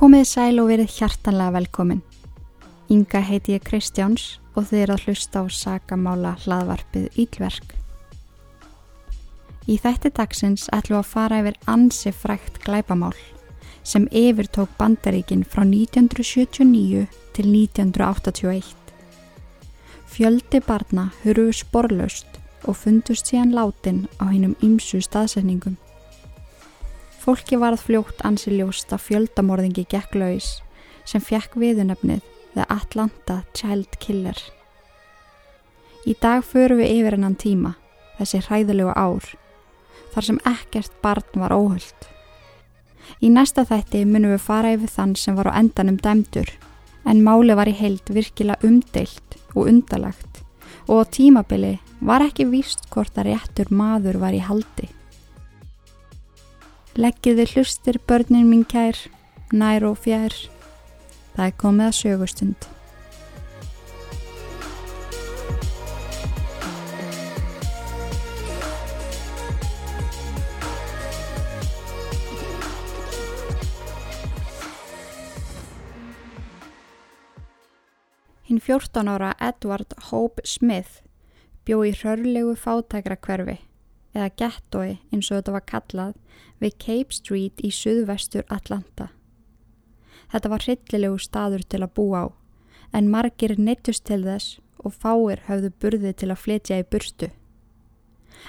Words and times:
Komið 0.00 0.22
sæl 0.24 0.62
og 0.62 0.70
verið 0.70 0.94
hjartanlega 0.96 1.52
velkomin. 1.58 1.98
Inga 2.88 3.20
heiti 3.20 3.52
ég 3.52 3.66
Kristjáns 3.66 4.38
og 4.56 4.70
þið 4.70 4.78
er 4.80 4.92
að 4.94 5.02
hlusta 5.04 5.42
á 5.42 5.52
sagamála 5.52 6.30
hlaðvarpið 6.40 7.18
Ílverk. 7.20 7.74
Í 9.68 9.76
þætti 9.76 10.12
dagsins 10.16 10.64
ætlum 10.72 11.02
að 11.02 11.10
fara 11.10 11.42
yfir 11.42 11.58
ansi 11.68 12.14
frækt 12.16 12.56
glæpamál 12.64 13.12
sem 13.84 14.08
yfirtók 14.08 14.72
bandaríkin 14.80 15.44
frá 15.44 15.66
1979 15.68 17.04
til 17.36 17.52
1981. 17.52 18.72
Fjöldi 20.08 20.62
barna 20.64 21.10
hurfu 21.26 21.52
sporlaust 21.60 22.40
og 22.64 22.80
fundust 22.86 23.28
síðan 23.28 23.52
látin 23.52 24.06
á 24.16 24.32
hennum 24.32 24.56
ymsu 24.64 25.04
staðsetningum. 25.04 25.76
Fólki 27.20 27.58
varð 27.60 27.82
fljótt 27.84 28.22
ansi 28.24 28.54
ljóst 28.54 28.92
að 28.96 29.04
fjöldamorðingi 29.10 29.84
gekk 29.92 30.14
laus 30.16 30.46
sem 31.04 31.20
fekk 31.20 31.58
viðunöfnið 31.60 32.22
The 32.54 32.64
Atlanta 32.72 33.42
Child 33.52 33.98
Killer. 34.00 34.38
Í 36.08 36.14
dag 36.16 36.40
förum 36.46 36.80
við 36.80 36.94
yfir 36.96 37.16
hennan 37.18 37.36
tíma, 37.36 37.74
þessi 38.16 38.40
hræðilegu 38.46 38.94
ár, 38.96 39.26
þar 40.14 40.26
sem 40.30 40.40
ekkert 40.48 40.96
barn 41.04 41.42
var 41.42 41.52
óhullt. 41.52 42.08
Í 43.20 43.28
næsta 43.28 43.66
þætti 43.68 44.06
munum 44.08 44.32
við 44.32 44.46
fara 44.46 44.72
yfir 44.76 44.94
þann 44.94 45.12
sem 45.20 45.36
var 45.36 45.50
á 45.52 45.58
endanum 45.60 45.98
dæmdur, 46.00 46.48
en 47.04 47.20
máli 47.26 47.56
var 47.58 47.68
í 47.68 47.76
heild 47.76 48.08
virkilega 48.08 48.64
umdeilt 48.64 49.36
og 49.52 49.66
undalagt 49.66 50.40
og 50.88 51.04
á 51.04 51.10
tímabili 51.12 51.76
var 52.00 52.24
ekki 52.24 52.48
víst 52.48 52.88
hvort 52.90 53.18
að 53.20 53.30
réttur 53.30 53.68
maður 53.70 54.18
var 54.24 54.34
í 54.34 54.40
haldi. 54.42 54.88
Leggiði 56.98 57.44
hlustir 57.52 58.00
börnin 58.02 58.48
mín 58.50 58.64
kær, 58.66 58.96
nær 59.54 59.84
og 59.86 60.00
fjær, 60.02 60.34
það 61.36 61.44
er 61.44 61.52
komið 61.62 61.86
að 61.86 61.96
sögustund. 62.00 62.66
Hinn 78.50 78.58
14 78.58 79.06
ára 79.06 79.36
Edward 79.38 79.94
Hope 80.10 80.42
Smith 80.42 81.04
bjó 81.62 81.84
í 81.86 81.94
hrörlegu 81.94 82.58
fátækra 82.58 83.14
hverfi 83.14 83.60
eða 84.14 84.30
gettói 84.36 84.98
eins 85.12 85.30
og 85.30 85.40
þetta 85.40 85.54
var 85.56 85.66
kallað 85.66 86.14
við 86.60 86.76
Cape 86.84 87.14
Street 87.14 87.62
í 87.64 87.70
suðvestur 87.74 88.44
Atlanta. 88.48 89.10
Þetta 90.30 90.52
var 90.52 90.66
hryllilegu 90.66 91.18
staður 91.18 91.64
til 91.66 91.82
að 91.82 91.94
búa 91.98 92.24
á 92.24 92.26
en 92.96 93.10
margir 93.10 93.54
neittust 93.58 94.04
til 94.08 94.22
þess 94.24 94.58
og 94.82 94.94
fáir 94.96 95.44
höfðu 95.46 95.70
burði 95.82 96.12
til 96.16 96.30
að 96.32 96.42
fletja 96.44 96.80
í 96.80 96.86
burstu. 96.86 97.30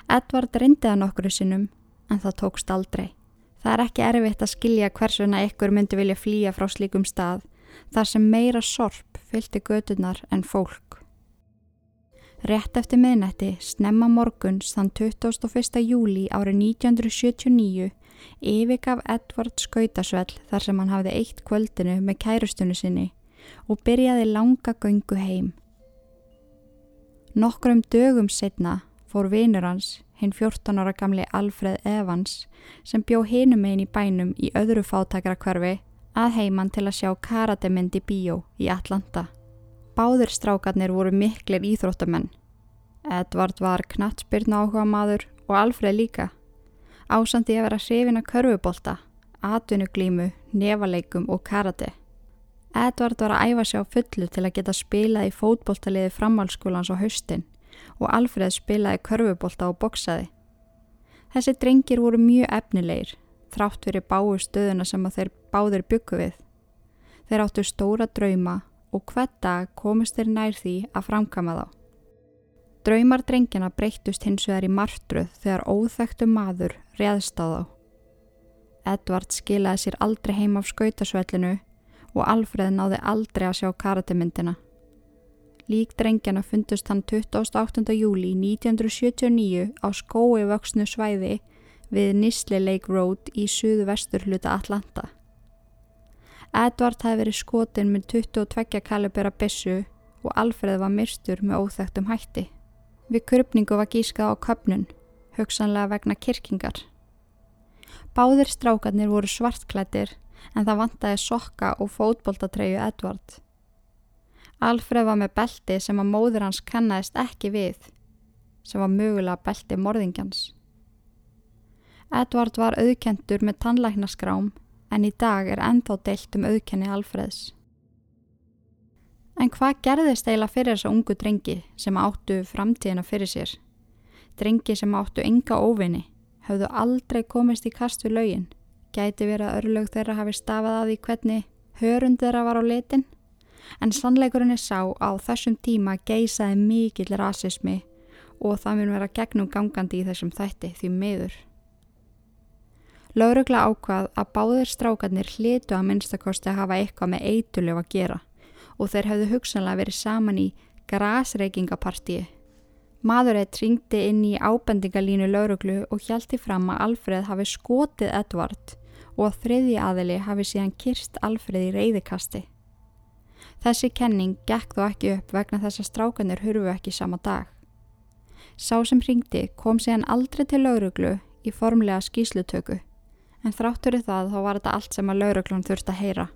Edvard 0.10 0.56
reyndiða 0.56 0.96
nokkru 0.98 1.32
sinnum 1.34 1.68
en 2.10 2.22
það 2.24 2.38
tókst 2.44 2.72
aldrei. 2.74 3.12
Það 3.62 3.74
er 3.74 3.84
ekki 3.86 4.06
erfitt 4.08 4.42
að 4.42 4.54
skilja 4.56 4.94
hversuna 4.98 5.44
ykkur 5.46 5.74
myndi 5.76 6.00
vilja 6.00 6.18
flýja 6.18 6.54
frá 6.56 6.68
slíkum 6.72 7.06
stað 7.06 7.46
þar 7.94 8.10
sem 8.10 8.30
meira 8.34 8.62
sorp 8.66 9.20
fylgti 9.30 9.62
gödunar 9.62 10.24
en 10.32 10.44
fólk. 10.44 10.91
Rétt 12.42 12.78
eftir 12.78 12.98
miðnætti 12.98 13.52
snemma 13.62 14.08
morguns 14.10 14.72
þann 14.74 14.90
21. 14.98 15.78
júli 15.86 16.24
árið 16.34 16.56
1979 16.58 17.92
yfirgaf 18.42 19.02
Edvard 19.06 19.62
skautasvell 19.62 20.34
þar 20.50 20.66
sem 20.66 20.80
hann 20.82 20.90
hafði 20.90 21.12
eitt 21.20 21.44
kvöldinu 21.46 22.00
með 22.02 22.18
kærustunni 22.26 22.78
sinni 22.78 23.12
og 23.70 23.84
byrjaði 23.86 24.26
langa 24.32 24.74
göngu 24.74 25.18
heim. 25.22 25.52
Nokkrum 27.38 27.84
dögum 27.94 28.30
setna 28.30 28.80
fór 29.12 29.30
vinur 29.30 29.68
hans, 29.68 30.00
hinn 30.18 30.34
14 30.34 30.82
ára 30.82 30.94
gamli 30.98 31.28
Alfred 31.32 31.86
Evans, 31.86 32.48
sem 32.84 33.04
bjó 33.04 33.22
hinum 33.28 33.66
einn 33.70 33.84
í 33.84 33.86
bænum 33.86 34.34
í 34.38 34.50
öðru 34.58 34.82
fátakra 34.88 35.36
hverfi, 35.36 35.78
að 36.16 36.34
heiman 36.40 36.74
til 36.74 36.88
að 36.88 36.98
sjá 36.98 37.14
karatemyndi 37.22 38.02
bíó 38.02 38.42
í 38.58 38.72
Atlanta. 38.72 39.28
Báðir 39.92 40.32
strákarnir 40.32 40.92
voru 40.96 41.12
miklir 41.12 41.66
íþróttamenn. 41.68 42.30
Edvard 43.12 43.60
var 43.60 43.82
knattspyrna 43.92 44.64
áhuga 44.64 44.86
maður 44.88 45.26
og 45.50 45.56
Alfred 45.58 45.98
líka. 45.98 46.30
Ásandi 47.12 47.58
að 47.60 47.66
vera 47.66 47.80
hrifin 47.82 48.20
að 48.22 48.30
körfubólta, 48.30 48.94
atvinnuglímu, 49.44 50.30
nefaleikum 50.56 51.28
og 51.28 51.44
karate. 51.44 51.92
Edvard 52.72 53.20
var 53.20 53.36
að 53.36 53.52
æfa 53.52 53.66
sig 53.68 53.84
á 53.84 53.92
fullu 53.94 54.30
til 54.32 54.46
að 54.46 54.54
geta 54.56 54.78
spilað 54.78 55.28
í 55.28 55.36
fótbóltaliði 55.36 56.14
framhalskólans 56.16 56.94
á 56.94 56.96
haustin 56.96 57.44
og 58.00 58.08
Alfred 58.16 58.56
spilaði 58.56 59.04
körfubólta 59.04 59.68
og 59.68 59.80
boksaði. 59.84 60.30
Þessi 61.36 61.58
drengir 61.60 62.00
voru 62.00 62.18
mjög 62.20 62.48
efnilegir, 62.48 63.16
þrátt 63.52 63.84
fyrir 63.84 64.08
báu 64.08 64.38
stöðuna 64.40 64.88
sem 64.88 65.04
þeir 65.04 65.36
báðir 65.52 65.84
byggu 65.84 66.24
við. 66.24 66.34
Þeir 67.28 67.44
áttu 67.44 67.64
stóra 67.68 68.08
drauma 68.08 68.62
og 68.92 69.04
hvert 69.12 69.34
dag 69.44 69.70
komist 69.76 70.18
þeir 70.18 70.32
nær 70.36 70.58
því 70.58 70.76
að 70.94 71.08
framkama 71.08 71.56
þá. 71.60 71.66
Draumar 72.82 73.22
drengjana 73.22 73.70
breyttust 73.70 74.24
hins 74.26 74.48
vegar 74.50 74.66
í 74.66 74.72
martruð 74.74 75.30
þegar 75.44 75.68
óþægtu 75.70 76.26
maður 76.26 76.74
réðst 76.98 77.38
á 77.38 77.46
þá. 77.46 77.62
Edvard 78.92 79.36
skilaði 79.36 79.84
sér 79.84 79.98
aldrei 80.02 80.34
heim 80.40 80.58
af 80.58 80.72
skautasvellinu 80.72 81.60
og 82.16 82.26
Alfred 82.26 82.74
náði 82.74 82.98
aldrei 83.06 83.48
að 83.48 83.60
sjá 83.62 83.70
karatemyndina. 83.84 84.56
Lík 85.70 85.94
drengjana 85.96 86.42
fundust 86.44 86.90
hann 86.90 87.04
28. 87.06 87.94
júli 87.94 88.34
1979 88.36 89.70
á 89.80 89.88
skói 89.94 90.44
vöksnu 90.50 90.90
svæði 90.90 91.38
við 91.94 92.14
Nisle 92.18 92.60
Lake 92.60 92.92
Road 92.92 93.30
í 93.38 93.46
suðu 93.48 93.86
vestur 93.88 94.26
hluta 94.26 94.58
Atlanta. 94.58 95.12
Edvard 96.52 97.00
hafi 97.06 97.20
verið 97.22 97.38
skotin 97.38 97.92
með 97.94 98.08
22 98.12 98.82
kalibera 98.84 99.32
bissu 99.32 99.86
og 100.22 100.34
Alfred 100.36 100.82
var 100.82 100.92
myrstur 100.92 101.40
með 101.40 101.64
óþægtum 101.64 102.10
hætti. 102.12 102.50
Við 103.12 103.24
kurpningu 103.28 103.78
var 103.80 103.88
gískað 103.92 104.36
á 104.36 104.42
köpnun, 104.44 104.84
hugsanlega 105.38 105.94
vegna 105.94 106.16
kirkingar. 106.16 106.76
Báðir 108.16 108.52
strákarnir 108.52 109.08
voru 109.08 109.28
svartklættir 109.32 110.18
en 110.56 110.66
það 110.68 110.82
vantaði 110.84 111.22
sokka 111.24 111.72
og 111.80 111.92
fótboltatreyju 111.96 112.80
Edvard. 112.84 113.40
Alfred 114.60 115.08
var 115.08 115.18
með 115.18 115.36
belti 115.40 115.80
sem 115.80 116.00
að 116.04 116.12
móður 116.12 116.46
hans 116.46 116.60
kannast 116.62 117.16
ekki 117.18 117.54
við, 117.56 117.78
sem 118.64 118.84
var 118.84 118.92
mögulega 118.92 119.40
belti 119.46 119.78
morðingjans. 119.80 120.50
Edvard 122.12 122.60
var 122.60 122.76
auðkentur 122.76 123.44
með 123.48 123.62
tannlæknaskrám 123.64 124.52
en 124.92 125.08
í 125.08 125.12
dag 125.18 125.48
er 125.48 125.62
ennþá 125.64 125.98
deilt 126.06 126.38
um 126.38 126.46
auðkenni 126.46 126.90
Alfreds. 126.92 127.52
En 129.40 129.50
hvað 129.50 129.80
gerðist 129.86 130.28
eiginlega 130.28 130.54
fyrir 130.54 130.76
þessa 130.76 130.92
ungu 130.92 131.16
drengi 131.18 131.62
sem 131.80 131.98
áttu 131.98 132.42
framtíðina 132.46 133.04
fyrir 133.08 133.30
sér? 133.32 133.54
Drengi 134.38 134.76
sem 134.76 134.94
áttu 134.96 135.24
enga 135.24 135.58
óvinni, 135.58 136.04
hafðu 136.46 136.68
aldrei 136.70 137.24
komist 137.24 137.66
í 137.66 137.72
kast 137.74 138.04
við 138.06 138.18
laugin, 138.18 138.46
gæti 138.94 139.28
verið 139.30 139.48
að 139.48 139.58
örlög 139.62 139.90
þeirra 139.96 140.18
hafi 140.20 140.36
stafað 140.36 140.78
að 140.82 140.92
því 140.92 140.98
hvernig 141.08 141.48
hörund 141.82 142.22
þeirra 142.22 142.44
var 142.46 142.60
á 142.60 142.64
letin, 142.66 143.06
en 143.80 143.94
sannleikurinn 143.96 144.54
er 144.54 144.62
sá 144.62 144.92
á 145.00 145.10
þessum 145.18 145.56
tíma 145.64 145.98
geisaði 146.06 146.60
mikill 146.60 147.16
rasismi 147.18 147.82
og 148.42 148.60
það 148.60 148.78
mun 148.82 148.94
vera 148.98 149.14
gegnum 149.16 149.50
gangandi 149.50 150.02
í 150.02 150.06
þessum 150.06 150.34
þætti 150.34 150.74
því 150.80 150.92
miður. 150.98 151.34
Laurugla 153.12 153.66
ákvað 153.68 154.06
að 154.16 154.30
báðir 154.32 154.70
strákarnir 154.72 155.28
hlitu 155.36 155.76
að 155.76 155.88
minnstakosti 155.90 156.48
að 156.48 156.62
hafa 156.62 156.76
eitthvað 156.80 157.10
með 157.12 157.26
eitulöf 157.28 157.80
að 157.82 157.90
gera 157.92 158.20
og 158.80 158.92
þeir 158.94 159.08
hefðu 159.10 159.26
hugsanlega 159.34 159.80
verið 159.82 159.96
saman 159.98 160.38
í 160.40 160.46
grasreikingapartíi. 160.88 162.22
Maður 163.04 163.40
eitt 163.42 163.58
ringdi 163.60 164.04
inn 164.08 164.22
í 164.24 164.38
ábendingalínu 164.40 165.28
lauruglu 165.28 165.82
og 165.92 166.06
hjælti 166.06 166.40
fram 166.40 166.70
að 166.72 166.84
Alfred 166.86 167.28
hafi 167.28 167.48
skotið 167.52 168.14
Edvard 168.16 168.76
og 169.18 169.26
að 169.28 169.40
þriði 169.44 169.76
aðili 169.82 170.18
hafi 170.24 170.46
síðan 170.48 170.72
kyrst 170.80 171.20
Alfred 171.22 171.68
í 171.68 171.74
reyðikasti. 171.76 172.46
Þessi 173.62 173.90
kenning 173.98 174.38
gekk 174.48 174.78
þó 174.78 174.86
ekki 174.88 175.12
upp 175.18 175.34
vegna 175.36 175.60
þess 175.66 175.84
að 175.84 175.90
strákanir 175.90 176.44
hurfu 176.46 176.72
ekki 176.72 176.94
sama 176.96 177.20
dag. 177.26 177.50
Sá 178.56 178.80
sem 178.86 179.02
ringdi 179.04 179.50
kom 179.58 179.82
síðan 179.82 180.08
aldrei 180.08 180.46
til 180.46 180.64
lauruglu 180.64 181.18
í 181.44 181.52
formlega 181.52 182.00
skýslutöku 182.06 182.80
en 183.44 183.56
þráttur 183.56 183.98
í 183.98 184.04
það 184.06 184.32
þá 184.34 184.40
var 184.46 184.60
þetta 184.60 184.76
allt 184.78 184.98
sem 184.98 185.12
að 185.12 185.22
lauruglun 185.22 185.66
þurft 185.68 185.92
að 185.92 186.02
heyra. 186.02 186.28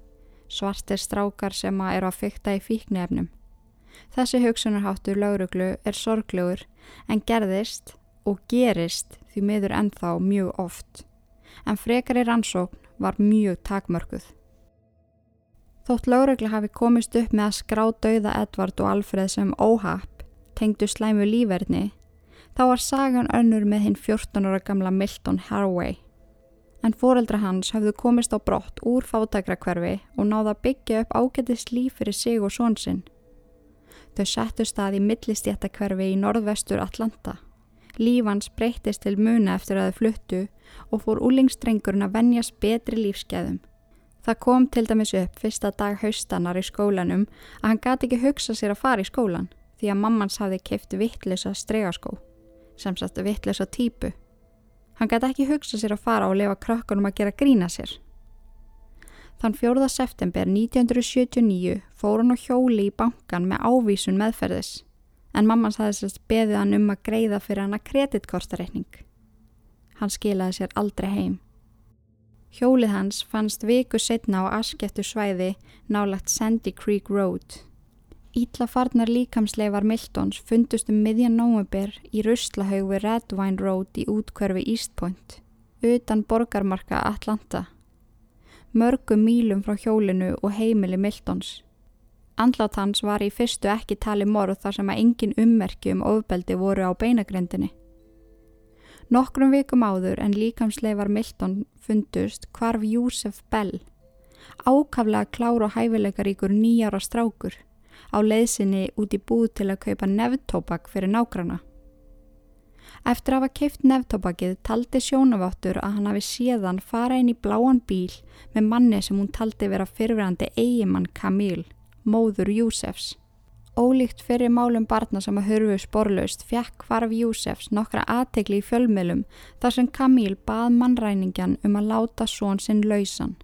Svartir 0.49 1.01
strákar 1.01 1.55
sem 1.57 1.81
að 1.81 1.97
eru 1.97 2.09
að 2.09 2.19
fykta 2.21 2.55
í 2.55 2.61
fíknefnum. 2.61 3.29
Þessi 4.15 4.41
hugsunarháttur 4.43 5.19
lauruglu 5.19 5.75
er 5.83 5.97
sorglegur 5.97 6.65
en 7.09 7.21
gerðist 7.25 7.95
og 8.25 8.41
gerist 8.51 9.19
því 9.33 9.45
miður 9.49 9.75
ennþá 9.79 10.15
mjög 10.21 10.59
oft. 10.61 11.05
En 11.65 11.79
frekar 11.79 12.19
í 12.19 12.25
rannsókn 12.27 12.81
var 13.01 13.19
mjög 13.19 13.61
takmörkuð. 13.67 14.25
Þótt 15.85 16.07
lögregla 16.09 16.49
hafi 16.49 16.71
komist 16.73 17.15
upp 17.19 17.33
með 17.35 17.45
að 17.45 17.57
skrá 17.59 17.83
dauða 18.01 18.31
Edvard 18.41 18.81
og 18.81 18.89
Alfred 18.89 19.29
sem 19.29 19.51
óhapp, 19.61 20.23
tengdu 20.57 20.87
slæmu 20.89 21.27
lífverðni, 21.29 21.91
þá 22.57 22.63
var 22.71 22.81
sagan 22.81 23.29
önnur 23.35 23.67
með 23.69 23.85
hinn 23.85 23.99
14 23.99 24.49
ára 24.49 24.63
gamla 24.65 24.91
Milton 24.91 25.37
Haraway. 25.49 25.99
En 26.85 26.93
foreldra 26.93 27.39
hans 27.41 27.71
hafðu 27.73 27.95
komist 27.97 28.33
á 28.35 28.37
brott 28.37 28.81
úr 28.85 29.05
fátækrakverfi 29.09 29.95
og 30.19 30.27
náða 30.29 30.53
byggja 30.61 31.01
upp 31.01 31.15
ágætist 31.17 31.71
líf 31.73 31.97
fyrir 31.97 32.13
sig 32.13 32.41
og 32.41 32.53
svonsinn. 32.53 33.01
Þau 34.15 34.25
settu 34.29 34.65
stað 34.69 34.99
í 34.99 35.01
millistjættakverfi 35.01 36.11
í 36.13 36.19
norðvestur 36.21 36.83
Atlanta. 36.83 37.39
Lífans 37.97 38.51
breyttist 38.53 39.01
til 39.01 39.15
muna 39.17 39.55
eftir 39.55 39.79
að 39.79 39.89
þau 39.89 39.97
fluttu 39.99 40.41
og 40.91 41.01
fór 41.05 41.21
úlingstrengurinn 41.25 42.05
að 42.05 42.19
vennjast 42.19 42.59
betri 42.61 42.99
lífskeðum. 43.01 43.59
Það 44.25 44.39
kom 44.45 44.67
til 44.67 44.85
dæmis 44.89 45.13
upp 45.17 45.39
fyrsta 45.41 45.71
dag 45.77 45.97
haustanar 46.01 46.57
í 46.57 46.63
skólanum 46.65 47.25
að 47.61 47.67
hann 47.69 47.81
gati 47.81 48.07
ekki 48.07 48.21
hugsa 48.23 48.55
sér 48.57 48.75
að 48.75 48.81
fara 48.83 49.01
í 49.01 49.09
skólan 49.09 49.49
því 49.79 49.91
að 49.91 50.01
mammans 50.01 50.37
hafði 50.41 50.61
keift 50.69 50.93
vittlösa 50.97 51.53
stregaskó, 51.53 52.15
sem 52.77 52.95
sagt 52.97 53.21
vittlösa 53.25 53.65
típu. 53.65 54.13
Hann 54.99 55.11
gati 55.11 55.29
ekki 55.29 55.47
hugsa 55.49 55.77
sér 55.79 55.95
að 55.95 56.03
fara 56.07 56.29
og 56.31 56.37
lefa 56.39 56.55
krökkunum 56.65 57.09
að 57.09 57.17
gera 57.19 57.35
grína 57.35 57.69
sér. 57.71 57.97
Þann 59.41 59.55
4. 59.59 59.87
september 59.91 60.47
1979 60.47 61.81
fór 61.93 62.21
hann 62.21 62.31
á 62.31 62.37
hjóli 62.39 62.87
í 62.87 62.93
bankan 62.95 63.49
með 63.49 63.65
ávísun 63.67 64.19
meðferðis 64.19 64.77
en 65.35 65.47
mammans 65.49 65.75
hafði 65.81 65.97
sérst 65.99 66.21
beðið 66.31 66.59
hann 66.61 66.77
um 66.77 66.93
að 66.93 67.01
greiða 67.09 67.41
fyrir 67.43 67.65
hann 67.65 67.75
að 67.75 67.83
kreditkortareikning. 67.89 69.01
Hann 69.99 70.11
skilaði 70.11 70.59
sér 70.59 70.75
aldrei 70.79 71.09
heim. 71.11 71.35
Hjólið 72.55 72.93
hans 72.93 73.19
fannst 73.27 73.65
viku 73.67 73.99
setna 73.99 74.45
á 74.47 74.55
askettu 74.61 75.03
svæði 75.03 75.55
nálagt 75.91 76.31
Sandy 76.31 76.71
Creek 76.71 77.11
Road. 77.11 77.59
Íllafarnar 78.35 79.07
líkamsleifar 79.07 79.85
Miltons 79.87 80.41
fundust 80.43 80.89
um 80.91 80.97
miðjan 81.05 81.37
nómubir 81.39 81.93
í 82.11 82.19
ruslahaug 82.25 82.89
við 82.89 83.05
Redwine 83.05 83.61
Road 83.63 83.95
í 83.95 84.03
útkverfi 84.11 84.63
East 84.73 84.91
Point, 84.99 85.37
utan 85.79 86.23
borgarmarka 86.27 86.99
Atlanta. 87.07 87.61
Mörgu 88.75 89.15
mílum 89.15 89.61
frá 89.63 89.77
hjólinu 89.79 90.33
og 90.41 90.51
heimili 90.57 90.99
Miltons. 90.99 91.61
Andlát 92.35 92.75
hans 92.75 92.99
var 93.07 93.23
í 93.23 93.29
fyrstu 93.31 93.69
ekki 93.71 93.95
tali 93.95 94.27
morð 94.27 94.59
þar 94.65 94.75
sem 94.79 94.91
að 94.91 94.99
engin 95.05 95.35
ummerki 95.39 95.93
um 95.95 96.03
ofbeldi 96.03 96.57
voru 96.59 96.89
á 96.89 96.91
beinagrindinni. 96.91 97.69
Nokkrum 99.15 99.55
vikum 99.55 99.85
áður 99.87 100.19
en 100.19 100.35
líkamsleifar 100.35 101.07
Milton 101.07 101.61
fundust 101.79 102.49
hvarf 102.51 102.83
Júsef 102.83 103.39
Bell, 103.47 103.79
ákaflega 104.67 105.23
klár 105.31 105.69
og 105.69 105.77
hæfileikaríkur 105.77 106.51
nýjára 106.51 106.99
strákur 106.99 107.55
á 108.11 108.17
leiðsinni 108.21 108.89
út 108.99 109.13
í 109.13 109.21
búð 109.21 109.47
til 109.59 109.69
að 109.71 109.81
kaupa 109.87 110.09
nefntóbak 110.09 110.89
fyrir 110.91 111.11
nágrana. 111.13 111.61
Eftir 113.05 113.35
að 113.35 113.43
hafa 113.43 113.53
keift 113.59 113.83
nefntóbakið 113.85 114.55
taldi 114.65 115.01
sjónaváttur 115.03 115.77
að 115.81 115.97
hann 115.97 116.07
hafi 116.09 116.23
séðan 116.25 116.79
fara 116.81 117.19
inn 117.21 117.29
í 117.29 117.35
bláan 117.37 117.81
bíl 117.85 118.13
með 118.55 118.69
manni 118.71 119.01
sem 119.05 119.19
hún 119.19 119.29
taldi 119.29 119.69
vera 119.69 119.85
fyrfirandi 119.85 120.49
eigimann 120.57 121.05
Camille, 121.13 121.67
móður 122.03 122.49
Júsefs. 122.49 123.13
Ólíkt 123.77 124.21
fyrir 124.23 124.49
málum 124.49 124.85
barna 124.87 125.19
sem 125.21 125.37
að 125.37 125.49
hörfu 125.51 125.77
sporlaust 125.83 126.45
fjekk 126.47 126.87
hvarf 126.87 127.11
Júsefs 127.13 127.69
nokkra 127.75 128.05
aðtegli 128.07 128.61
í 128.61 128.65
fjölmiðlum 128.65 129.25
þar 129.61 129.77
sem 129.77 129.89
Kamíl 129.99 130.37
bað 130.47 130.77
mannræningjan 130.79 131.57
um 131.67 131.75
að 131.75 131.89
láta 131.91 132.25
són 132.25 132.61
sinn 132.63 132.85
lausan. 132.87 133.35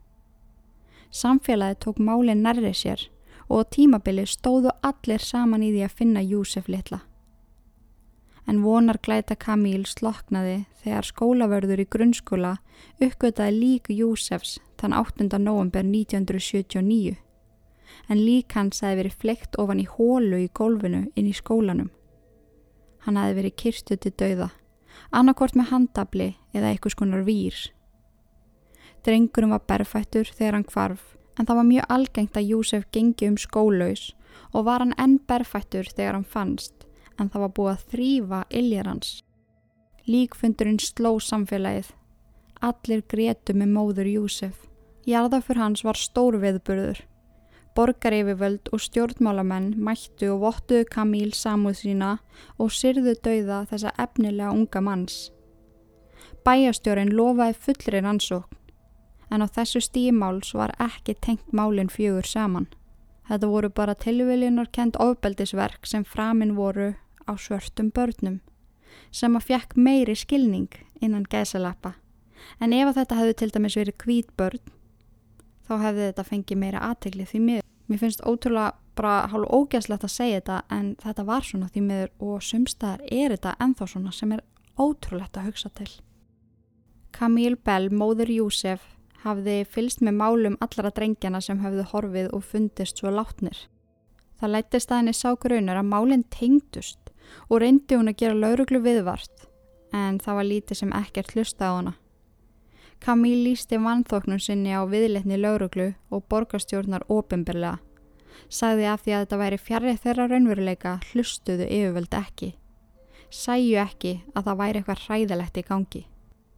Samfélagi 1.11 1.81
tók 1.83 1.99
málinn 1.99 2.45
nærri 2.47 2.71
sér 2.73 3.09
og 3.51 3.69
tímabili 3.75 4.25
stóðu 4.29 4.73
allir 4.85 5.23
saman 5.23 5.63
í 5.65 5.71
því 5.73 5.85
að 5.85 5.97
finna 6.01 6.23
Júsef 6.23 6.69
litla. 6.71 7.01
En 8.47 8.63
vonar 8.63 8.97
glæta 9.03 9.35
Kamíl 9.37 9.83
sloknaði 9.85 10.63
þegar 10.83 11.07
skólavörður 11.07 11.83
í 11.83 11.89
grunnskóla 11.93 12.55
uppgötaði 12.99 13.57
lík 13.57 13.91
Júsefs 13.93 14.57
þann 14.81 14.95
8. 14.97 15.27
november 15.37 15.85
1979 15.85 17.19
en 18.09 18.21
lík 18.21 18.55
hans 18.57 18.81
hefði 18.83 19.01
verið 19.01 19.19
fleikt 19.23 19.57
ofan 19.61 19.81
í 19.81 19.87
hólu 19.87 20.41
í 20.41 20.49
gólfinu 20.57 21.05
inn 21.15 21.29
í 21.29 21.35
skólanum. 21.35 21.91
Hann 23.05 23.17
hefði 23.17 23.37
verið 23.39 23.57
kirstu 23.61 23.97
til 23.97 24.13
dauða, 24.17 24.49
annarkort 25.11 25.57
með 25.57 25.71
handabli 25.71 26.29
eða 26.53 26.71
eitthvað 26.71 26.95
skonar 26.95 27.25
výr. 27.27 27.57
Drengurum 29.05 29.55
var 29.55 29.65
berfættur 29.69 30.29
þegar 30.29 30.59
hann 30.59 30.67
kvarf, 30.67 31.15
en 31.41 31.49
það 31.49 31.57
var 31.59 31.67
mjög 31.71 31.93
algengt 31.97 32.37
að 32.37 32.49
Júsef 32.53 32.85
gengi 32.93 33.31
um 33.31 33.37
skólaus 33.41 34.11
og 34.51 34.67
var 34.69 34.85
hann 34.85 34.93
enn 35.01 35.17
berfættur 35.25 35.89
þegar 35.89 36.19
hann 36.19 36.29
fannst, 36.37 36.85
en 37.17 37.33
það 37.33 37.47
var 37.47 37.53
búið 37.57 37.73
að 37.73 37.85
þrýfa 37.95 38.41
illjar 38.61 38.91
hans. 38.91 39.11
Líkfundurinn 40.05 40.81
sló 40.81 41.15
samfélagið. 41.17 41.89
Allir 42.61 43.01
gretu 43.09 43.57
með 43.57 43.73
móður 43.73 44.11
Júsef. 44.11 44.67
Jarðafur 45.09 45.57
hans 45.57 45.81
var 45.81 45.97
stór 45.97 46.37
viðburður 46.37 47.01
Borgaryfirvöld 47.75 48.67
og 48.75 48.81
stjórnmálamenn 48.83 49.77
mættu 49.79 50.27
og 50.33 50.41
vottuðu 50.43 50.87
Kamíl 50.91 51.31
samúð 51.31 51.77
sína 51.79 52.09
og 52.59 52.73
syrðu 52.75 53.13
dauða 53.23 53.61
þessa 53.69 53.93
efnilega 53.95 54.51
unga 54.51 54.81
manns. 54.83 55.31
Bæjastjórin 56.43 57.13
lofaði 57.15 57.55
fullri 57.63 58.01
rannsókn, 58.03 58.57
en 59.31 59.41
á 59.41 59.47
þessu 59.47 59.81
stímáls 59.81 60.53
var 60.53 60.73
ekki 60.79 61.15
tengt 61.15 61.53
málinn 61.55 61.89
fjögur 61.89 62.27
saman. 62.27 62.67
Þetta 63.29 63.47
voru 63.47 63.69
bara 63.69 63.95
tilviljunar 63.95 64.67
kent 64.75 64.97
ofbeldisverk 64.99 65.87
sem 65.87 66.03
framinn 66.03 66.57
voru 66.57 66.93
á 67.23 67.33
svörtum 67.39 67.91
börnum, 67.95 68.41
sem 69.11 69.35
að 69.37 69.47
fjekk 69.47 69.75
meiri 69.77 70.15
skilning 70.15 70.69
innan 71.01 71.23
gæsalappa. 71.23 71.95
En 72.59 72.73
ef 72.73 72.95
þetta 72.97 73.19
hefði 73.19 73.37
til 73.39 73.51
dæmis 73.55 73.77
verið 73.79 73.97
hvít 74.03 74.31
börn, 74.37 74.61
þá 75.67 75.73
hefði 75.85 76.07
þetta 76.09 76.27
fengið 76.27 76.61
meira 76.63 76.85
aðtegli 76.89 77.27
því 77.29 77.43
miður. 77.45 77.67
Mér 77.87 77.99
finnst 78.01 78.23
ótrúlega 78.27 78.75
bara 78.95 79.27
hálf 79.31 79.51
ógæslegt 79.51 80.05
að 80.05 80.13
segja 80.13 80.39
þetta 80.41 80.61
en 80.75 80.95
þetta 81.01 81.25
var 81.27 81.45
svona 81.47 81.69
því 81.71 81.83
miður 81.87 82.11
og 82.19 82.43
sumstaðar 82.43 83.03
er 83.07 83.35
þetta 83.35 83.57
enþá 83.63 83.87
svona 83.87 84.13
sem 84.15 84.33
er 84.35 84.43
ótrúlegt 84.79 85.37
að 85.37 85.51
hugsa 85.51 85.71
til. 85.75 85.89
Camille 87.11 87.59
Bell, 87.59 87.89
móður 87.91 88.31
Júsef, 88.31 88.83
hafði 89.23 89.61
fylst 89.69 90.01
með 90.01 90.17
málum 90.17 90.57
allara 90.63 90.91
drengjana 90.95 91.41
sem 91.41 91.61
hafðu 91.61 91.85
horfið 91.91 92.31
og 92.35 92.43
fundist 92.45 93.01
svo 93.01 93.13
látnir. 93.13 93.57
Það 94.41 94.53
lættist 94.55 94.91
að 94.91 95.01
henni 95.01 95.13
sá 95.13 95.29
grunur 95.37 95.77
að 95.77 95.89
málinn 95.91 96.25
tengdust 96.33 97.11
og 97.47 97.61
reyndi 97.61 97.97
hún 97.97 98.09
að 98.09 98.19
gera 98.23 98.37
lauruglu 98.37 98.81
viðvart 98.81 99.47
en 99.93 100.17
það 100.23 100.39
var 100.39 100.47
lítið 100.47 100.79
sem 100.79 100.93
ekkert 100.97 101.35
hlusta 101.35 101.69
á 101.69 101.71
hana. 101.75 101.93
Kamíl 103.01 103.43
lísti 103.45 103.79
vannþóknum 103.81 104.39
sinni 104.41 104.73
á 104.77 104.81
viðletni 104.85 105.39
lauruglu 105.39 105.91
og 106.13 106.25
borgarstjórnar 106.29 107.07
ofinberlega. 107.09 107.79
Sagði 108.49 108.87
af 108.89 109.03
því 109.03 109.15
að 109.15 109.23
þetta 109.25 109.39
væri 109.41 109.59
fjarrið 109.61 110.01
þeirra 110.03 110.27
raunveruleika 110.29 110.93
hlustuðu 111.11 111.65
yfirvöld 111.65 112.17
ekki. 112.17 112.53
Sæju 113.31 113.77
ekki 113.81 114.17
að 114.35 114.47
það 114.47 114.61
væri 114.61 114.81
eitthvað 114.81 115.03
hræðilegt 115.05 115.57
í 115.57 115.65
gangi. 115.67 116.03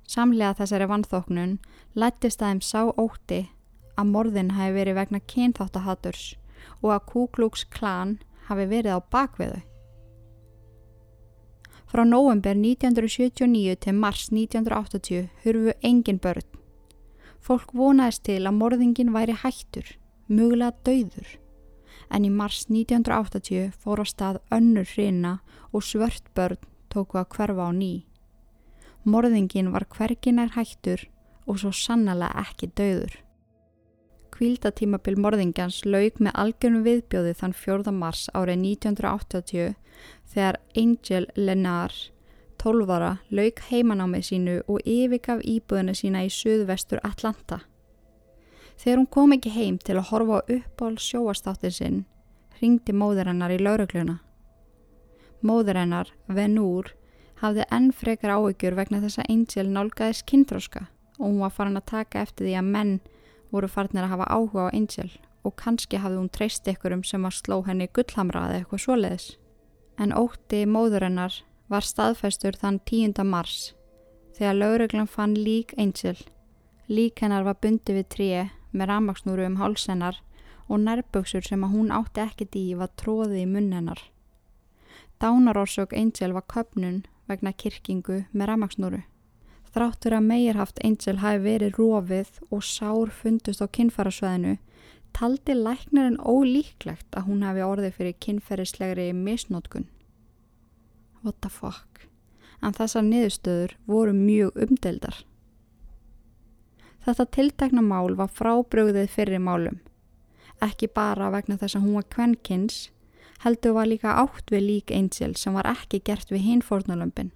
Samlega 0.08 0.54
þessari 0.60 0.88
vannþóknun 0.92 1.58
lættist 1.96 2.42
að 2.42 2.54
þeim 2.54 2.62
sá 2.62 2.80
ótti 3.00 3.42
að 3.98 4.10
morðin 4.10 4.56
hafi 4.58 4.74
verið 4.78 4.98
vegna 5.00 5.22
kynþáttahaturs 5.34 6.24
og 6.82 6.90
að 6.96 7.06
Kuklúks 7.12 7.64
klan 7.72 8.18
hafi 8.48 8.66
verið 8.68 8.98
á 8.98 9.00
bakveðu. 9.14 9.62
Frá 11.94 12.02
nóvember 12.10 12.58
1979 12.58 13.78
til 13.86 13.94
mars 13.94 14.32
1980 14.32 15.28
hurfu 15.44 15.76
engin 15.86 16.18
börn. 16.18 16.48
Fólk 17.44 17.74
vonaðist 17.76 18.24
til 18.26 18.40
að 18.48 18.58
morðingin 18.58 19.12
væri 19.14 19.36
hættur, 19.38 19.86
mögulega 20.28 20.74
dauður. 20.88 21.28
En 22.10 22.26
í 22.26 22.32
mars 22.34 22.66
1980 22.70 23.76
fór 23.78 24.02
á 24.02 24.06
stað 24.10 24.42
önnur 24.50 24.90
hrina 24.90 25.36
og 25.72 25.86
svört 25.86 26.26
börn 26.34 26.58
tóku 26.90 27.20
að 27.22 27.30
hverfa 27.36 27.70
á 27.70 27.72
ný. 27.78 27.94
Morðingin 29.04 29.74
var 29.74 29.84
hverginar 29.92 30.54
hættur 30.56 31.02
og 31.44 31.58
svo 31.60 31.74
sannlega 31.76 32.30
ekki 32.40 32.70
dauður. 32.72 33.18
Kvíldatímabil 34.34 35.18
morðingjans 35.20 35.82
laug 35.84 36.22
með 36.24 36.38
algjörnum 36.40 36.86
viðbjóði 36.88 37.34
þann 37.42 37.56
4. 37.58 37.94
mars 37.94 38.24
árið 38.32 38.64
1980 38.64 39.76
þegar 40.32 40.60
Angel 40.80 41.28
Lennar, 41.36 41.92
12 42.64 42.96
ára, 42.96 43.12
lauk 43.30 43.60
heimanámið 43.68 44.26
sínu 44.30 44.56
og 44.72 44.80
yfirgaf 44.88 45.44
íbúðinu 45.44 45.98
sína 46.00 46.24
í 46.24 46.32
suðvestur 46.32 47.04
Atlanta. 47.04 47.60
Þegar 48.80 49.04
hún 49.04 49.12
kom 49.12 49.36
ekki 49.36 49.52
heim 49.54 49.78
til 49.84 50.00
að 50.00 50.10
horfa 50.14 50.40
á 50.40 50.48
uppból 50.48 50.96
sjóastáttin 50.96 51.76
sinn, 51.76 52.02
ringdi 52.62 52.96
móður 52.96 53.34
hennar 53.34 53.52
í 53.52 53.60
laurugluna. 53.60 54.22
Móður 55.44 55.84
hennar, 55.84 56.10
Venúr, 56.32 56.96
hafði 57.44 57.68
enn 57.76 57.92
frekar 57.92 58.38
áökjur 58.40 58.78
vegna 58.80 59.02
þess 59.04 59.20
að 59.20 59.30
Angel 59.34 59.68
nálgæðis 59.76 60.24
kynþróska 60.32 60.88
og 61.20 61.26
hún 61.26 61.44
var 61.44 61.54
farin 61.54 61.78
að 61.78 61.90
taka 61.92 62.24
eftir 62.24 62.48
því 62.48 62.56
að 62.60 62.70
menn 62.76 62.94
voru 63.54 63.70
farin 63.70 64.02
að 64.02 64.12
hafa 64.14 64.30
áhuga 64.32 64.68
á 64.68 64.74
Angel 64.74 65.10
og 65.44 65.56
kannski 65.60 66.00
hafði 66.00 66.22
hún 66.22 66.32
treyst 66.32 66.68
ykkurum 66.72 67.04
sem 67.04 67.26
að 67.28 67.40
sló 67.42 67.60
henni 67.68 67.90
gullhamra 67.92 68.48
eða 68.48 68.62
eitthvað 68.62 68.84
svoleiðis. 68.86 69.26
En 70.00 70.16
ótti 70.16 70.64
móður 70.66 71.06
hennar 71.10 71.36
var 71.70 71.86
staðfæstur 71.86 72.56
þann 72.60 72.80
10. 72.88 73.20
mars 73.28 73.74
þegar 74.38 74.60
lauruglan 74.60 75.10
fann 75.12 75.36
lík 75.36 75.76
Angel. 75.78 76.16
Lík 76.88 77.22
hennar 77.22 77.46
var 77.46 77.60
bundi 77.62 77.96
við 78.00 78.08
tríi 78.16 78.44
með 78.72 78.90
ramagsnúru 78.90 79.46
um 79.46 79.60
hálsennar 79.60 80.22
og 80.72 80.80
nærböksur 80.80 81.44
sem 81.46 81.64
að 81.64 81.76
hún 81.76 81.92
átti 81.94 82.24
ekkert 82.24 82.56
í 82.58 82.66
var 82.80 82.92
tróði 82.98 83.44
í 83.44 83.50
munn 83.50 83.74
hennar. 83.76 84.00
Dánarórsök 85.20 85.94
Angel 85.94 86.34
var 86.34 86.48
köpnun 86.48 87.04
vegna 87.30 87.54
kirkingu 87.54 88.24
með 88.32 88.50
ramagsnúru. 88.50 89.02
Þráttur 89.74 90.14
að 90.14 90.28
meirhaft 90.30 90.82
Angel 90.86 91.18
hafi 91.24 91.42
verið 91.42 91.80
rofið 91.80 92.36
og 92.54 92.62
sár 92.62 93.10
fundust 93.10 93.64
á 93.64 93.68
kinnfarasveðinu 93.74 94.58
taldi 95.14 95.56
læknarinn 95.58 96.20
ólíklegt 96.22 97.18
að 97.18 97.28
hún 97.30 97.44
hafi 97.46 97.64
orðið 97.66 97.98
fyrir 97.98 98.18
kinnferðislegri 98.22 99.08
misnótkun. 99.18 99.88
What 101.24 101.40
the 101.42 101.50
fuck? 101.50 102.08
En 102.64 102.76
þessar 102.76 103.06
niðurstöður 103.08 103.76
voru 103.88 104.14
mjög 104.18 104.58
umdeldar. 104.66 105.16
Þetta 107.04 107.26
tiltekna 107.36 107.84
mál 107.84 108.16
var 108.16 108.32
frábröðið 108.32 109.10
fyrir 109.12 109.42
málum. 109.44 109.82
Ekki 110.64 110.88
bara 110.88 111.30
vegna 111.34 111.58
þess 111.60 111.76
að 111.76 111.88
hún 111.88 111.98
var 112.00 112.08
kvennkins, 112.14 112.78
heldur 113.44 113.76
var 113.76 113.90
líka 113.92 114.16
átt 114.22 114.52
við 114.52 114.64
lík 114.68 114.92
Angel 114.96 115.36
sem 115.36 115.56
var 115.56 115.68
ekki 115.68 116.00
gert 116.08 116.32
við 116.32 116.46
hinn 116.48 116.64
fórnulömpin. 116.64 117.34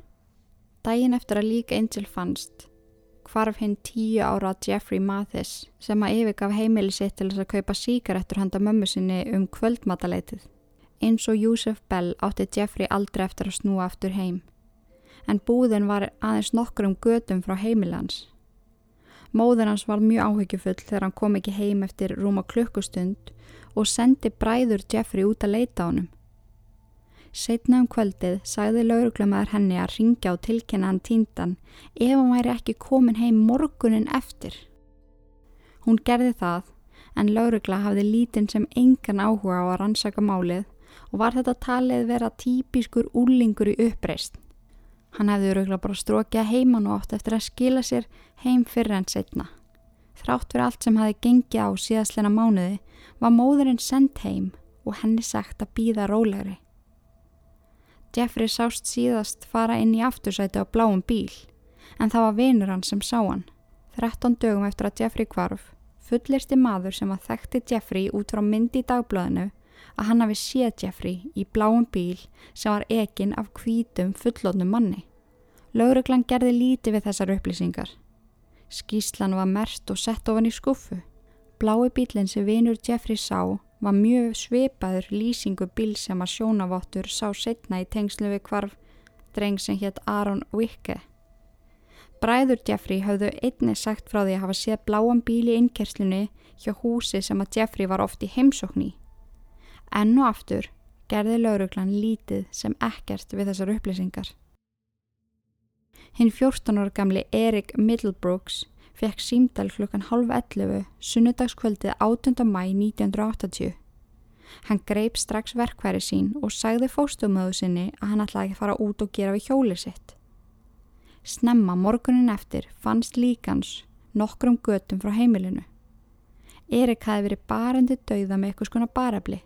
Dægin 0.87 1.15
eftir 1.17 1.41
að 1.41 1.49
lík 1.51 1.73
Angel 1.75 2.05
fannst, 2.07 2.67
hvarf 3.27 3.59
hinn 3.59 3.75
tíu 3.83 4.23
ára 4.23 4.53
Jeffrey 4.63 5.01
Mathis 5.03 5.65
sem 5.83 6.03
að 6.03 6.21
yfirgaf 6.21 6.53
heimili 6.55 6.93
sitt 6.95 7.17
til 7.19 7.27
þess 7.27 7.43
að 7.43 7.51
kaupa 7.57 7.75
síkarettur 7.75 8.39
handa 8.39 8.61
mömmu 8.63 8.87
sinni 8.87 9.25
um 9.35 9.49
kvöldmataleitið. 9.51 10.45
Eins 11.03 11.27
og 11.27 11.35
Júsef 11.35 11.81
Bell 11.91 12.15
átti 12.23 12.47
Jeffrey 12.55 12.87
aldrei 12.89 13.25
eftir 13.27 13.51
að 13.51 13.59
snúa 13.59 13.85
aftur 13.85 14.15
heim, 14.15 14.41
en 15.27 15.43
búðin 15.43 15.91
var 15.91 16.07
aðeins 16.23 16.53
nokkur 16.55 16.87
um 16.87 16.95
gödum 17.03 17.43
frá 17.43 17.57
heimilans. 17.59 18.29
Móður 19.35 19.67
hans 19.67 19.83
var 19.89 19.99
mjög 19.99 20.23
áhyggjufull 20.31 20.79
þegar 20.79 21.03
hann 21.03 21.19
kom 21.19 21.35
ekki 21.35 21.51
heim 21.51 21.83
eftir 21.83 22.15
rúma 22.15 22.45
klukkustund 22.47 23.33
og 23.77 23.87
sendi 23.89 24.31
bræður 24.33 24.83
Jeffrey 24.91 25.25
út 25.27 25.45
að 25.45 25.53
leita 25.55 25.89
honum. 25.89 26.07
Setna 27.37 27.83
um 27.83 27.89
kvöldið 27.91 28.39
sagði 28.49 28.85
lauruglumæður 28.87 29.51
henni 29.53 29.77
að 29.77 29.91
ringja 29.97 30.31
og 30.33 30.41
tilkynna 30.47 30.89
hann 30.89 31.03
tíndan 31.05 31.53
ef 31.93 32.15
hann 32.15 32.31
væri 32.33 32.53
ekki 32.55 32.73
komin 32.81 33.19
heim 33.19 33.37
morgunin 33.49 34.07
eftir. 34.19 34.55
Hún 35.85 35.99
gerði 36.07 36.33
það 36.39 36.73
en 37.17 37.29
laurugla 37.35 37.83
hafði 37.83 38.07
lítinn 38.07 38.49
sem 38.49 38.65
engan 38.75 39.21
áhuga 39.21 39.61
á 39.61 39.65
að 39.67 39.77
rannsaka 39.83 40.23
málið 40.23 40.65
og 41.11 41.21
var 41.21 41.37
þetta 41.37 41.53
talið 41.67 42.09
vera 42.09 42.31
típiskur 42.41 43.11
úrlingur 43.13 43.69
í 43.73 43.77
uppreist. 43.85 44.39
Hann 45.17 45.29
hefði 45.29 45.53
öruglega 45.53 45.83
bara 45.83 46.01
strókjað 46.01 46.49
heimann 46.51 46.89
og 46.89 47.01
átt 47.01 47.15
eftir 47.17 47.37
að 47.37 47.45
skila 47.47 47.85
sér 47.85 48.09
heim 48.43 48.65
fyrir 48.65 48.97
enn 48.97 49.07
setna. 49.09 49.47
Þrátt 50.17 50.51
fyrir 50.51 50.65
allt 50.65 50.83
sem 50.83 50.97
hafi 50.97 51.15
gengið 51.21 51.61
á 51.61 51.69
síðastleina 51.77 52.33
mánuði 52.33 52.79
var 53.19 53.33
móðurinn 53.33 53.81
sendt 53.81 54.23
heim 54.23 54.51
og 54.85 55.01
henni 55.01 55.23
sagt 55.25 55.61
að 55.61 55.73
býða 55.77 56.07
rólegri. 56.11 56.57
Jeffrey 58.15 58.49
sást 58.49 58.87
síðast 58.89 59.45
fara 59.45 59.77
inn 59.77 59.93
í 59.93 60.01
aftursæti 60.01 60.61
á 60.61 60.65
bláum 60.65 61.03
bíl 61.05 61.33
en 61.99 62.09
það 62.09 62.23
var 62.27 62.37
vinur 62.37 62.71
hann 62.71 62.83
sem 62.83 63.01
sá 63.01 63.19
hann. 63.19 63.45
13 63.97 64.37
dögum 64.41 64.65
eftir 64.67 64.89
að 64.89 65.01
Jeffrey 65.01 65.25
kvarf 65.25 65.73
fullirsti 66.07 66.55
maður 66.55 66.95
sem 66.95 67.11
var 67.11 67.21
þekkti 67.23 67.61
Jeffrey 67.71 68.09
út 68.15 68.31
frá 68.31 68.41
myndi 68.43 68.81
í 68.81 68.87
dagblöðinu 68.87 69.49
að 69.97 70.09
hann 70.09 70.23
hafi 70.23 70.37
séð 70.39 70.83
Jeffrey 70.83 71.31
í 71.35 71.45
bláum 71.53 71.85
bíl 71.91 72.19
sem 72.53 72.71
var 72.71 72.85
ekinn 72.89 73.35
af 73.39 73.51
hvítum 73.59 74.13
fullotnum 74.17 74.71
manni. 74.71 75.03
Lauruglan 75.77 76.25
gerði 76.27 76.53
líti 76.55 76.93
við 76.95 77.09
þessar 77.09 77.33
upplýsingar. 77.35 77.89
Skíslan 78.69 79.35
var 79.37 79.47
mert 79.49 79.91
og 79.91 79.99
sett 79.99 80.29
ofan 80.29 80.47
í 80.47 80.53
skuffu. 80.53 80.99
Blái 81.59 81.89
bílinn 81.89 82.27
sem 82.29 82.45
vinur 82.45 82.77
Jeffrey 82.87 83.17
sá 83.17 83.57
var 83.81 83.93
mjög 83.93 84.35
sveipaður 84.37 85.07
lýsingu 85.09 85.65
bíl 85.73 85.95
sem 85.97 86.21
að 86.21 86.33
sjónavottur 86.35 87.09
sá 87.09 87.31
setna 87.33 87.81
í 87.81 87.87
tengslu 87.89 88.29
við 88.29 88.43
hvarf 88.49 88.75
dreng 89.33 89.57
sem 89.61 89.77
hétt 89.81 89.97
Aaron 90.05 90.43
Wicke. 90.53 90.99
Bræður 92.21 92.61
Jeffrey 92.65 93.01
hafðu 93.05 93.31
einni 93.41 93.75
sagt 93.77 94.09
frá 94.09 94.23
því 94.23 94.37
að 94.37 94.43
hafa 94.45 94.57
séð 94.61 94.85
bláan 94.89 95.21
bíl 95.25 95.49
í 95.49 95.57
innkerslunni 95.57 96.23
hjá 96.61 96.73
húsi 96.81 97.21
sem 97.25 97.41
að 97.41 97.59
Jeffrey 97.59 97.89
var 97.89 98.05
oft 98.05 98.21
í 98.25 98.31
heimsókn 98.33 98.89
í. 98.89 98.91
Enn 99.93 100.17
og 100.17 100.29
aftur 100.29 100.69
gerði 101.09 101.41
lauruglan 101.41 101.93
lítið 101.93 102.47
sem 102.51 102.77
ekkert 102.83 103.33
við 103.33 103.51
þessar 103.51 103.73
upplýsingar. 103.77 104.33
Hinn 106.17 106.33
14 106.33 106.81
ára 106.81 106.93
gamli 106.93 107.25
Erik 107.31 107.73
Middlebrooks 107.77 108.65
fekk 108.97 109.21
símdal 109.21 109.69
klukkan 109.69 110.05
halv 110.09 110.31
11 110.33 110.85
sunnudagskvöldið 110.99 111.93
8. 112.01 112.45
mæ 112.45 112.63
1980. 112.73 113.75
Hann 114.67 114.79
greip 114.89 115.17
strax 115.17 115.53
verkværi 115.55 116.01
sín 116.01 116.31
og 116.41 116.53
sagði 116.55 116.89
fóstumöðu 116.89 117.53
sinni 117.53 117.87
að 118.01 118.13
hann 118.13 118.23
ætlaði 118.25 118.55
að 118.55 118.61
fara 118.61 118.77
út 118.81 119.01
og 119.03 119.11
gera 119.13 119.35
við 119.35 119.49
hjólið 119.49 119.81
sitt. 119.83 120.15
Snemma 121.23 121.75
morgunin 121.75 122.31
eftir 122.33 122.69
fannst 122.81 123.19
líkans 123.19 123.83
nokkrum 124.17 124.57
götum 124.63 125.01
frá 125.03 125.11
heimilinu. 125.13 125.65
Erik 126.67 127.05
hafi 127.05 127.27
verið 127.27 127.45
barandi 127.47 127.97
dauða 128.09 128.37
með 128.37 128.49
eitthvað 128.49 128.71
skona 128.71 128.87
barabli. 128.99 129.41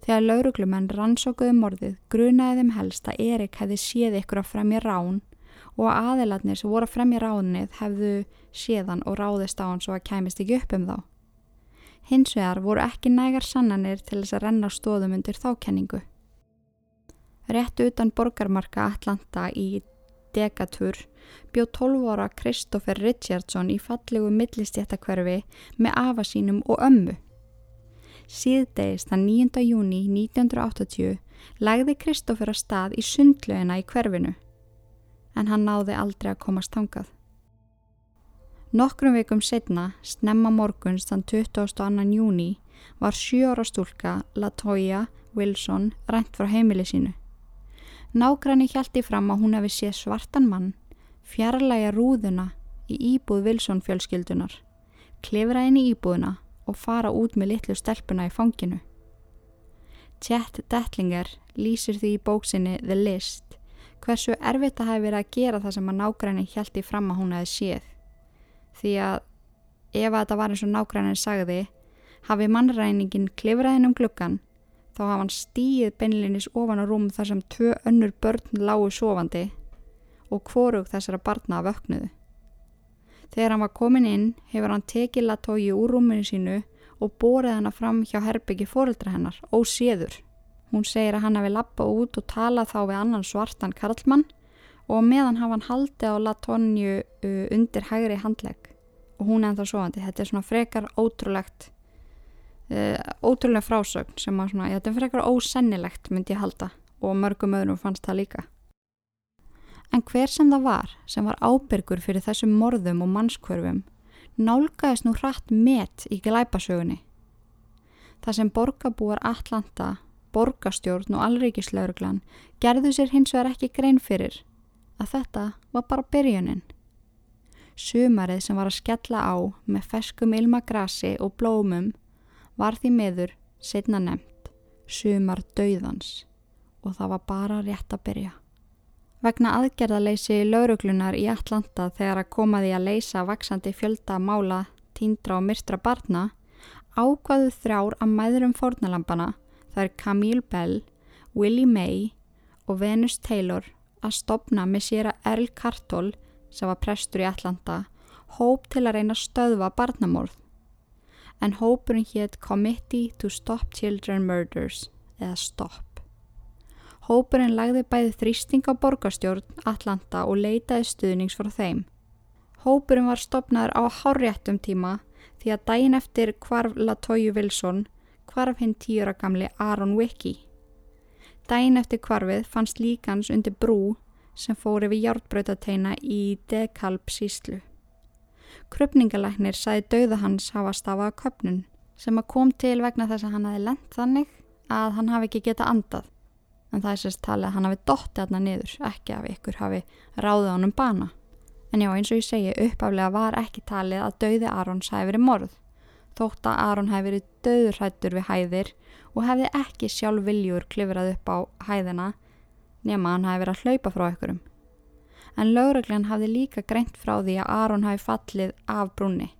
Þegar 0.00 0.24
lauruglumenn 0.24 0.88
rannsókuðu 0.96 1.54
morðið 1.58 1.98
grunaði 2.10 2.62
þeim 2.62 2.70
helst 2.78 3.10
að 3.10 3.20
Erik 3.20 3.58
hefði 3.60 3.76
séð 3.82 4.16
ykkur 4.22 4.40
að 4.40 4.48
fremja 4.54 4.80
rán 4.80 5.20
og 5.80 5.88
að 5.88 6.10
aðeladnir 6.12 6.58
sem 6.60 6.70
voru 6.70 6.86
að 6.86 6.94
fremja 6.94 7.22
ránið 7.22 7.78
hefðu 7.80 8.12
séðan 8.52 9.04
og 9.08 9.16
ráðist 9.20 9.62
á 9.62 9.64
hann 9.64 9.80
svo 9.80 9.96
að 9.96 10.06
kæmist 10.10 10.42
ekki 10.42 10.58
upp 10.60 10.74
um 10.76 10.86
þá. 10.90 10.96
Hins 12.10 12.34
vegar 12.36 12.60
voru 12.64 12.82
ekki 12.84 13.12
nægar 13.14 13.46
sannanir 13.46 14.02
til 14.02 14.20
þess 14.20 14.36
að 14.36 14.44
renna 14.44 14.70
stóðum 14.72 15.14
undir 15.16 15.38
þákenningu. 15.38 16.02
Rétt 17.50 17.80
utan 17.82 18.12
borgarmarka 18.14 18.90
Atlanta 18.92 19.48
í 19.50 19.82
Degatur 20.34 20.98
bjó 21.54 21.64
12 21.66 22.10
ára 22.12 22.28
Kristoffer 22.28 23.00
Richardson 23.02 23.70
í 23.70 23.78
fallegu 23.82 24.30
millistjættakverfi 24.34 25.40
með 25.78 25.96
afa 25.98 26.26
sínum 26.26 26.60
og 26.66 26.82
ömmu. 26.86 27.16
Síðdeist 28.30 29.10
þann 29.10 29.26
9. 29.26 29.64
júni 29.66 30.04
1980 30.06 31.18
lagði 31.58 31.96
Kristófur 31.98 32.52
að 32.52 32.60
stað 32.60 32.94
í 33.00 33.02
sundlöginna 33.02 33.80
í 33.80 33.86
hverfinu, 33.86 34.36
en 35.36 35.48
hann 35.48 35.64
náði 35.66 35.96
aldrei 35.96 36.32
að 36.32 36.42
komast 36.44 36.72
tangað. 36.74 37.08
Nokkrum 38.72 39.16
vikum 39.18 39.40
setna, 39.42 39.92
snemma 40.02 40.50
morguns 40.54 41.08
þann 41.08 41.24
22. 41.26 42.04
júni, 42.14 42.60
var 43.00 43.16
sjóra 43.16 43.64
stúlka 43.64 44.22
Latoya 44.34 45.08
Wilson 45.34 45.92
rænt 46.06 46.36
frá 46.36 46.46
heimili 46.46 46.84
sínu. 46.84 47.12
Nágranni 48.12 48.66
hjælti 48.70 49.02
fram 49.02 49.30
að 49.30 49.42
hún 49.42 49.56
hefði 49.58 49.72
séð 49.74 49.96
svartan 49.98 50.48
mann, 50.50 50.72
fjarlæga 51.22 51.92
rúðuna 51.94 52.50
í 52.90 52.98
íbúð 53.14 53.44
Wilson 53.46 53.82
fjölskyldunar, 53.82 54.54
klifra 55.22 55.66
inn 55.66 55.78
í 55.78 55.88
íbúðuna 55.92 56.36
og 56.66 56.78
fara 56.78 57.10
út 57.10 57.36
með 57.38 57.54
litlu 57.54 57.78
stelpuna 57.78 58.26
í 58.26 58.34
fanginu. 58.34 58.80
Chet 60.20 60.60
Dettlinger 60.70 61.30
lýsir 61.56 61.98
því 61.98 62.16
í 62.16 62.22
bóksinni 62.22 62.78
The 62.82 62.98
List 62.98 63.56
hversu 64.04 64.36
erfitt 64.40 64.78
það 64.78 64.92
hefði 64.92 65.04
verið 65.06 65.18
að 65.20 65.32
gera 65.36 65.60
það 65.60 65.76
sem 65.76 65.90
að 65.90 65.98
nágrænin 66.00 66.50
hjælti 66.54 66.82
fram 66.84 67.10
að 67.10 67.20
hún 67.20 67.34
hefði 67.36 67.50
séð. 67.54 67.88
Því 68.80 68.94
að 69.06 69.18
ef 69.90 70.12
að 70.12 70.18
þetta 70.20 70.38
var 70.40 70.54
eins 70.54 70.64
og 70.64 70.72
nágrænin 70.74 71.18
sagði 71.18 71.58
hafi 72.28 72.48
mannræningin 72.48 73.28
klifraðin 73.36 73.88
um 73.88 73.96
gluggan 73.96 74.38
þá 74.94 75.02
hafa 75.04 75.18
hann 75.22 75.32
stíð 75.32 75.92
beinlinis 75.98 76.48
ofan 76.54 76.82
á 76.82 76.84
rúm 76.84 77.08
þar 77.14 77.30
sem 77.30 77.42
tvö 77.52 77.74
önnur 77.88 78.12
börn 78.22 78.60
lágu 78.60 78.90
sofandi 78.92 79.46
og 80.30 80.42
hvorug 80.46 80.88
þessara 80.90 81.18
barna 81.18 81.62
vöknuðu. 81.66 82.10
Þegar 83.30 83.54
hann 83.54 83.62
var 83.64 83.74
komin 83.74 84.06
inn 84.06 84.26
hefur 84.52 84.74
hann 84.74 84.86
tekið 84.86 85.26
Latói 85.28 85.70
úr 85.72 85.94
rúminu 85.94 86.26
sínu 86.26 86.60
og 87.00 87.14
borið 87.22 87.56
hana 87.56 87.70
fram 87.72 88.02
hjá 88.04 88.20
herbyggi 88.22 88.66
fóreldra 88.68 89.14
hennar, 89.14 89.36
óséður. 89.52 90.20
Hún 90.70 90.84
segir 90.86 91.16
að 91.18 91.24
hann 91.24 91.38
hefði 91.38 91.54
lappað 91.54 91.96
út 92.02 92.18
og 92.20 92.26
talað 92.30 92.70
þá 92.70 92.78
við 92.90 92.98
annan 93.00 93.26
svartan 93.26 93.74
Karlmann 93.74 94.24
og 94.90 95.02
meðan 95.06 95.40
hafa 95.40 95.56
hann 95.56 95.66
haldið 95.66 96.14
á 96.14 96.16
Latóniu 96.26 96.94
uh, 97.00 97.46
undir 97.54 97.88
hægri 97.90 98.20
handlegg 98.22 98.70
og 99.20 99.26
hún 99.28 99.44
er 99.44 99.52
ennþá 99.52 99.66
svoandi. 99.66 100.04
Þetta 100.04 100.22
er 100.22 100.30
svona 100.30 100.46
frekar 100.46 100.86
ótrúlegt, 100.98 101.68
uh, 102.70 102.96
ótrúlega 103.26 103.66
frásögn 103.66 104.16
sem 104.18 104.38
að 104.40 104.54
svona, 104.54 104.70
þetta 104.76 104.92
er 104.92 104.98
frekar 105.00 105.26
ósennilegt 105.26 106.10
myndi 106.14 106.36
ég 106.36 106.42
halda 106.42 106.70
og 107.00 107.18
mörgum 107.18 107.58
öðrum 107.58 107.80
fannst 107.80 108.06
það 108.06 108.22
líka. 108.22 108.46
En 109.90 110.06
hver 110.06 110.30
sem 110.30 110.50
það 110.52 110.66
var 110.68 110.96
sem 111.10 111.26
var 111.26 111.38
ábyrgur 111.42 112.02
fyrir 112.02 112.22
þessum 112.22 112.54
morðum 112.54 113.02
og 113.02 113.10
mannskvörfum 113.10 113.82
nálgæðist 114.40 115.04
nú 115.04 115.16
hratt 115.18 115.50
met 115.50 116.06
í 116.14 116.20
glæpasögunni 116.22 117.00
Það 118.20 118.36
sem 118.36 118.50
borgarbúar 118.52 119.20
Atlanta, 119.24 119.94
borgastjórn 120.34 121.16
og 121.16 121.24
allríkislauruglan 121.26 122.20
gerðu 122.62 122.92
sér 122.96 123.12
hins 123.14 123.34
vegar 123.34 123.52
ekki 123.52 123.70
grein 123.76 124.00
fyrir 124.02 124.42
að 125.00 125.14
þetta 125.14 125.44
var 125.72 125.86
bara 125.88 126.08
byrjunin. 126.12 126.62
Sumarið 127.80 128.42
sem 128.44 128.58
var 128.58 128.68
að 128.68 128.76
skella 128.76 129.22
á 129.24 129.36
með 129.64 129.86
feskum 129.92 130.34
ilmagrasi 130.36 131.14
og 131.20 131.36
blómum 131.40 131.92
var 132.60 132.76
því 132.76 132.90
meður 132.96 133.36
setna 133.60 134.00
nefnt 134.02 134.50
sumar 134.90 135.40
dauðans 135.56 136.26
og 136.82 136.96
það 136.96 137.12
var 137.14 137.24
bara 137.28 137.62
rétt 137.64 137.94
að 137.94 138.04
byrja. 138.08 138.32
Vegna 139.20 139.52
aðgerðaleysi 139.58 140.38
lauruglunar 140.48 141.16
í 141.16 141.26
Atlanta 141.28 141.90
þegar 141.92 142.22
að 142.22 142.30
komaði 142.32 142.70
að 142.72 142.86
leysa 142.88 143.24
vaksandi 143.28 143.72
fjölda 143.76 144.16
mála, 144.16 144.62
tíndra 144.96 145.36
og 145.36 145.44
myrstra 145.44 145.76
barna, 145.76 146.30
ákvaðu 146.96 147.50
þrjár 147.60 147.98
að 148.00 148.14
mæðurum 148.16 148.54
fórnalampana, 148.56 149.34
það 149.74 149.84
er 149.84 149.92
Camille 150.02 150.46
Bell, 150.50 150.80
Willie 151.34 151.66
May 151.66 152.10
og 152.66 152.80
Venus 152.80 153.18
Taylor 153.18 153.66
að 154.04 154.16
stopna 154.16 154.66
með 154.66 154.86
sér 154.86 155.10
að 155.10 155.30
Earl 155.32 155.48
Cartol, 155.56 156.12
sem 156.50 156.68
var 156.70 156.80
prestur 156.82 157.22
í 157.22 157.28
Atlanta, 157.28 157.84
hóp 158.38 158.66
til 158.72 158.86
að 158.86 158.96
reyna 158.96 159.14
að 159.14 159.24
stöðva 159.24 159.70
barnamorð. 159.76 160.34
En 161.40 161.56
hópurinn 161.60 162.08
hétt 162.08 162.40
Committee 162.40 163.12
to 163.18 163.30
Stop 163.32 163.74
Children 163.76 164.26
Murders, 164.28 164.88
eða 165.20 165.36
STOP. 165.36 166.02
Hópurinn 167.08 167.56
lagði 167.56 167.84
bæði 167.90 168.10
þrýsting 168.20 168.66
á 168.70 168.72
borgarstjórn 168.78 169.64
Atlanta 169.66 170.26
og 170.28 170.42
leitaði 170.44 170.86
stuðnings 170.86 171.36
frá 171.38 171.48
þeim. 171.50 171.84
Hópurinn 172.64 173.08
var 173.08 173.18
stopnaður 173.18 173.72
á 173.74 173.82
háréttum 173.88 174.60
tíma 174.60 174.98
því 175.40 175.54
að 175.54 175.64
daginn 175.70 175.96
eftir 175.96 176.34
kvarf 176.36 176.76
Latoyu 176.76 177.32
Wilson 177.34 177.86
kvarf 178.30 178.60
hinn 178.62 178.76
tíura 178.78 179.14
gamli 179.18 179.48
Aaron 179.58 179.96
Wicki. 179.98 180.36
Daginn 181.50 181.80
eftir 181.80 181.98
kvarfið 182.04 182.46
fannst 182.46 182.78
líkans 182.78 183.30
undir 183.34 183.56
brú 183.58 183.96
sem 184.38 184.56
fór 184.56 184.86
yfir 184.86 185.02
hjártbrautateina 185.02 185.96
í 186.00 186.38
Dekalb 186.50 187.10
síslu. 187.10 187.58
Krupningalæknir 188.70 189.58
saði 189.58 189.84
dauða 189.90 190.20
hans 190.22 190.52
hafa 190.54 190.72
stafað 190.76 191.16
köpnun 191.24 191.60
sem 192.00 192.18
að 192.18 192.30
kom 192.32 192.52
til 192.52 192.78
vegna 192.82 193.08
þess 193.10 193.26
að 193.26 193.36
hann 193.36 193.50
hafi 193.50 193.66
lent 193.66 193.98
þannig 193.98 194.32
að 194.70 194.96
hann 194.96 195.12
hafi 195.12 195.30
ekki 195.30 195.44
getað 195.50 195.72
andað 195.74 196.10
en 196.70 196.82
það 196.82 196.92
er 196.92 197.00
sérst 197.02 197.22
talið 197.26 197.48
að 197.48 197.54
hann 197.56 197.66
hafi 197.68 197.80
dotti 197.90 198.22
aðna 198.22 198.40
niður, 198.44 198.74
ekki 198.90 199.14
að 199.16 199.30
ykkur 199.34 199.58
hafi 199.60 199.80
ráðið 200.22 200.52
honum 200.54 200.74
bana. 200.76 201.08
En 201.70 201.82
já, 201.84 201.90
eins 201.94 202.10
og 202.10 202.18
ég 202.18 202.26
segi, 202.26 202.54
uppaflega 202.66 203.10
var 203.14 203.38
ekki 203.38 203.62
talið 203.66 204.04
að 204.04 204.16
dauði 204.22 204.50
Arons 204.50 204.90
hafi 204.94 205.10
verið 205.10 205.24
morð, 205.26 205.56
þótt 206.18 206.46
að 206.50 206.60
Aron 206.64 206.90
hafi 206.90 207.06
verið 207.08 207.26
dauðurrættur 207.46 208.16
við 208.18 208.26
hæðir 208.28 208.72
og 209.14 209.26
hefði 209.26 209.50
ekki 209.60 209.90
sjálf 209.90 210.26
viljur 210.26 210.66
klifrað 210.72 211.14
upp 211.14 211.32
á 211.32 211.38
hæðina 211.70 212.12
nema 212.86 213.14
hann 213.14 213.26
hafi 213.28 213.42
verið 213.44 213.56
að 213.56 213.64
hlaupa 213.64 213.92
frá 213.94 214.06
ykkurum. 214.12 214.40
En 215.36 215.52
lögreglan 215.54 216.08
hafi 216.10 216.28
líka 216.28 216.62
greint 216.66 216.96
frá 216.98 217.20
því 217.22 217.36
að 217.40 217.50
Aron 217.56 217.86
hafi 217.86 218.02
fallið 218.04 218.54
af 218.66 218.94
brunni, 218.98 219.30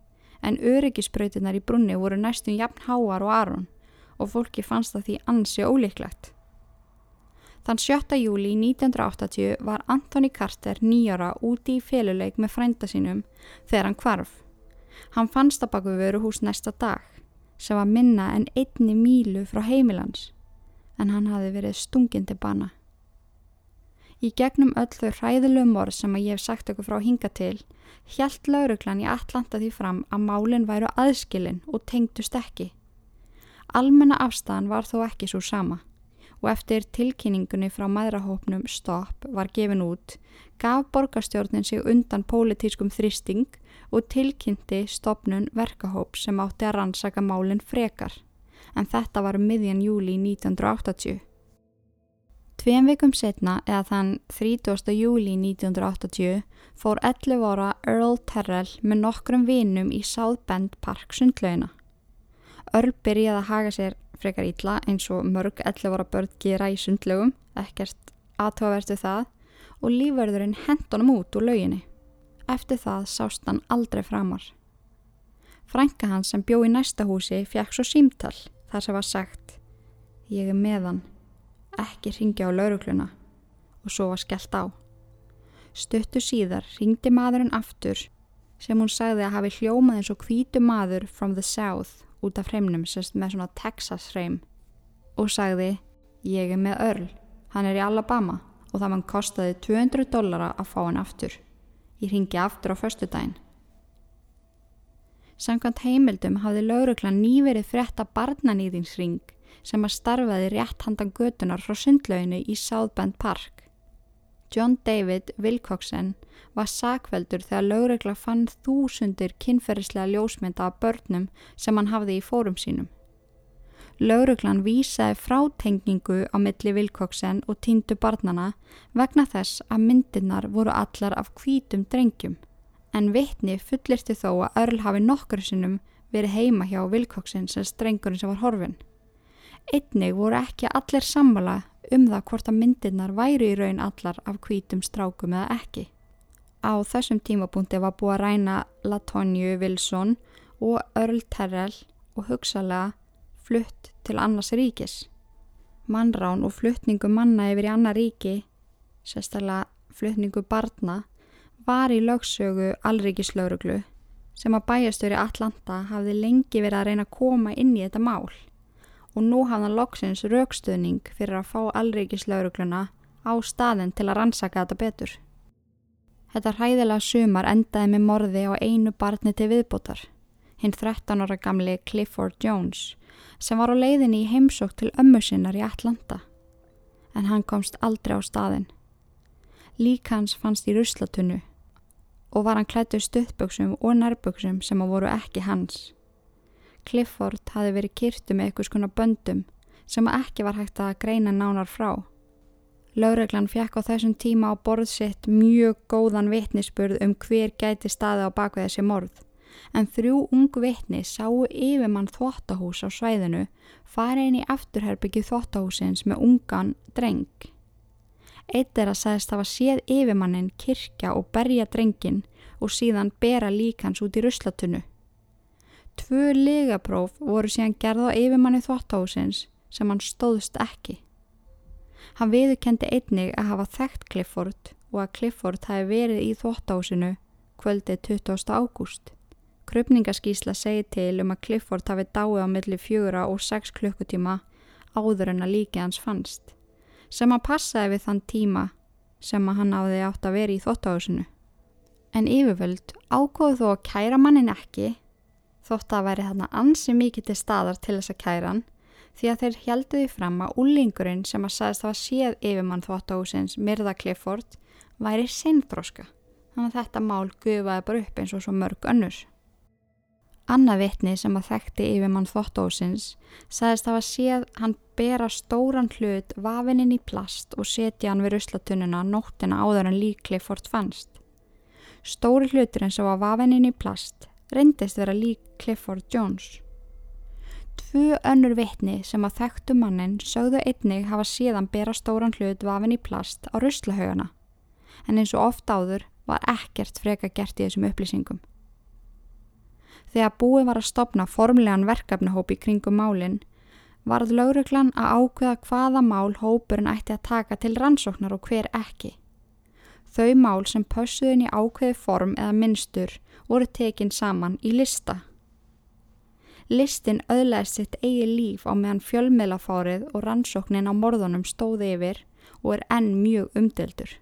en 0.43 0.59
öryggisbrautinnar 0.59 1.59
í 1.59 1.63
brunni 1.65 1.97
voru 1.99 2.19
næstum 2.21 2.57
jafn 2.57 2.85
háar 2.87 3.25
og 3.27 3.33
Aron 3.35 3.67
og 4.21 4.29
fólki 4.35 4.63
fannst 4.63 4.95
það 4.95 5.07
því 5.07 5.17
ansi 5.33 5.65
ólíklegt. 5.65 6.35
Þann 7.65 7.81
7. 7.81 8.17
júli 8.21 8.53
1980 8.57 9.61
var 9.65 9.85
Anthony 9.87 10.31
Carter 10.33 10.79
nýjara 10.81 11.35
úti 11.45 11.77
í 11.77 11.83
féluleik 11.85 12.39
með 12.41 12.55
frænda 12.55 12.89
sínum 12.89 13.25
þegar 13.69 13.89
hann 13.89 13.99
kvarf. 14.01 14.31
Hann 15.17 15.29
fannst 15.29 15.63
að 15.65 15.73
baku 15.77 15.97
veru 15.99 16.21
hús 16.25 16.43
næsta 16.43 16.73
dag 16.79 17.01
sem 17.61 17.77
var 17.77 17.89
minna 17.89 18.31
en 18.33 18.47
einni 18.57 18.95
mílu 18.97 19.45
frá 19.45 19.61
heimilans 19.61 20.31
en 20.99 21.11
hann 21.13 21.27
hafi 21.29 21.51
verið 21.53 21.77
stungin 21.77 22.27
til 22.29 22.37
bana. 22.41 22.71
Í 24.21 24.33
gegnum 24.37 24.73
öll 24.77 24.93
þau 24.93 25.11
hræðilegu 25.17 25.69
morð 25.69 25.97
sem 25.97 26.17
að 26.17 26.25
ég 26.27 26.37
hef 26.37 26.45
sagt 26.45 26.73
okkur 26.73 26.89
frá 26.89 26.99
hinga 27.01 27.29
til 27.33 27.63
hjælt 28.17 28.49
lauruglan 28.49 29.01
í 29.01 29.09
Atlanta 29.09 29.61
því 29.61 29.71
fram 29.73 30.03
að 30.13 30.27
málinn 30.27 30.67
væru 30.69 30.91
aðskilin 31.01 31.63
og 31.67 31.87
tengdust 31.89 32.37
ekki. 32.37 32.71
Almenna 33.73 34.19
afstæðan 34.21 34.69
var 34.69 34.89
þó 34.89 35.07
ekki 35.07 35.31
svo 35.31 35.41
sama 35.41 35.81
og 36.41 36.49
eftir 36.53 36.87
tilkynningunni 36.97 37.69
frá 37.73 37.87
maðurahópnum 37.89 38.65
Stopp 38.69 39.27
var 39.29 39.51
gefin 39.53 39.83
út, 39.85 40.17
gaf 40.59 40.87
borgarstjórnin 40.93 41.65
sig 41.65 41.85
undan 41.85 42.25
pólitískum 42.25 42.89
þristing 42.93 43.47
og 43.91 44.07
tilkynnti 44.13 44.85
stopnun 44.87 45.49
verkahóp 45.57 46.19
sem 46.19 46.41
átti 46.41 46.69
að 46.69 46.77
rannsaka 46.79 47.23
málinn 47.25 47.63
frekar, 47.63 48.13
en 48.77 48.87
þetta 48.87 49.23
var 49.25 49.39
um 49.39 49.49
miðjan 49.49 49.83
júli 49.83 50.17
1980. 50.19 51.21
Tveim 52.61 52.91
vikum 52.91 53.13
setna, 53.17 53.63
eða 53.65 53.83
þann 53.89 54.09
30. 54.37 54.93
júli 54.93 55.33
1980, 55.41 56.43
fór 56.77 57.01
11 57.03 57.45
ára 57.49 57.71
Earl 57.89 58.19
Terrell 58.29 58.75
með 58.83 59.01
nokkrum 59.07 59.47
vinum 59.49 59.89
í 59.93 60.03
South 60.05 60.45
Bend 60.47 60.77
Park 60.85 61.17
sundlauna. 61.17 61.71
Earl 62.77 62.93
byrjaði 63.03 63.39
að 63.39 63.49
haga 63.49 63.75
sér 63.75 63.97
frekar 64.21 64.45
ítla 64.45 64.79
eins 64.87 65.09
og 65.11 65.25
mörg 65.25 65.63
11 65.65 65.97
ára 65.97 66.05
börn 66.05 66.29
gera 66.43 66.69
í 66.69 66.77
sundlegum, 66.77 67.33
ekkert 67.57 68.13
aðtóavertu 68.37 68.99
það 69.01 69.25
og 69.81 69.95
lífverðurinn 69.95 70.59
hendunum 70.67 71.15
út 71.17 71.41
úr 71.41 71.49
lauginni. 71.49 71.81
Eftir 72.51 72.81
það 72.83 73.07
sást 73.07 73.47
hann 73.47 73.61
aldrei 73.71 74.03
framar. 74.03 74.43
Frænka 75.71 76.09
hans 76.11 76.33
sem 76.33 76.43
bjó 76.43 76.65
í 76.67 76.71
næsta 76.73 77.05
húsi 77.07 77.45
fjekk 77.47 77.77
svo 77.77 77.85
símtall 77.87 78.37
þar 78.73 78.83
sem 78.85 78.97
var 78.97 79.07
sagt 79.07 79.57
Ég 80.31 80.49
er 80.51 80.55
meðan, 80.55 81.01
ekki 81.79 82.13
ringja 82.15 82.47
á 82.47 82.55
laurugluna 82.55 83.09
og 83.85 83.91
svo 83.95 84.09
var 84.11 84.21
skellt 84.23 84.55
á. 84.55 84.67
Stuttu 85.75 86.23
síðar 86.23 86.67
ringdi 86.79 87.13
maðurinn 87.15 87.55
aftur 87.55 88.03
sem 88.61 88.79
hún 88.79 88.91
sagði 88.91 89.25
að 89.27 89.35
hafi 89.37 89.51
hljómað 89.61 90.01
eins 90.01 90.11
og 90.13 90.25
hvítu 90.27 90.63
maður 90.63 91.07
from 91.07 91.37
the 91.39 91.45
south 91.47 92.03
út 92.23 92.39
af 92.39 92.51
hreimnum 92.51 92.83
sérst 92.85 93.15
með 93.15 93.37
svona 93.37 93.49
Texas 93.59 94.11
hreim 94.15 94.41
og 95.17 95.31
sagði 95.31 95.77
ég 96.27 96.51
er 96.51 96.61
með 96.61 96.83
Earl, 96.87 97.07
hann 97.55 97.69
er 97.71 97.79
í 97.79 97.85
Alabama 97.85 98.41
og 98.73 98.81
það 98.81 98.91
mann 98.93 99.07
kostiði 99.07 99.55
200 99.67 100.11
dollara 100.13 100.51
að 100.59 100.69
fá 100.73 100.81
hann 100.83 101.01
aftur. 101.01 101.33
Ég 102.01 102.13
ringi 102.13 102.39
aftur 102.41 102.73
á 102.73 102.77
förstu 102.81 103.07
daginn. 103.07 103.37
Samkvæmt 105.41 105.85
heimildum 105.85 106.41
hafði 106.45 106.67
lauruglan 106.67 107.21
nýverið 107.23 107.69
frétta 107.73 108.05
barnanýðingsring 108.17 109.21
sem 109.65 109.85
að 109.85 109.97
starfaði 109.97 110.51
rétt 110.53 110.85
handan 110.85 111.13
götunar 111.17 111.63
frá 111.65 111.77
sundlauginu 111.77 112.43
í 112.45 112.57
South 112.57 112.95
Bend 112.97 113.17
Park. 113.19 113.65
John 114.53 114.79
David 114.85 115.33
Wilcoxen 115.39 116.15
var 116.59 116.69
sakveldur 116.69 117.45
þegar 117.47 117.69
lögregla 117.69 118.15
fann 118.19 118.47
þúsundir 118.65 119.37
kynferðislega 119.39 120.11
ljósmynda 120.11 120.67
af 120.67 120.81
börnum 120.83 121.29
sem 121.57 121.77
hann 121.79 121.93
hafði 121.93 122.19
í 122.19 122.25
fórum 122.25 122.57
sínum. 122.59 122.89
Lögreglan 124.01 124.63
vísaði 124.65 125.15
frátengingu 125.21 126.23
á 126.33 126.37
milli 126.41 126.73
Wilcoxen 126.73 127.43
og 127.47 127.59
týndu 127.61 127.99
barnana 128.01 128.53
vegna 128.97 129.27
þess 129.29 129.61
að 129.69 129.83
myndirnar 129.89 130.47
voru 130.49 130.73
allar 130.73 131.13
af 131.21 131.29
hvítum 131.37 131.85
drengjum 131.93 132.39
en 132.97 133.11
vittni 133.13 133.59
fullirti 133.61 134.17
þó 134.17 134.31
að 134.47 134.61
Örl 134.63 134.81
hafi 134.85 135.03
nokkur 135.05 135.43
sinnum 135.45 135.79
verið 136.15 136.35
heima 136.35 136.67
hjá 136.71 136.81
Wilcoxen 136.91 137.47
sem 137.49 137.65
strengurinn 137.65 138.19
sem 138.19 138.31
var 138.33 138.41
horfin. 138.41 138.77
Einnig 139.73 140.17
voru 140.17 140.41
ekki 140.41 140.71
allir 140.73 141.05
samvala 141.07 141.61
um 141.93 142.07
það 142.11 142.25
hvort 142.31 142.49
að 142.49 142.59
myndirnar 142.59 143.15
væri 143.15 143.53
í 143.53 143.59
raun 143.59 143.83
allar 143.85 144.19
af 144.25 144.41
hvítum 144.47 144.83
strákum 144.83 145.35
eða 145.35 145.61
ekki. 145.61 145.91
Á 146.65 146.73
þessum 146.85 147.21
tímapunkti 147.21 147.81
var 147.81 147.95
búið 148.01 148.15
að 148.17 148.23
ræna 148.25 148.57
Latonju 148.85 149.59
Wilson 149.61 150.17
og 150.61 150.81
Earl 150.99 151.23
Terrell 151.31 151.77
og 152.17 152.29
hugsalega 152.29 152.93
flutt 153.51 153.91
til 154.07 154.19
annars 154.23 154.53
ríkis. 154.55 155.09
Mannrán 155.91 156.45
og 156.47 156.55
fluttningu 156.55 157.09
manna 157.11 157.49
yfir 157.51 157.67
í 157.67 157.71
annar 157.73 157.97
ríki, 157.99 158.45
sérstaklega 159.03 159.67
fluttningu 159.91 160.45
barna, 160.47 161.01
var 161.67 161.91
í 161.91 161.99
lögsögu 161.99 162.77
allríkislauruglu 162.87 163.81
sem 164.39 164.55
að 164.55 164.69
bæjastöri 164.71 165.19
Atlanta 165.19 165.81
hafði 165.91 166.15
lengi 166.17 166.63
verið 166.63 166.79
að 166.79 166.87
reyna 166.89 167.05
að 167.09 167.17
koma 167.19 167.57
inn 167.59 167.75
í 167.75 167.83
þetta 167.83 168.01
mál 168.07 168.31
og 168.31 169.27
nú 169.27 169.43
hafði 169.51 169.67
hann 169.67 169.77
loksins 169.81 170.23
raukstöðning 170.31 171.11
fyrir 171.19 171.41
að 171.41 171.51
fá 171.51 171.61
allríkislaurugluna 171.83 172.85
á 173.27 173.33
staðin 173.43 173.91
til 173.91 174.07
að 174.07 174.17
rannsaka 174.21 174.63
þetta 174.63 174.79
betur. 174.79 175.17
Þetta 176.31 176.55
hræðilega 176.55 177.03
sumar 177.03 177.51
endaði 177.51 177.91
með 177.97 178.07
morði 178.07 178.47
á 178.47 178.55
einu 178.63 178.95
barni 178.95 179.35
til 179.35 179.51
viðbótar, 179.51 180.07
hinn 180.63 180.73
13 180.79 181.27
ára 181.27 181.37
gamli 181.37 181.81
Clifford 181.83 182.39
Jones, 182.39 182.95
sem 183.41 183.59
var 183.59 183.73
á 183.73 183.77
leiðinni 183.77 184.25
í 184.25 184.31
heimsók 184.31 184.77
til 184.77 184.91
ömmu 185.01 185.21
sinnar 185.25 185.57
í 185.57 185.65
Atlanta, 185.65 186.21
en 187.17 187.27
hann 187.33 187.43
komst 187.43 187.79
aldrei 187.81 188.19
á 188.19 188.23
staðin. 188.23 188.67
Lík 189.81 190.13
hans 190.13 190.35
fannst 190.37 190.69
í 190.69 190.77
ruslatunnu 190.77 191.41
og 192.31 192.45
var 192.47 192.61
hann 192.61 192.69
klættu 192.69 193.01
stuðböksum 193.03 193.73
og 193.81 193.97
nærböksum 193.97 194.61
sem 194.63 194.83
að 194.85 194.93
voru 194.93 195.09
ekki 195.11 195.43
hans. 195.49 195.91
Clifford 196.87 197.43
hafi 197.55 197.73
verið 197.75 197.97
kyrtu 197.97 198.37
með 198.37 198.51
eitthvað 198.51 198.69
skona 198.69 198.91
böndum 198.93 199.43
sem 199.91 200.07
ekki 200.07 200.47
var 200.47 200.59
hægt 200.61 200.79
að 200.79 200.99
greina 201.03 201.33
nánar 201.35 201.67
frá. 201.67 202.05
Laureglan 202.95 203.49
fekk 203.51 203.81
á 203.81 203.87
þessum 203.89 204.15
tíma 204.15 204.53
á 204.53 204.55
borðsitt 204.59 205.27
mjög 205.31 205.79
góðan 205.91 206.31
vitnisspurð 206.31 207.01
um 207.03 207.17
hver 207.19 207.53
gæti 207.59 207.91
staði 207.91 208.27
á 208.27 208.31
bakvið 208.31 208.69
þessi 208.69 208.87
morð 208.87 209.25
en 209.75 209.87
þrjú 209.87 210.27
ung 210.33 210.51
vitni 210.63 211.03
sáu 211.05 211.45
yfirmann 211.49 212.11
þvóttahús 212.11 212.83
á 212.87 212.89
svæðinu 212.91 213.47
fara 213.85 214.27
inn 214.27 214.41
í 214.41 214.47
afturherbyggi 214.49 215.23
þvóttahúsins 215.27 216.05
með 216.07 216.23
ungan 216.27 216.75
dreng. 216.95 217.51
Eitt 218.51 218.79
er 218.79 218.91
að 218.91 219.01
sagðist 219.03 219.35
hafa 219.35 219.47
séð 219.47 219.83
yfirmannin 219.87 220.51
kirkja 220.59 221.15
og 221.15 221.29
berja 221.35 221.67
drengin 221.71 222.23
og 222.61 222.73
síðan 222.75 223.13
bera 223.23 223.51
líkans 223.51 224.03
út 224.03 224.17
í 224.19 224.25
ruslatunnu. 224.25 224.83
Tvö 226.01 226.33
legapróf 226.35 227.15
voru 227.21 227.51
síðan 227.51 227.77
gerð 227.79 228.11
á 228.11 228.17
yfirmanni 228.17 228.63
þvóttahúsins 228.65 229.47
sem 229.71 229.91
hann 229.91 230.03
stóðst 230.03 230.59
ekki. 230.59 230.99
Hann 232.19 232.33
viðkendi 232.35 232.89
einnig 232.91 233.35
að 233.39 233.51
hafa 233.53 233.67
þekkt 233.77 234.09
Clifford 234.11 234.75
og 234.91 235.03
að 235.05 235.13
Clifford 235.19 235.67
hafi 235.71 235.87
verið 235.91 236.23
í 236.25 236.31
þvóttahúsinu 236.41 237.15
kvöldið 237.61 238.03
20. 238.09 238.51
ágúst. 238.51 239.13
Krupningaskísla 239.71 240.55
segi 240.59 240.83
til 240.91 241.23
um 241.23 241.31
að 241.31 241.43
Clifford 241.47 241.87
hafi 241.89 242.09
dáið 242.11 242.43
á 242.43 242.49
milli 242.51 242.79
fjögura 242.81 243.27
og 243.31 243.39
sex 243.45 243.71
klukkutíma 243.71 244.41
áður 244.99 245.31
en 245.31 245.45
að 245.45 245.55
líki 245.55 245.79
hans 245.79 246.01
fannst, 246.03 246.57
sem 247.11 247.31
að 247.31 247.45
passaði 247.47 247.93
við 247.95 248.07
þann 248.07 248.23
tíma 248.33 248.65
sem 249.21 249.47
að 249.49 249.61
hann 249.61 249.77
áði 249.77 250.01
átt 250.03 250.27
að 250.27 250.37
vera 250.39 250.57
í 250.57 250.65
þóttáðusinu. 250.65 251.27
En 252.17 252.27
yfirvöld 252.27 252.97
ágóðu 253.13 253.61
þó 253.61 253.67
að 253.71 253.83
kæra 253.87 254.19
mannin 254.19 254.51
ekki, 254.51 254.97
þótt 255.63 255.95
að 255.95 256.07
veri 256.09 256.27
þarna 256.27 256.51
ansi 256.51 256.95
mikið 256.97 257.31
til 257.31 257.39
staðar 257.39 257.79
til 257.79 257.99
þess 258.01 258.15
að 258.15 258.23
kæra 258.25 258.51
hann, 258.51 258.63
því 259.15 259.31
að 259.31 259.43
þeir 259.43 259.59
helduði 259.67 260.09
fram 260.11 260.41
að 260.43 260.63
úlingurinn 260.65 261.27
sem 261.29 261.45
að 261.47 261.55
sagðist 261.61 261.87
að 261.87 261.99
séð 262.01 262.39
yfirmann 262.41 262.87
þóttáðusins 262.87 263.59
Mirða 263.61 263.95
Clifford 263.95 264.59
væri 264.99 265.29
sinnþróska, 265.31 266.09
þannig 266.55 266.73
að 266.73 266.79
þetta 266.81 267.05
mál 267.07 267.29
gufaði 267.45 267.87
bara 267.87 268.03
upp 268.03 268.19
eins 268.19 268.35
og 268.35 268.43
svo 268.43 268.57
mörg 268.57 268.91
önnurs. 268.91 269.27
Annað 270.51 270.81
vitni 270.81 271.13
sem 271.21 271.37
að 271.39 271.47
þekkti 271.47 271.85
yfir 271.95 272.11
mann 272.11 272.27
þvottósins 272.27 273.05
sagðist 273.47 273.87
að 273.87 273.93
hafa 273.93 274.07
séð 274.07 274.47
hann 274.59 274.75
bera 274.99 275.29
stóran 275.31 275.91
hlut 275.95 276.35
vafininn 276.35 276.95
í 276.97 276.99
plast 276.99 277.55
og 277.55 277.69
setja 277.71 278.11
hann 278.11 278.25
við 278.25 278.35
ruslatununa 278.35 279.05
nóttina 279.07 279.61
áður 279.63 279.93
en 279.93 280.01
líkli 280.01 280.41
fort 280.43 280.67
fannst. 280.73 281.09
Stóri 282.03 282.51
hluturinn 282.51 282.91
sem 282.91 283.07
var 283.07 283.21
vafininn 283.23 283.69
í 283.69 283.73
plast 283.77 284.27
reyndist 284.51 284.99
vera 284.99 285.15
lík 285.15 285.39
Clifford 285.63 286.03
Jones. 286.11 286.59
Tvö 287.79 288.19
önnur 288.27 288.57
vitni 288.59 289.01
sem 289.07 289.23
að 289.25 289.39
þekktu 289.45 289.77
mannin 289.79 290.19
sögðu 290.19 290.61
einnig 290.67 291.07
hafa 291.09 291.25
síðan 291.25 291.71
bera 291.71 291.95
stóran 291.95 292.35
hlut 292.37 292.67
vafin 292.67 292.97
í 292.97 292.99
plast 292.99 293.47
á 293.55 293.57
ruslahaugana 293.63 294.33
en 295.09 295.19
eins 295.19 295.33
og 295.35 295.47
oft 295.53 295.71
áður 295.71 296.05
var 296.29 296.43
ekkert 296.51 296.99
freka 297.03 297.31
gert 297.33 297.61
í 297.61 297.67
þessum 297.67 297.87
upplýsingum. 297.89 298.43
Þegar 300.11 300.37
búið 300.43 300.67
var 300.67 300.81
að 300.81 300.89
stopna 300.91 301.27
formlegan 301.27 301.87
verkefnahóp 301.87 302.51
í 302.51 302.59
kringum 302.59 302.99
málinn 302.99 303.41
varð 304.09 304.33
lauruglan 304.35 304.91
að 304.97 305.11
ákveða 305.21 305.57
hvaða 305.69 306.03
mál 306.03 306.35
hópurinn 306.41 306.91
ætti 306.91 307.15
að 307.15 307.27
taka 307.29 307.57
til 307.61 307.75
rannsóknar 307.77 308.35
og 308.35 308.49
hver 308.49 308.69
ekki. 308.75 309.17
Þau 310.11 310.35
mál 310.35 310.65
sem 310.67 310.85
pössuðin 310.85 311.45
í 311.47 311.51
ákveði 311.53 311.95
form 311.95 312.33
eða 312.39 312.55
minnstur 312.57 313.19
voru 313.49 313.67
tekin 313.67 314.11
saman 314.11 314.57
í 314.63 314.73
lista. 314.75 315.21
Listin 316.71 317.21
öðlaðist 317.31 317.79
sitt 317.79 317.97
eigi 318.03 318.27
líf 318.27 318.67
á 318.67 318.75
meðan 318.79 319.03
fjölmiðlafárið 319.03 320.09
og 320.15 320.25
rannsóknin 320.25 320.91
á 320.91 320.95
morðunum 320.95 321.45
stóði 321.47 321.95
yfir 321.97 322.25
og 322.63 322.77
er 322.77 322.85
enn 322.95 323.15
mjög 323.23 323.51
umdeldur. 323.59 324.13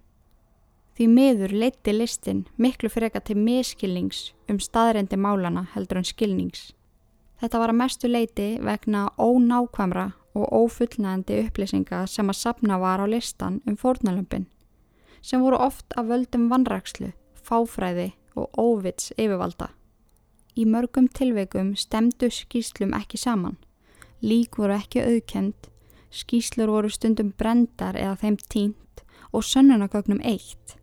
Því 0.99 1.07
miður 1.07 1.53
leitti 1.55 1.93
listin 1.95 2.41
miklu 2.59 2.89
freka 2.91 3.21
til 3.23 3.37
miskilnings 3.39 4.33
um 4.51 4.57
staðrendi 4.59 5.15
málana 5.15 5.61
heldur 5.71 6.01
en 6.01 6.07
skilnings. 6.09 6.73
Þetta 7.39 7.61
var 7.63 7.71
að 7.71 7.77
mestu 7.79 8.09
leiti 8.11 8.47
vegna 8.67 9.05
ónákvamra 9.15 10.09
og 10.35 10.49
ófullnægandi 10.59 11.37
upplýsinga 11.45 12.01
sem 12.11 12.27
að 12.27 12.39
sapna 12.41 12.81
var 12.83 12.99
á 12.99 13.07
listan 13.07 13.61
um 13.71 13.77
fórnalömpin, 13.79 14.49
sem 15.23 15.39
voru 15.39 15.61
oft 15.69 15.95
af 15.95 16.09
völdum 16.11 16.49
vanrakslu, 16.51 17.13
fáfræði 17.47 18.09
og 18.35 18.59
óvits 18.59 19.13
yfirvalda. 19.15 19.69
Í 20.59 20.67
mörgum 20.67 21.07
tilveikum 21.15 21.77
stemdu 21.79 22.27
skýslum 22.27 22.91
ekki 22.99 23.23
saman, 23.23 23.55
lík 24.19 24.59
voru 24.59 24.75
ekki 24.81 25.07
auðkend, 25.07 25.71
skýslur 26.11 26.75
voru 26.75 26.91
stundum 26.91 27.31
brendar 27.39 27.95
eða 27.95 28.19
þeim 28.19 28.43
tínt 28.51 29.07
og 29.31 29.47
sönnunagögnum 29.47 30.19
eitt. 30.27 30.75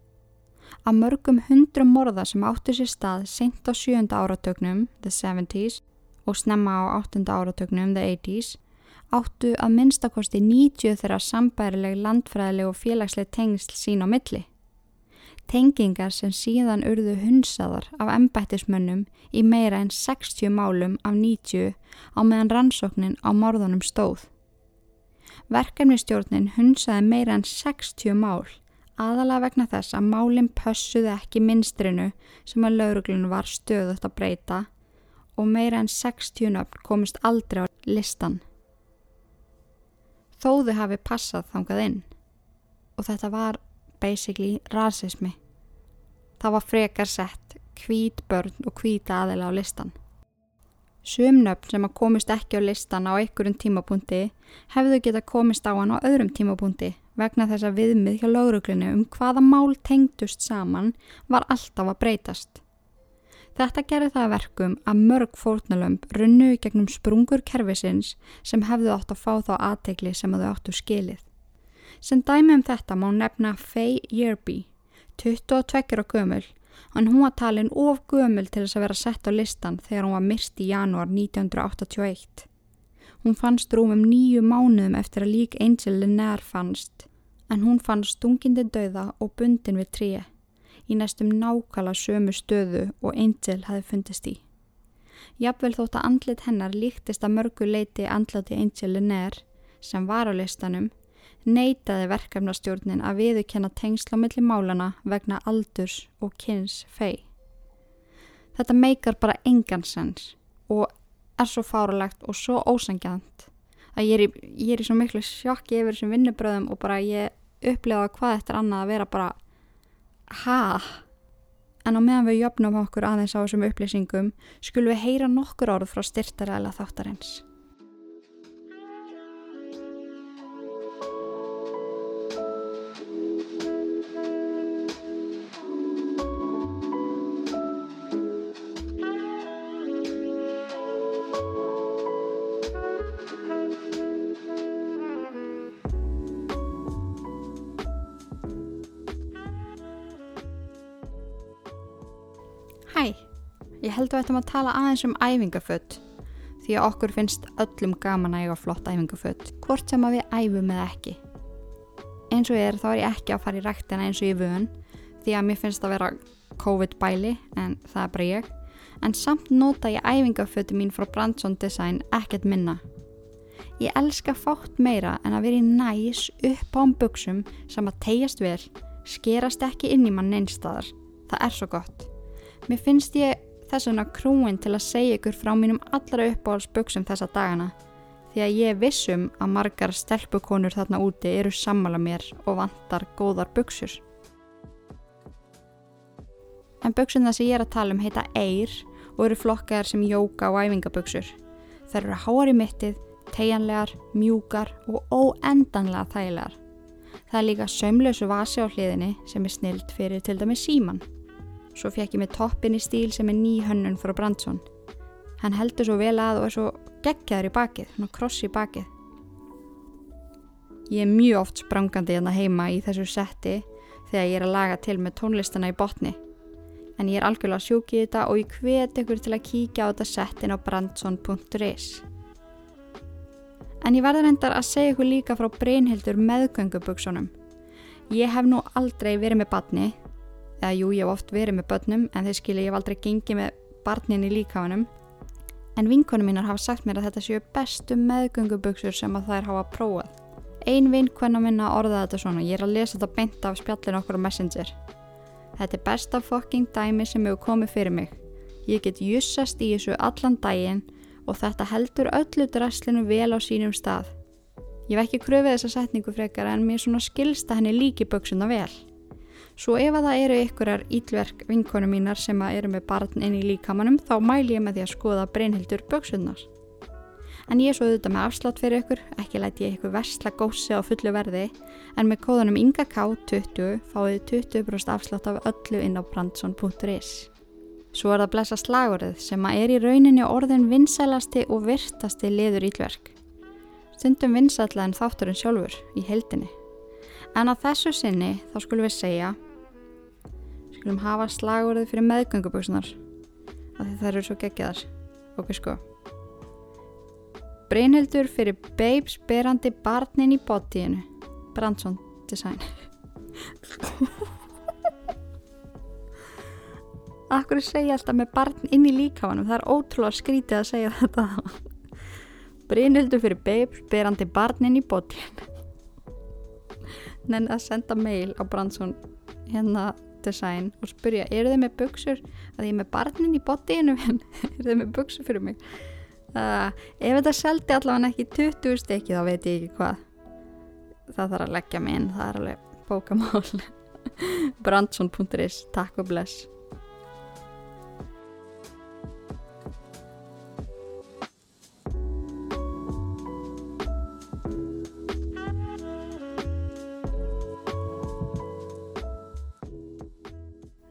Að 0.83 0.99
mörgum 0.99 1.39
hundrum 1.47 1.93
morða 1.95 2.25
sem 2.27 2.43
áttu 2.43 2.75
sér 2.75 2.89
stað 2.91 3.25
seint 3.31 3.69
á 3.69 3.73
sjönda 3.73 4.19
áratögnum, 4.25 4.87
the 5.01 5.09
70's, 5.09 5.81
og 6.25 6.35
snemma 6.35 6.81
á 6.81 6.83
áttunda 6.99 7.39
áratögnum, 7.39 7.93
the 7.95 8.03
80's, 8.17 8.57
áttu 9.13 9.53
að 9.61 9.75
minnstakosti 9.77 10.41
90 10.41 10.99
þeirra 10.99 11.19
sambærileg 11.21 11.95
landfræðileg 12.01 12.69
og 12.69 12.77
félagsleg 12.81 13.31
tengsl 13.31 13.77
sín 13.77 14.03
á 14.03 14.07
milli. 14.09 14.45
Tengingar 15.45 16.09
sem 16.09 16.31
síðan 16.33 16.83
urðu 16.89 17.13
hunsaðar 17.21 17.85
af 18.01 18.09
embættismönnum 18.09 19.05
í 19.29 19.43
meira 19.45 19.77
en 19.83 19.91
60 19.93 20.49
málum 20.49 20.97
af 21.05 21.13
90 21.13 21.75
á 22.17 22.19
meðan 22.25 22.49
rannsóknin 22.49 23.17
á 23.21 23.29
morðunum 23.29 23.83
stóð. 23.85 24.25
Verkefnistjórnin 25.53 26.49
hunsaði 26.57 27.05
meira 27.05 27.37
en 27.37 27.45
60 27.45 28.17
mál 28.17 28.47
aðalega 29.01 29.43
vegna 29.43 29.67
þess 29.71 29.95
að 29.97 30.07
málinn 30.11 30.49
pössuði 30.55 31.11
ekki 31.11 31.41
minstrinu 31.43 32.11
sem 32.47 32.65
að 32.67 32.77
lauruglun 32.79 33.27
var 33.31 33.49
stöðut 33.49 34.05
að 34.07 34.15
breyta 34.15 34.59
og 35.35 35.47
meira 35.51 35.81
en 35.83 35.91
60 35.91 36.53
nöfn 36.55 36.83
komist 36.87 37.19
aldrei 37.23 37.65
á 37.65 37.67
listan. 37.87 38.39
Þóðu 40.39 40.75
hafi 40.79 40.99
passað 41.01 41.49
þangað 41.51 41.83
inn 41.85 41.99
og 42.95 43.07
þetta 43.09 43.31
var 43.33 43.59
basically 43.99 44.61
rasismi. 44.71 45.35
Það 46.39 46.55
var 46.55 46.65
frekar 46.71 47.09
sett 47.09 47.59
hvít 47.81 48.23
börn 48.29 48.55
og 48.67 48.79
hvíta 48.79 49.23
aðila 49.23 49.51
á 49.51 49.55
listan. 49.55 49.91
Sumnöfn 51.05 51.69
sem 51.69 51.85
að 51.85 51.97
komist 51.99 52.31
ekki 52.33 52.57
á 52.57 52.61
listan 52.63 53.09
á 53.11 53.13
einhverjum 53.19 53.57
tímapunkti 53.59 54.21
hefðu 54.73 55.01
geta 55.03 55.21
komist 55.21 55.67
á 55.67 55.75
hann 55.75 55.93
á 55.93 56.01
öðrum 56.01 56.31
tímapunkti 56.33 56.95
vegna 57.19 57.47
þess 57.49 57.67
að 57.67 57.79
viðmið 57.79 58.21
hjá 58.21 58.27
lauruglunu 58.29 58.91
um 58.91 59.05
hvaða 59.15 59.43
mál 59.43 59.75
tengdust 59.87 60.43
saman 60.45 60.93
var 61.31 61.47
alltaf 61.49 61.91
að 61.91 61.99
breytast. 62.03 62.61
Þetta 63.55 63.85
gerði 63.87 64.11
það 64.11 64.31
verkum 64.33 64.73
að 64.83 65.03
mörg 65.09 65.37
fórnalömp 65.39 66.09
runnu 66.17 66.49
gegnum 66.59 66.89
sprungur 66.91 67.43
kervisins 67.47 68.15
sem 68.43 68.65
hefðu 68.67 68.91
átt 68.97 69.13
að 69.15 69.21
fá 69.21 69.33
þá 69.47 69.53
aðtegli 69.55 70.11
sem 70.11 70.35
þau 70.35 70.49
áttu 70.49 70.75
skilið. 70.75 71.21
Sem 72.03 72.19
dæmi 72.19 72.57
um 72.57 72.63
þetta 72.67 72.97
má 72.99 73.07
nefna 73.15 73.53
Faye 73.55 74.03
Yerby, 74.11 74.65
22 75.23 76.03
á 76.03 76.03
gömul, 76.03 76.43
en 76.95 77.07
hún 77.07 77.23
var 77.23 77.31
talin 77.39 77.71
of 77.71 78.01
gömul 78.11 78.49
til 78.49 78.65
þess 78.65 78.75
að 78.75 78.85
vera 78.85 78.99
sett 78.99 79.27
á 79.27 79.31
listan 79.31 79.79
þegar 79.79 80.03
hún 80.03 80.17
var 80.17 80.27
myrst 80.27 80.59
í 80.59 80.67
janúar 80.73 81.07
1981. 81.07 82.49
Hún 83.25 83.33
fannst 83.33 83.73
rúmum 83.73 84.03
nýju 84.05 84.43
mánuðum 84.45 84.93
eftir 84.99 85.23
að 85.25 85.31
lík 85.33 85.55
Angel 85.57 85.95
Linnair 85.97 86.43
fannst, 86.45 87.07
en 87.49 87.63
hún 87.65 87.79
fannst 87.81 88.19
stungindi 88.19 88.67
dauða 88.69 89.05
og 89.17 89.31
bundin 89.33 89.79
við 89.81 89.87
tríi, 89.97 90.19
í 90.85 90.93
næstum 90.93 91.31
nákala 91.33 91.95
sömu 91.97 92.35
stöðu 92.37 92.83
og 93.01 93.15
Angel 93.17 93.63
hafi 93.65 93.81
fundist 93.87 94.27
í. 94.29 94.35
Jafnvel 95.41 95.73
þótt 95.73 95.97
að 95.97 96.05
andlit 96.05 96.43
hennar 96.45 96.77
líktist 96.77 97.25
að 97.25 97.33
mörgu 97.39 97.65
leiti 97.65 98.05
andlati 98.05 98.59
Angel 98.61 98.93
Linnair, 98.93 99.39
sem 99.81 100.05
var 100.05 100.29
á 100.29 100.33
listanum, 100.37 100.91
neytaði 101.49 102.11
verkefnastjórnin 102.11 103.01
að 103.01 103.23
viðukenna 103.23 103.71
tengsla 103.73 104.19
millir 104.21 104.45
málana 104.45 104.91
vegna 105.01 105.39
aldurs 105.49 106.03
og 106.21 106.37
kynns 106.37 106.83
fei. 106.93 107.25
Þetta 108.53 108.77
meikar 108.77 109.17
bara 109.17 109.39
engan 109.49 109.81
sens 109.81 110.35
og 110.69 110.93
er 111.39 111.49
svo 111.49 111.63
fáralegt 111.65 112.23
og 112.23 112.37
svo 112.37 112.61
ósangjant 112.65 113.47
að 113.95 114.09
ég 114.09 114.13
er, 114.17 114.25
í, 114.25 114.51
ég 114.67 114.75
er 114.75 114.83
í 114.83 114.87
svo 114.87 114.97
miklu 114.97 115.21
sjokki 115.23 115.79
yfir 115.79 115.95
þessum 115.95 116.13
vinnubröðum 116.15 116.69
og 116.71 116.79
bara 116.81 116.99
ég 117.03 117.33
upplefa 117.65 118.11
hvað 118.17 118.37
er 118.37 118.59
annað 118.59 118.83
að 118.83 118.93
vera 118.93 119.09
bara 119.09 119.31
ha? 120.43 120.61
En 121.85 121.97
á 121.97 122.01
meðan 122.01 122.29
við 122.29 122.41
jöfnum 122.41 122.79
okkur 122.81 123.07
aðeins 123.07 123.35
á 123.37 123.43
þessum 123.43 123.65
upplýsingum 123.67 124.31
skulum 124.59 124.93
við 124.93 125.03
heyra 125.05 125.29
nokkur 125.31 125.71
orð 125.77 125.91
frá 125.91 126.03
styrtaræðila 126.05 126.73
þáttarins 126.75 127.37
held 154.05 154.13
að 154.13 154.19
við 154.19 154.25
ættum 154.25 154.37
að 154.37 154.49
tala 154.51 154.73
aðeins 154.77 155.03
um 155.07 155.13
æfingaföld 155.23 155.95
því 156.65 156.75
að 156.77 156.87
okkur 156.89 157.13
finnst 157.13 157.45
öllum 157.61 157.93
gaman 158.01 158.35
að 158.37 158.43
eiga 158.45 158.55
flott 158.57 158.87
æfingaföld, 158.89 159.51
hvort 159.65 159.89
sem 159.89 160.05
að 160.05 160.17
við 160.17 160.33
æfum 160.33 160.71
eða 160.73 160.85
ekki. 160.91 161.13
Eins 162.33 162.49
og 162.49 162.57
ég 162.57 162.69
er 162.69 162.77
þá 162.81 162.87
er 162.91 162.99
ég 162.99 163.15
ekki 163.15 163.33
að 163.35 163.43
fara 163.45 163.59
í 163.59 163.63
ræktina 163.65 164.05
eins 164.05 164.21
og 164.21 164.27
ég 164.29 164.39
vun 164.39 164.67
því 165.25 165.35
að 165.37 165.47
mér 165.47 165.59
finnst 165.61 165.85
að 165.85 165.93
vera 165.95 166.09
COVID 166.61 166.97
bæli 167.01 167.31
en 167.57 167.77
það 167.89 168.01
er 168.03 168.11
bara 168.15 168.27
ég, 168.29 168.49
en 169.05 169.17
samt 169.17 169.49
nota 169.53 169.93
ég 169.93 170.05
æfingafötu 170.05 170.77
mín 170.77 170.93
frá 170.93 171.07
Brandsson 171.09 171.57
Design 171.61 172.01
ekkert 172.13 172.45
minna. 172.45 172.77
Ég 173.81 173.93
elska 173.97 174.35
fátt 174.37 174.77
meira 174.77 175.17
en 175.25 175.33
að 175.33 175.47
vera 175.47 175.61
í 175.61 175.65
næs 175.65 176.27
upp 176.45 176.77
án 176.77 176.93
buksum 176.99 177.41
sem 177.71 177.89
að 177.89 177.99
tegjast 178.05 178.43
vel, 178.43 178.61
skerast 179.05 179.65
ekki 179.65 179.93
inn 179.93 180.05
í 180.05 180.13
mann 180.13 180.33
einstadar. 180.33 180.87
Það 181.29 181.45
er 181.45 181.57
svo 181.57 181.71
gott. 181.73 182.07
Mér 182.69 182.81
finnst 182.81 183.17
ég 183.17 183.41
þess 183.71 183.89
vegna 183.89 184.05
krúin 184.15 184.57
til 184.61 184.75
að 184.75 184.85
segja 184.85 185.17
ykkur 185.17 185.35
frá 185.35 185.51
mínum 185.57 185.81
allra 185.95 186.29
uppáhaldsbuksum 186.31 187.05
þessa 187.07 187.27
dagana 187.33 187.71
því 188.35 188.43
að 188.43 188.57
ég 188.59 188.79
vissum 188.81 189.29
að 189.39 189.51
margar 189.55 189.93
stelpukonur 189.95 190.75
þarna 190.75 190.99
úti 190.99 191.31
eru 191.39 191.53
sammála 191.55 192.01
mér 192.03 192.25
og 192.43 192.57
vantar 192.59 193.05
góðar 193.15 193.47
buksur. 193.55 193.93
En 196.83 196.91
buksuna 196.91 197.31
sem 197.31 197.47
ég 197.47 197.55
er 197.55 197.63
að 197.63 197.71
tala 197.77 197.95
um 197.95 198.03
heita 198.03 198.25
Eir 198.35 198.73
og 199.15 199.29
eru 199.29 199.39
flokkaðar 199.39 199.87
sem 199.87 200.03
jóka 200.03 200.51
og 200.51 200.59
æfingabuksur. 200.65 201.31
Það 201.87 201.99
eru 202.01 202.19
háar 202.25 202.51
í 202.51 202.57
mittið, 202.59 202.99
tegjanlegar, 203.31 203.95
mjúkar 204.11 204.75
og 204.91 205.15
óendanlega 205.15 206.03
þægilegar. 206.11 206.59
Það 207.31 207.39
er 207.39 207.47
líka 207.47 207.71
sömlösu 207.71 208.27
vasi 208.27 208.59
á 208.59 208.67
hliðinni 208.67 209.13
sem 209.31 209.47
er 209.47 209.55
snild 209.55 209.95
fyrir 209.95 210.19
til 210.19 210.35
dæmi 210.35 210.59
síman. 210.59 210.99
Svo 211.75 211.91
fekk 211.91 212.15
ég 212.15 212.21
með 212.21 212.35
toppin 212.37 212.77
í 212.77 212.79
stíl 212.79 213.11
sem 213.11 213.29
er 213.29 213.35
ný 213.35 213.59
hönnun 213.65 213.97
frá 213.99 214.13
Brandsson. 214.15 214.61
Hann 215.41 215.55
heldur 215.57 215.89
svo 215.89 215.97
vel 215.99 216.15
að 216.23 216.39
og 216.39 216.47
er 216.47 216.53
svo 216.55 216.67
geggjaður 217.03 217.49
í 217.49 217.55
bakið, 217.57 217.89
hann 217.95 218.07
á 218.07 218.15
kross 218.15 218.43
í 218.47 218.51
bakið. 218.51 218.85
Ég 220.93 221.01
er 221.03 221.11
mjög 221.11 221.41
oft 221.41 221.63
sprangandi 221.65 222.15
hérna 222.15 222.31
heima 222.31 222.69
í 222.71 222.79
þessu 222.85 223.07
setti 223.09 223.57
þegar 224.11 224.27
ég 224.29 224.35
er 224.37 224.45
að 224.45 224.55
laga 224.55 224.77
til 224.85 224.95
með 225.01 225.17
tónlistana 225.19 225.71
í 225.71 225.75
botni. 225.75 226.13
En 226.95 227.09
ég 227.11 227.19
er 227.19 227.27
algjörlega 227.27 227.65
sjúk 227.65 227.91
í 227.91 228.03
þetta 228.05 228.27
og 228.31 228.39
ég 228.39 228.57
hvet 228.61 229.01
ykkur 229.01 229.19
til 229.19 229.33
að 229.35 229.45
kíkja 229.49 229.89
á 229.89 229.91
þetta 229.91 230.07
settin 230.07 230.55
á 230.55 230.57
brandsson.is. 230.61 231.87
En 233.85 233.97
ég 233.97 234.05
verður 234.05 234.29
endar 234.29 234.55
að 234.55 234.69
segja 234.69 234.93
ykkur 234.93 235.09
líka 235.09 235.35
frá 235.35 235.49
breynhildur 235.51 236.15
meðgöngubuksunum. 236.15 237.27
Ég 238.15 238.31
hef 238.31 238.47
nú 238.47 238.61
aldrei 238.77 239.17
verið 239.19 239.41
með 239.41 239.51
batni 239.51 239.91
eða 240.61 240.73
jú, 240.75 240.91
ég 240.95 241.05
hef 241.05 241.13
oft 241.13 241.33
verið 241.35 241.59
með 241.59 241.67
börnum 241.71 242.05
en 242.13 242.27
þeir 242.27 242.37
skilja 242.39 242.63
ég 242.65 242.71
hef 242.71 242.79
aldrei 242.79 242.97
gengið 243.01 243.39
með 243.39 243.57
barnin 243.85 244.25
í 244.25 244.31
líkafanum 244.33 244.85
en 245.75 245.89
vinkonum 245.89 246.25
mínar 246.29 246.47
hafa 246.47 246.61
sagt 246.61 246.85
mér 246.87 246.99
að 246.99 247.09
þetta 247.09 247.23
séu 247.25 247.41
bestu 247.55 247.97
meðgöngubuksur 247.99 248.95
sem 248.95 249.15
að 249.17 249.31
þær 249.31 249.49
hafa 249.49 249.63
prófað. 249.73 250.21
Ein 250.65 250.89
vinkona 250.91 251.41
minna 251.43 251.73
orðaði 251.77 252.05
þetta 252.05 252.21
svona 252.23 252.45
ég 252.45 252.57
er 252.57 252.65
að 252.65 252.75
lesa 252.77 252.97
þetta 252.97 253.15
beint 253.17 253.45
af 253.45 253.59
spjallin 253.59 253.99
okkur 253.99 254.17
á 254.17 254.25
Messenger. 254.25 254.71
Þetta 255.59 255.77
er 255.77 255.83
besta 255.85 256.21
fokking 256.23 256.67
dæmi 256.73 257.05
sem 257.05 257.27
hefur 257.27 257.43
komið 257.43 257.73
fyrir 257.75 257.93
mig. 257.93 258.09
Ég 258.67 258.81
get 258.81 259.01
jussast 259.03 259.61
í 259.61 259.73
þessu 259.75 259.97
allan 259.99 260.39
daginn 260.41 260.81
og 261.27 261.37
þetta 261.37 261.67
heldur 261.69 262.09
öllu 262.15 262.47
drasslinu 262.49 263.05
vel 263.05 263.35
á 263.35 263.39
sínum 263.43 263.75
stað. 263.75 264.09
Ég 264.89 264.99
vekki 265.01 265.21
kröfið 265.21 265.55
þessa 265.57 265.73
setningu 265.75 266.13
frekar 266.13 266.49
en 266.49 266.65
mér 266.65 266.81
svona 266.81 267.01
skilsta 267.03 267.57
henni 267.57 267.73
líki 267.73 268.07
buksuna 268.09 268.47
vel 268.49 268.69
Svo 269.55 269.77
ef 269.79 269.95
að 269.95 270.09
það 270.09 270.21
eru 270.25 270.37
ykkurar 270.43 270.81
ílverk 270.91 271.45
vinkonu 271.47 271.87
mínar 271.87 272.19
sem 272.19 272.41
að 272.43 272.57
eru 272.59 272.71
með 272.73 272.83
barn 272.89 273.23
inn 273.23 273.37
í 273.37 273.45
líkamannum 273.53 274.01
þá 274.03 274.17
mæl 274.19 274.43
ég 274.51 274.63
með 274.63 274.75
því 274.75 274.83
að 274.83 274.91
skoða 274.91 275.29
breynhildur 275.31 275.83
böksunnar. 275.91 276.41
En 277.45 277.61
ég 277.61 277.77
svo 277.77 277.85
auðvitað 277.85 278.13
með 278.15 278.25
afslátt 278.25 278.59
fyrir 278.59 278.81
ykkur, 278.81 279.01
ekki 279.21 279.39
læti 279.39 279.67
ég 279.67 279.77
ykkur 279.77 279.93
versla 279.93 280.31
gósi 280.33 280.73
á 280.75 280.81
fullu 280.83 281.13
verði 281.13 281.45
en 281.95 282.09
með 282.09 282.23
kóðunum 282.25 282.57
INGAK20 282.57 283.79
fáið 283.93 284.17
20% 284.33 284.91
afslátt 284.91 285.29
af 285.29 285.39
öllu 285.45 285.83
inn 285.85 285.95
á 285.95 286.03
brandsson.is. 286.03 287.13
Svo 287.95 288.11
er 288.11 288.25
það 288.25 288.33
blessa 288.33 288.59
slagurðið 288.59 289.21
sem 289.23 289.45
að 289.47 289.61
er 289.61 289.75
í 289.77 289.79
rauninni 289.85 290.25
orðin 290.25 290.67
vinsælasti 290.73 291.45
og 291.47 291.63
virtasti 291.69 292.33
liður 292.33 292.67
ílverk. 292.67 293.13
Stundum 293.95 294.35
vinsætla 294.35 294.89
en 294.89 294.97
þátturinn 294.97 295.39
sjálfur 295.39 295.79
í 295.95 296.03
heldinni. 296.09 296.49
En 297.35 297.51
að 297.51 297.65
þessu 297.65 297.91
sinni 297.95 298.31
þá 298.53 298.61
skulum 298.63 298.85
við 298.87 298.93
segja 298.95 299.33
skulum 300.77 301.01
hafa 301.03 301.25
slagurðið 301.33 301.89
fyrir 301.91 302.05
meðgönguböksunar 302.07 302.87
af 303.75 303.81
því 303.81 303.95
það 303.99 304.09
eru 304.11 304.21
svo 304.23 304.35
geggjaðar. 304.39 304.79
Ok 305.41 305.49
sko 305.57 305.73
Brynhildur 307.71 308.29
fyrir 308.31 308.55
babes 308.77 309.17
berandi 309.27 309.71
barnin 309.83 310.35
í 310.35 310.39
botíinu 310.39 311.01
Brandsson 311.55 311.97
design. 312.29 312.59
Akkur 317.35 317.59
segja 317.65 317.97
alltaf 317.97 318.15
með 318.15 318.29
barn 318.35 318.69
inn 318.69 318.85
í 318.85 318.93
líkafanum 318.95 319.49
það 319.49 319.57
er 319.57 319.67
ótrúlega 319.73 320.19
skrítið 320.19 320.59
að 320.61 320.69
segja 320.69 320.93
þetta. 321.01 321.25
Brynhildur 322.69 323.21
fyrir 323.25 323.43
babes 323.43 323.83
berandi 323.91 324.29
barnin 324.29 324.79
í 324.79 324.85
botíinu 324.85 325.54
Nenni 327.31 327.51
að 327.53 327.63
senda 327.65 327.97
mail 327.97 328.33
á 328.37 328.43
Brandsson 328.47 328.95
hérna 329.51 329.91
design 330.25 330.71
og 330.81 330.89
spurja 330.89 331.27
eru 331.29 331.51
þið 331.51 331.61
með 331.61 331.75
buksur 331.81 332.21
að 332.55 332.65
ég 332.65 332.71
er 332.71 332.79
með 332.79 332.89
barnin 332.95 333.37
í 333.37 333.43
botíinu 333.45 333.95
eru 334.07 334.65
þið 334.65 334.79
með 334.81 334.95
buksur 334.97 335.27
fyrir 335.27 335.45
mig? 335.49 335.61
Uh, 336.35 336.71
ef 336.99 337.19
þetta 337.19 337.35
seldi 337.35 337.77
allavega 337.77 338.11
ekki 338.11 338.25
20 338.35 338.81
stykki 338.81 339.15
þá 339.15 339.23
veit 339.29 339.45
ég 339.47 339.61
ekki 339.61 339.77
hvað. 339.77 340.01
Það 341.15 341.31
þarf 341.35 341.45
að 341.45 341.55
leggja 341.55 341.83
mig 341.85 341.99
inn 341.99 342.09
það 342.15 342.27
er 342.27 342.41
alveg 342.41 342.67
bókamál. 342.89 343.63
Brandsson.is 344.65 345.63
takk 345.75 346.01
og 346.01 346.11
bless 346.11 346.43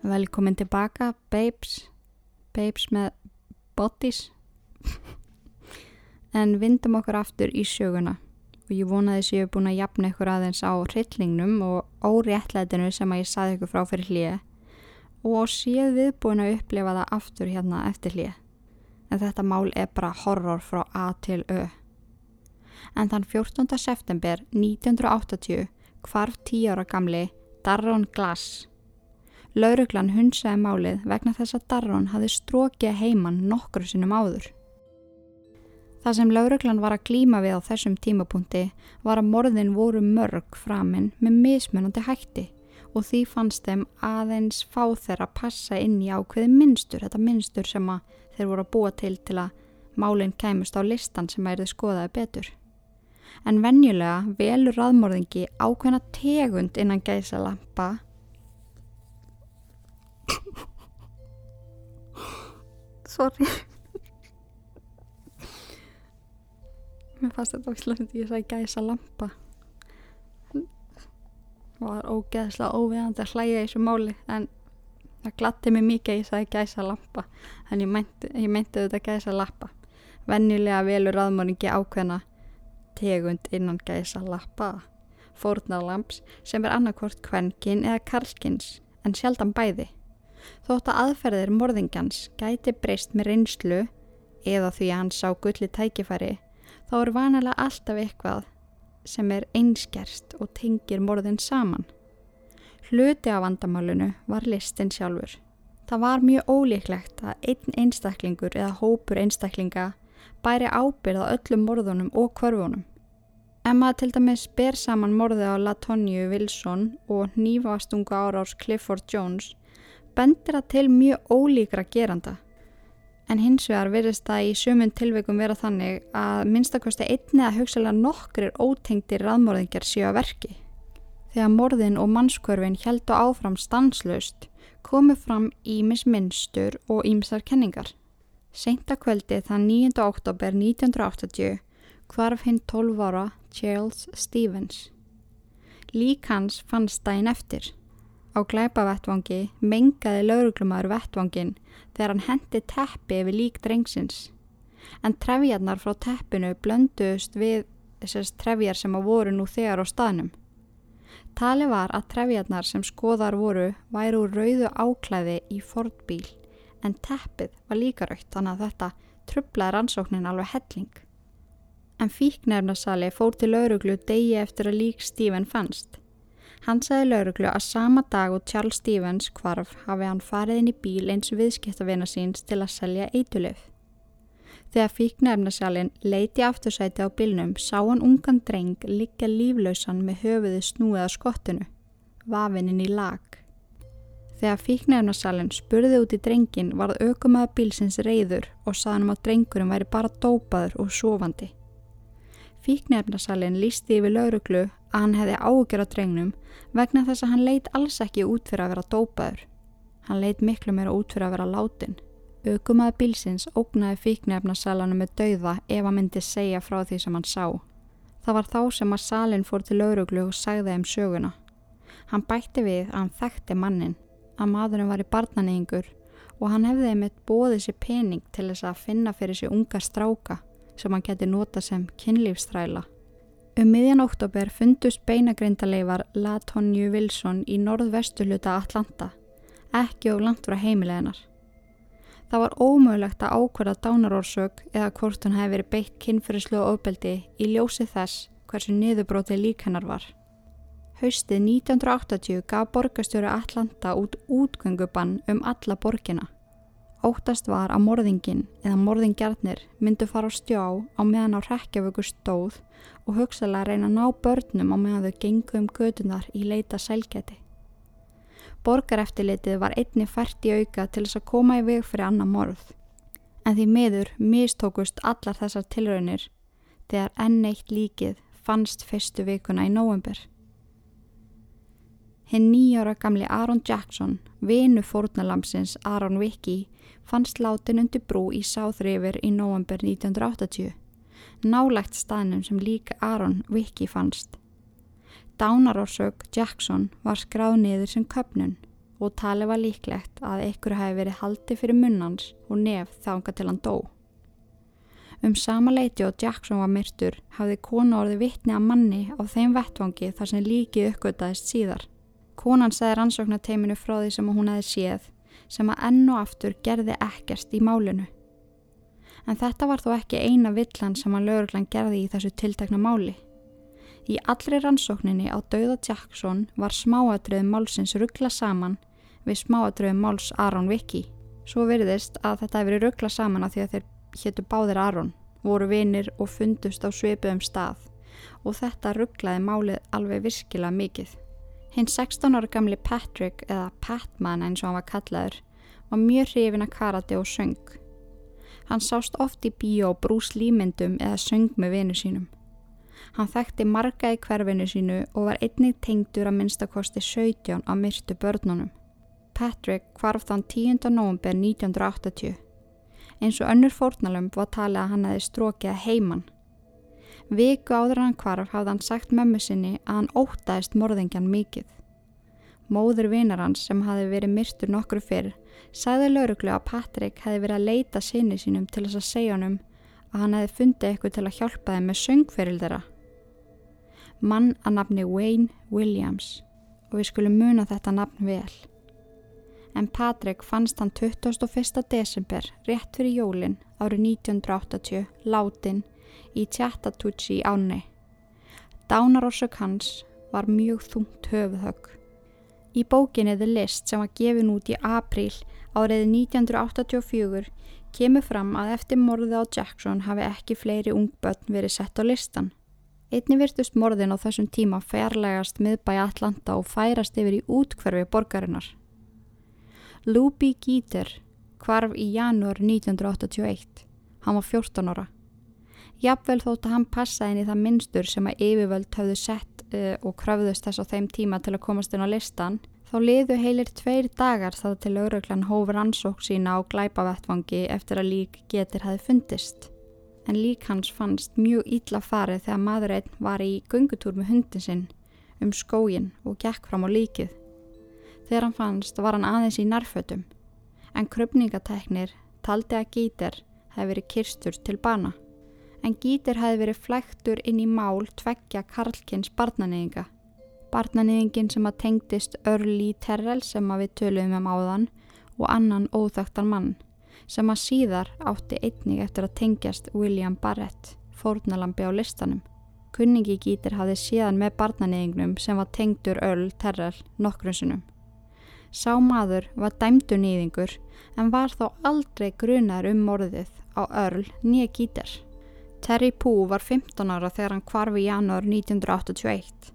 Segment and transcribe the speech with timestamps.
[0.04, 1.86] Velkomin tilbaka, babes,
[2.52, 3.14] babes með
[3.76, 4.26] bodies.
[6.40, 8.18] en vindum okkur aftur í söguna
[8.64, 12.90] og ég vonaði að ég hef búin að jafna ykkur aðeins á hryllingnum og óréttlætinu
[12.92, 14.34] sem að ég saði ykkur frá fyrir hlýja
[15.24, 18.34] og séð við búin að upplefa það aftur hérna eftir hlýja.
[19.08, 21.64] En þetta mál er bara horror frá A til Ö.
[22.92, 23.72] En þann 14.
[23.80, 25.68] september 1980
[26.04, 27.26] hvarf 10 ára gamli
[27.64, 28.66] Darron Glass
[29.54, 34.48] Lauruglan hunsaði málið vegna þess að Darron hafi strókið heimann nokkru sinnum áður.
[36.02, 38.64] Það sem lauruglan var að glíma við á þessum tímapunkti
[39.06, 42.44] var að morðin voru mörg framinn með mismunandi hætti
[42.94, 47.70] og því fannst þeim aðeins fá þeirra að passa inn í ákveði minnstur, þetta minnstur
[47.70, 47.88] sem
[48.36, 49.54] þeir voru að búa til til að
[49.94, 52.50] málinn kæmust á listan sem erðu skoðaði betur.
[53.46, 57.88] En venjulega velur raðmorðingi ákveðna tegund innan gæsa lampa
[63.14, 63.46] sorry.
[67.20, 69.30] Mér fannst þetta óslæmt ég sagði gæsa lampa.
[70.54, 70.60] Og
[71.78, 74.46] það var ógeðslega óviðandi að hlæja í þessu máli en
[75.24, 77.24] það glatti mig mikið ég sagði gæsa lampa.
[77.70, 79.70] En ég meinti, ég meinti þetta gæsa lappa.
[80.28, 82.20] Vennilega velur aðmörningi ákveðna
[82.98, 84.84] tegund innan gæsa lappa.
[85.34, 89.88] Fórnarlamps sem er annarkort kvenkin eða karlkins en sjaldan bæði
[90.66, 93.80] Þótt að aðferðir morðingjans gæti breyst með reynslu
[94.44, 96.32] eða því að hann sá gulli tækifæri
[96.90, 98.50] þá er vanalega alltaf eitthvað
[99.08, 101.84] sem er einskerst og tengir morðin saman.
[102.88, 105.38] Hluti af vandamálunu var listin sjálfur.
[105.88, 109.92] Það var mjög ólíklegt að einn einstaklingur eða hópur einstaklinga
[110.44, 112.84] bæri ábyrð á öllum morðunum og kvörfunum.
[113.64, 119.54] Maður til dæmis ber saman morði á Latonju Wilson og nýfastunga árás Clifford Jones
[120.16, 122.36] bendir það til mjög ólíkra geranda.
[123.28, 127.96] En hins vegar verðist það í sömund tilveikum vera þannig að minnstakosti einni að hugsalega
[127.96, 130.56] nokkrir ótengtir raðmorðingar séu að verki.
[131.32, 134.48] Þegar morðin og mannskörfin heldu áfram stanslust
[134.84, 137.94] komu fram ímis minnstur og ímsar kenningar.
[138.52, 139.96] Seinta kvöldi þann 9.
[140.04, 141.58] oktober 1980
[142.12, 144.90] hvarf hinn 12 ára Charles Stevens.
[145.94, 147.72] Lík hans fannst dægin eftir.
[148.34, 151.52] Á glæpavettvangi mengaði lauruglumæður vettvangin
[151.94, 154.30] þegar hann hendi teppi yfir lík drengsins.
[155.06, 157.68] En trefjarnar frá teppinu blönduðust við
[158.02, 160.32] þessast trefjar sem að voru nú þegar á staðnum.
[161.38, 166.26] Tali var að trefjarnar sem skoðar voru væri úr rauðu áklæði í fordbíl
[166.84, 168.90] en teppið var líka raukt þannig að þetta
[169.30, 170.92] trublaði rannsóknin alveg helling.
[172.02, 176.00] En fíknefnarsali fór til lauruglu degi eftir að lík Stephen fannst.
[176.64, 180.76] Hann sagði lauruglu að sama dag og Charles Stevens kvarf hafi hann farið inn í
[180.86, 183.58] bíl eins viðskiptavina síns til að selja eitulif.
[184.72, 191.04] Þegar fíknefnasalinn leiti aftursæti á bílnum sá hann ungan dreng liggja líflausan með höfuði snúið
[191.04, 191.66] á skottinu,
[192.24, 193.20] vafininn í lag.
[194.40, 199.76] Þegar fíknefnasalinn spurði út í drengin varð aukumæða bílsins reyður og saðan um að drengurum
[199.76, 201.52] væri bara dópaður og sofandi.
[202.64, 206.30] Fíknefnasalinn lísti yfir lauruglu að hann hefði ágjör á drengnum
[206.72, 209.42] vegna þess að hann leit alls ekki út fyrir að vera dópaður.
[210.08, 211.98] Hann leit miklu meira út fyrir að vera látin.
[212.48, 217.44] Aukumaði bílsins ógnaði fíknefnasalanum með dauða ef hann myndi segja frá því sem hann sá.
[218.24, 221.34] Það var þá sem að salin fór til lauruglu og sagði þeim söguna.
[222.08, 223.94] Hann bætti við að hann þekkti mannin,
[224.40, 225.92] að maðurinn var í barnaneyingur
[226.40, 230.40] og hann hefði einmitt bóðið sér pening til þess að finna fyrir sér unga stráka
[230.76, 232.84] sem hann geti nota sem kynlífstræla.
[233.54, 239.12] Um miðjan oktober fundust beinagrindaleifar Latonju Wilson í norðvestu hluta Atlanta,
[239.70, 241.20] ekki og langt frá heimileginar.
[242.30, 247.14] Það var ómögulegt að ákverða dánarórsök eða hvort hann hefði verið beitt kynferðislu og ofbeldi
[247.38, 250.04] í ljósi þess hversu niðurbrótið lík hennar var.
[250.98, 256.26] Haustið 1980 gaf borgastjóri Atlanta út útgöngubann um alla borgina.
[257.04, 262.62] Óttast var að morðingin eða morðingjarnir myndu fara á stjá á meðan á rekjavöku stóð
[263.04, 267.36] og hugsalega reyna að ná börnum á meðan þau gengu um gödunar í leita sælgeti.
[268.64, 272.72] Borgareftilitið var einni fært í auka til þess að koma í veg fyrir annar morð.
[273.44, 276.30] En því miður mistókust allar þessar tilraunir
[276.88, 280.16] þegar enn eitt líkið fannst fyrstu vikuna í nóvember.
[282.32, 286.68] Hinn nýjára gamli Aaron Jackson, vinu fórnalamsins Aaron Wicki,
[287.04, 290.72] fannst látin undir brú í South River í november 1980,
[291.44, 294.38] nálægt staðnum sem líka Aaron Wicki fannst.
[295.38, 298.56] Dánarórsök Jackson var skráð niður sem köpnun
[299.02, 303.48] og talið var líklegt að ykkur hafi verið haldi fyrir munnans og nef þánga til
[303.50, 303.74] hann dó.
[305.24, 309.56] Um sama leiti og Jackson var myrtur hafði konu orði vittni að manni á þeim
[309.56, 311.84] vettvangi þar sem líkið uppgötaðist síðar.
[312.36, 315.10] Konan segði rannsóknarteiminu frá því sem hún hefði séð
[315.50, 318.06] sem að enn og aftur gerði ekkert í málinu.
[319.24, 323.14] En þetta var þó ekki eina villan sem að lauruglan gerði í þessu tiltakna máli.
[324.04, 328.76] Í allri rannsókninni á dauða Jackson var smáadröðum málsins ruggla saman
[329.24, 331.06] við smáadröðum máls Aron Wicki.
[331.48, 333.88] Svo veriðist að þetta hefur verið ruggla saman að því að þeir
[334.20, 335.12] héttu báðir Aron,
[335.42, 337.88] voru vinir og fundust á sveipuðum stað
[338.44, 341.16] og þetta rugglaði málið alveg virkilega mikið.
[341.74, 345.40] Hinn 16 ára gamli Patrick, eða Patman eins og hann var kallaður,
[345.90, 347.56] var mjög hrifin að karate og söng.
[348.68, 352.28] Hann sást oft í bíó og brús límyndum eða söng með vinu sínum.
[353.18, 358.14] Hann þekkti marga í hverfinu sínu og var einnig tengdur að minnstakosti 17 á myrtu
[358.14, 358.70] börnunum.
[359.34, 360.78] Patrick hvarf þann 10.
[360.94, 362.38] november 1980.
[363.20, 366.24] Eins og önnur fórnalömp var talið að hann hefði strókið heimann.
[367.30, 371.66] Viku áður hann hvarf hafði hann sagt mömmu sinni að hann ótaðist morðingjan mikið.
[372.68, 375.32] Móður vinar hans sem hafi verið myrtur nokkru fyrr
[375.72, 379.56] sagði lauruglu að Patrik hefði verið að leita sinni sínum til þess að segja honum
[380.12, 382.82] að hann hefði fundið eitthvað til að hjálpa þeim með söngferil þeirra.
[384.20, 386.28] Mann að nafni Wayne Williams
[386.90, 388.52] og við skulum muna þetta nafn vel.
[389.74, 391.82] en Patrik fannst hann 21.
[391.90, 395.82] desember rétt fyrir jólin árið 1980 látin
[396.34, 397.84] í Tjattatútsi áni.
[398.88, 401.90] Dánarórsök hans var mjög þungt höfuðhögg.
[402.74, 405.32] Í bókinni The List sem var gefin út í apríl
[405.74, 407.46] árið 1984
[407.94, 412.50] kemur fram að eftir morðið á Jackson hafi ekki fleiri ungbötn verið sett á listan.
[413.14, 418.66] Einni virtust morðin á þessum tíma fjarlægast miðbæi Atlanta og færast yfir í útkverfi borgarinnar.
[420.04, 421.20] Luby Gíter
[421.62, 423.86] kvarf í janúar 1981.
[424.26, 425.06] Hann var 14 ára.
[426.02, 429.94] Jafnvel þótt að hann passaði inn í það minnstur sem að yfirvöld hafðu sett uh,
[430.02, 432.58] og kröfðust þess á þeim tíma til að komast inn á listan,
[432.90, 438.10] þá liðu heilir tveir dagar þá til auðvöglan hófur ansók sína á glæpavettvangi eftir að
[438.10, 439.70] lík getur hafi fundist.
[440.28, 444.66] En lík hans fannst mjög ítla farið þegar maður einn var í gungutúr með hundin
[444.66, 444.84] sinn
[445.42, 447.32] um skógin og gekk fram á líkið.
[448.28, 450.24] Þegar hann fannst var hann aðeins í nærfötum,
[450.96, 452.14] en kröpningateknir
[452.46, 453.42] taldi að gítir
[453.74, 455.12] hefði verið kirstur til bana.
[455.84, 460.06] En gítir hefði verið flæktur inn í mál tveggja Karlkins barnaneyinga.
[460.72, 464.88] Barnaneyingin sem að tengdist Early Terrell sem að við töluðum um áðan
[465.36, 466.74] og annan óþögtan mann
[467.30, 472.42] sem að síðar átti einnig eftir að tengjast William Barrett, fórnalambi á listanum.
[472.94, 477.82] Kunningi gítir hafði síðan með barnaneyingnum sem var tengdur Earl Terrell nokkrunsunum.
[478.70, 480.76] Sá maður var dæmdu nýðingur
[481.18, 485.10] en var þó aldrei grunar um morðið á Earl nýja gítar.
[485.84, 489.72] Terry Pooh var 15 ára þegar hann kvarfi í janúar 1981.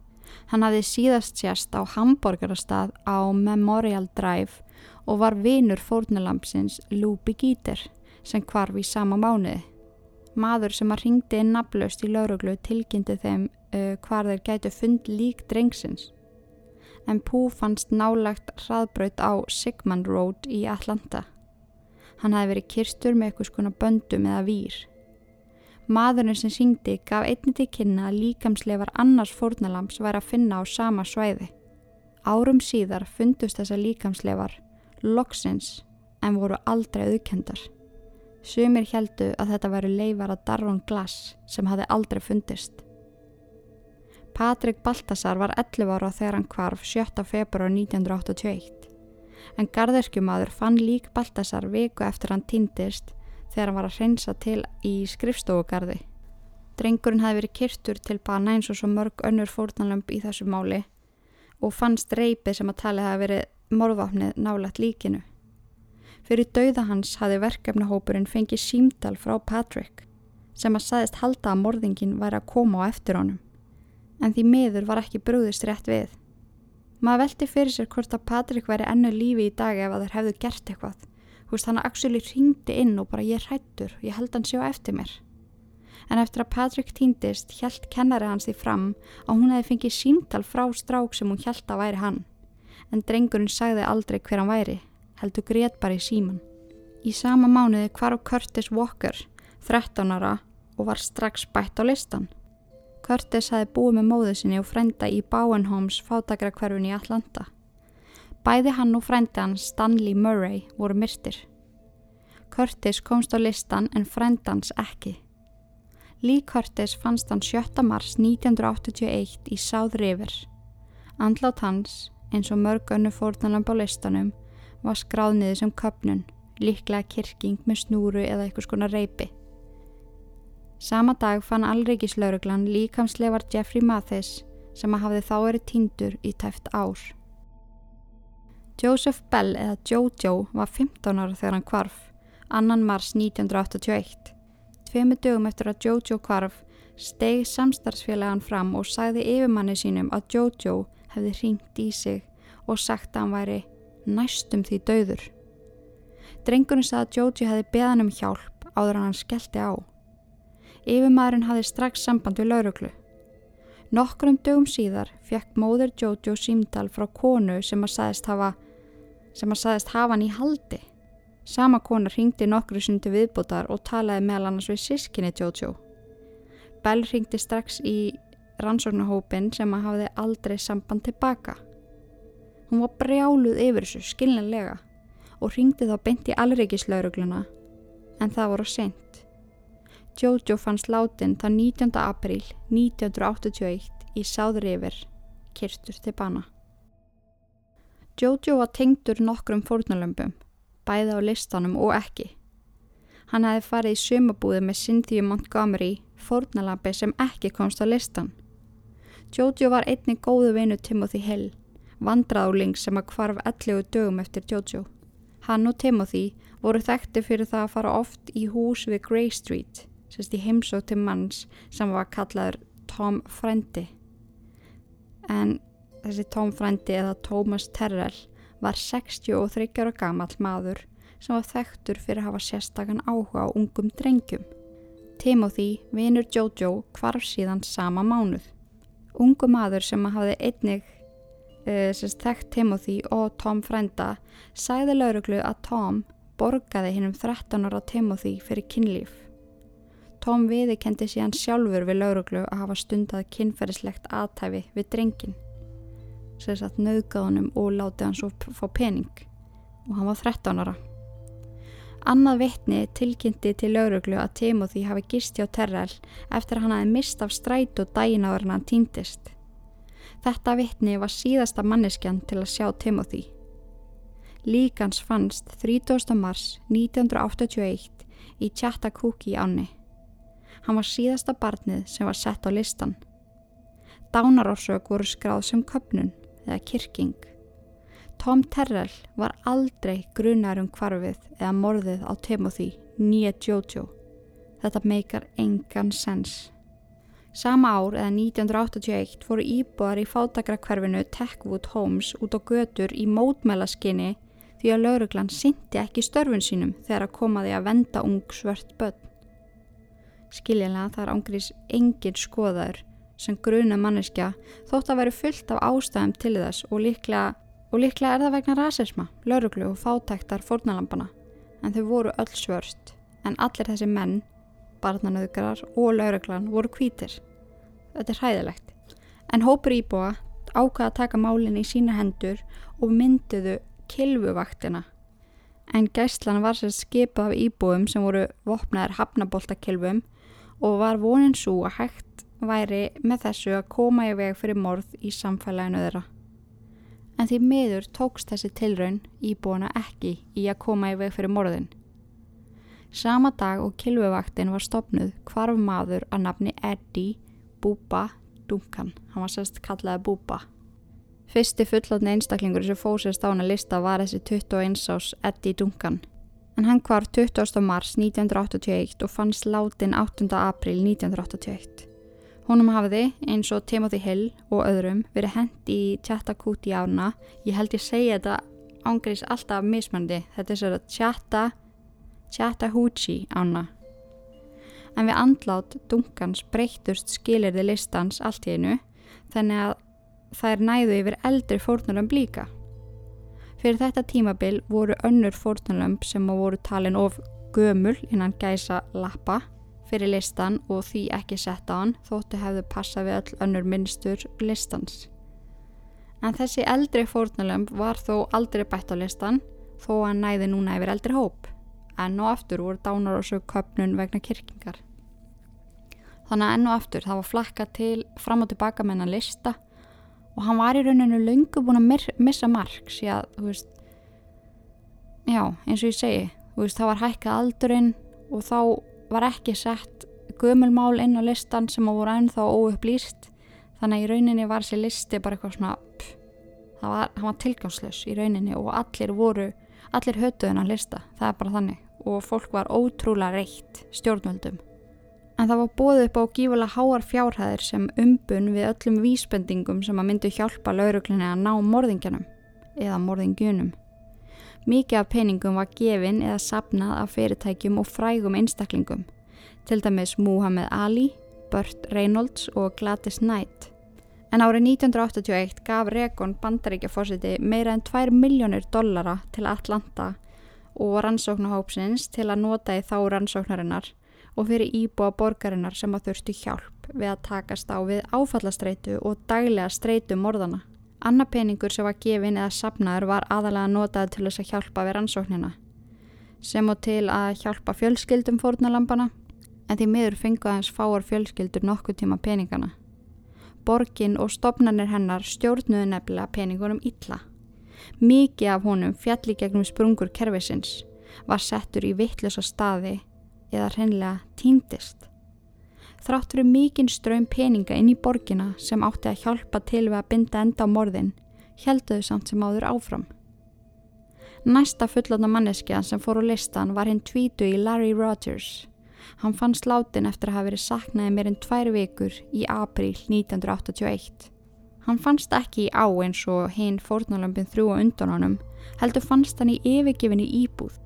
[0.50, 4.64] Hann hafði síðast sérst á Hamburgerastað á Memorial Drive
[5.06, 7.86] og var vinur fórnulampsins Luby Gítir
[8.24, 9.62] sem kvarfi í sama mánuði.
[10.34, 15.10] Maður sem að ringdi inn naflust í lauruglu tilkynnti þeim uh, hvar þeir gætu fund
[15.10, 16.10] lík drengsins
[17.10, 21.24] en Pú fannst nálagt hraðbraut á Sigmund Road í Atlanta.
[22.22, 24.76] Hann hafi verið kirstur með eitthvað skona böndum eða výr.
[25.90, 30.64] Maðurinn sem syngdi gaf einni til kynna að líkamsleifar annars fórnalams væri að finna á
[30.70, 31.50] sama svæði.
[32.30, 34.60] Árum síðar fundust þessa líkamsleifar
[35.02, 35.80] loksins
[36.22, 37.60] en voru aldrei auðkendar.
[38.46, 42.84] Sumir heldu að þetta væri leifar að Darron Glass sem hafi aldrei fundist.
[44.38, 47.24] Patrik Baltasar var 11 ára þegar hann kvarf 7.
[47.26, 48.86] februar 1981
[49.58, 53.16] en garðirkjumadur fann lík Baltasar viku eftir hann týndist
[53.54, 56.00] þegar hann var að hreinsa til í skrifstofugarði.
[56.80, 60.84] Drengurinn hafi verið kyrstur til bana eins og svo mörg önnur fórnalömp í þessu máli
[61.60, 65.20] og fannst reipið sem að tali hafi verið morðvapnið nálat líkinu.
[66.24, 70.06] Fyrir dauða hans hafi verkefnahópurinn fengið símdal frá Patrik
[70.56, 73.40] sem að saðist halda að morðingin væri að koma á eftir honum
[74.24, 76.10] en því miður var ekki brúðist rétt við.
[77.00, 80.16] Maður veldi fyrir sér hvort að Patrik væri ennu lífi í dag ef að þeir
[80.18, 81.09] hefðu gert eitthvað.
[81.50, 85.12] Veist, hann actually ringdi inn og bara ég hrættur, ég held hann sjá eftir mér.
[86.10, 88.86] En eftir að Patrik týndist, hjælt kennari hans því fram
[89.26, 92.20] að hún hefði fengið símtal frá strák sem hún hjælt að væri hann.
[92.90, 94.80] En drengurinn sagði aldrei hver hann væri,
[95.22, 96.40] heldur grét bara í síman.
[97.06, 99.16] Í sama mánuði hvar á Curtis Walker,
[99.68, 100.40] 13 ára,
[100.78, 102.28] og var strax bætt á listan.
[103.06, 107.48] Curtis hafi búið með móðu sinni og frænda í Bowenholms fátakrakverfin í Atlanta.
[108.46, 111.36] Bæði hann og frænda hann Stanley Murray voru myrtir.
[112.50, 115.20] Curtis komst á listan en frændans ekki.
[116.22, 117.84] Lee Curtis fannst hann 7.
[117.84, 120.32] mars 1981 í South River.
[121.20, 124.32] Andlátt hans, eins og mörg önnu fórnalamb á listanum,
[124.84, 126.26] var skráðniði sem köpnun,
[126.60, 129.30] líklega kirking með snúru eða eitthvað skona reypi.
[130.80, 136.72] Sama dag fann allreikislauruglan líkamsleifar Jeffrey Mathis sem að hafði þá verið tindur í tæft
[136.72, 137.00] ár.
[138.80, 141.96] Joseph Bell eða Jojo var 15 ára þegar hann kvarf,
[142.48, 144.32] annan mars 1981.
[144.88, 146.62] Tveimu dögum eftir að Jojo kvarf
[146.96, 150.76] steg samstarfsfélagan fram og sagði yfirmanni sínum að Jojo
[151.12, 152.24] hefði hringt í sig
[152.68, 153.60] og sagt að hann væri
[154.08, 155.26] næstum því döður.
[156.48, 159.76] Drengurinn sagði að Jojo hefði beðan um hjálp áður hann skellti á.
[160.88, 162.94] Yfirmaðurinn hafði strax samband við lauruglu.
[163.92, 168.54] Nokkrum dögum síðar fekk móður Jojo símdal frá konu sem að saðist hafa,
[169.34, 170.80] sem að saðist hafa hann í haldi.
[171.46, 175.76] Sama kona ringdi nokkru sundi viðbútar og talaði meðal annars við sískinni Jojo.
[176.84, 178.14] Bell ringdi strax í
[178.64, 181.56] rannsóknarhópin sem að hafiði aldrei samband tilbaka.
[182.70, 184.78] Hún var brjáluð yfir þessu skilnilega
[185.40, 187.46] og ringdi þá beint í allreikislaurugluna
[188.20, 189.24] en það voru sent.
[190.20, 191.96] Jojo fannst látin það 19.
[192.04, 194.94] april 1981 í South River,
[195.56, 196.44] kyrstur til bana.
[198.20, 200.34] Jojo var tengdur nokkrum fórnalömpum,
[200.84, 202.26] bæði á listanum og ekki.
[203.32, 208.34] Hann hefði farið í sumabúði með Cynthia Montgomery, fórnalampi sem ekki komst á listan.
[209.32, 211.46] Jojo var einni góðu vinu Timothy Hill,
[212.04, 214.84] vandraðúling sem að kvarf 11 dögum eftir Jojo.
[215.48, 219.86] Hann og Timothy voru þekkti fyrir það að fara oft í hús við Grey Street,
[220.12, 222.60] sérst í heimsótt til manns sem var kallaður
[222.92, 223.88] Tom Frendi.
[225.30, 225.62] En
[226.04, 228.16] þessi Tom Frendi eða Thomas Terrell
[228.64, 230.84] var 63 ára gammal maður
[231.20, 234.46] sem var þekktur fyrir að hafa sérstakann áhuga á ungum drengjum.
[235.20, 238.46] Timothy, vinur Jojo, kvarf síðan sama mánuð.
[239.20, 240.86] Ungu maður sem hafði einnig
[241.68, 244.14] uh, þekkt Timothy og Tom Frenda
[244.56, 246.04] sagði lauruglu að Tom
[246.40, 249.12] borgaði hinn um 13 ára Timothy fyrir kynlíf.
[250.24, 255.36] Tom viði kendi síðan sjálfur við lauruglu að hafa stundað kynferðislegt aðtæfi við drengin.
[256.40, 259.26] Sér satt nöðgáðunum og látið hann svo fá pening
[259.90, 260.76] og hann var 13 ára.
[262.08, 265.92] Annað vittni tilkynnti til lauruglu að Timothy hafi gist hjá Terrell
[266.32, 269.34] eftir hann hafi mist af stræt og dæin áður en hann týndist.
[270.24, 273.26] Þetta vittni var síðasta manneskjan til að sjá Timothy.
[274.48, 276.16] Líkans fannst 30.
[276.16, 278.08] mars 1981
[278.40, 279.68] í Chattahoochee áni.
[280.64, 282.96] Hann var síðasta barnið sem var sett á listan.
[284.14, 286.14] Dánarórsök voru skráð sem köpnun
[286.50, 287.16] eða kirking.
[288.20, 293.86] Tom Terrell var aldrei grunar um kvarfið eða morðið á Timothy nýja Jojo.
[294.60, 296.50] Þetta meikar engan sens.
[297.32, 304.18] Sama ár eða 1981 fóru íbúðar í fátakrakverfinu Techwood Homes út á götur í mótmælaskinni
[304.60, 309.00] því að lauruglan syndi ekki störfun sínum þegar að komaði að venda ung svört börn.
[310.36, 312.84] Skiljanlega þar ángrís engin skoðaður
[313.20, 314.32] sem gruna manneskja
[314.72, 317.28] þótt að veru fullt af ástæðum til þess og líklega
[317.70, 321.06] Og líklega er það vegna rasisma, lauruglu og fátæktar fórnalampana,
[321.62, 324.24] en þau voru öll svörst, en allir þessi menn,
[324.82, 327.20] barnanauðgarar og lauruglan voru kvítir.
[327.94, 328.74] Þetta er hræðilegt.
[329.34, 330.16] En hópur íbúa
[330.56, 332.42] ákvaða að taka málinni í sína hendur
[332.82, 333.60] og mynduðu
[333.92, 334.88] kilvuvaktina.
[335.70, 340.02] En gæslan var sér skipað af íbúum sem voru vopnaðir hafnaboltakilvum
[340.66, 344.96] og var vonin svo að hægt væri með þessu að koma í veg fyrir morð
[345.02, 346.06] í samfélaginu þeirra
[347.20, 351.68] en því miður tókst þessi tilraun íbúana ekki í að koma í veg fyrir morðin.
[352.96, 357.20] Sama dag og kilvuvaktin var stopnuð hvarf maður að nafni Eddie
[357.62, 358.08] Búba
[358.50, 360.40] Duncan, hann var sérst kallaði Búba.
[361.30, 366.00] Fyrsti fullotni einstaklingur sem fóðsist á hana lista var þessi 21 ás Eddie Duncan,
[366.58, 367.62] en hann hvar 20.
[367.62, 370.32] mars 1981 og fannst látin 8.
[370.40, 371.89] april 1981.
[372.50, 377.12] Honum hafiði eins og Timothy Hill og öðrum verið hendi í Chattahoochee ána.
[377.46, 378.40] Ég held ég segja þetta
[378.90, 380.24] ángrís alltaf mismandi.
[380.34, 381.44] Þetta er svona Chatta,
[382.34, 383.68] Chattahoochee ána.
[384.98, 388.80] En við andlát Dunkans breyttust skilirði listans allt í einu
[389.30, 389.76] þannig að
[390.40, 392.48] það er næðu yfir eldri fórnulömb líka.
[393.62, 397.22] Fyrir þetta tímabil voru önnur fórnulömb sem voru talin of
[397.54, 399.44] gömul innan gæsa lappa
[399.90, 404.26] fyrir listan og því ekki sett á hann þóttu hefðu passa við öll önnur minnstur
[404.42, 405.08] listans.
[406.22, 409.40] En þessi eldri fórnalömb var þó aldrei bætt á listan
[409.80, 411.48] þó að næði núna yfir eldri hóp
[412.00, 414.78] enn og aftur voru dánar og svo köpnun vegna kirkingar.
[416.30, 419.56] Þannig að enn og aftur það var flakka til fram og tilbaka með hann lista
[420.36, 423.72] og hann var í rauninu lungu búin að missa mark síðan, þú veist,
[425.28, 427.90] já, eins og ég segi, þú veist, það var hækkað aldurinn
[428.30, 428.60] og þá
[429.10, 430.06] var ekki sett
[430.40, 433.30] gömulmál inn á listan sem á voru ennþá óupplýst.
[433.80, 436.16] Þannig að í rauninni var þessi listi bara eitthvað svona pff,
[436.80, 439.52] það var, var tilgangslös í rauninni og allir voru
[439.96, 441.86] allir hötuðin að lista, það er bara þannig.
[442.08, 444.60] Og fólk var ótrúlega reitt stjórnvöldum.
[445.40, 450.00] En það var bóðið upp á gífulega háar fjárhæðir sem umbun við öllum vísbendingum sem
[450.00, 452.26] að myndu hjálpa lauruglinni að ná morðingjanum
[452.80, 453.72] eða morðingjunum
[454.68, 459.06] Mikið af peningum var gefin eða sapnað af fyrirtækjum og frægum einstaklingum,
[459.66, 461.14] til dæmis Muhammed Ali,
[461.52, 463.70] Burt Reynolds og Gladys Knight.
[464.32, 470.14] En árið 1981 gaf Regon bandaríkjafósiti meira en 2 miljónir dollara til Atlanta
[470.76, 473.90] og rannsóknahópsins til að nota í þá rannsóknarinnar
[474.36, 479.18] og fyrir íbúa borgarinnar sem að þurftu hjálp við að takast á við áfallastreitu og
[479.28, 480.62] daglega streitu morðana.
[481.00, 484.96] Anna peningur sem var gefin eða sapnaður var aðalega notað til þess að hjálpa við
[484.98, 485.54] rannsóknina
[486.42, 489.10] sem og til að hjálpa fjölskyldum fórnalampana
[489.68, 492.70] en því miður fengu aðeins fáar fjölskyldur nokkuð tíma peningana.
[493.68, 497.20] Borgin og stopnarnir hennar stjórnuðu nefnilega peningunum illa
[498.00, 500.84] Mikið af honum fjalli gegnum sprungur kervisins,
[501.28, 503.00] var settur í vittlösa staði
[503.52, 505.09] eða hreinlega týndist.
[506.06, 510.10] Þrátt fyrir mikinn ströym peninga inn í borgina sem átti að hjálpa til við að
[510.14, 511.14] binda enda á morðin,
[511.66, 513.06] helduðu samt sem áður áfram.
[514.48, 518.68] Næsta fullotna manneskja sem fór á listan var hinn tvítu í Larry Rogers.
[519.20, 524.30] Hann fann slátin eftir að hafa verið saknaði meirinn tvær vikur í april 1981.
[524.88, 528.40] Hann fannst ekki í á eins og hinn fórnalömpin þrjú og undan honum,
[528.80, 530.80] heldur fannst hann í yfirgefinni íbúð.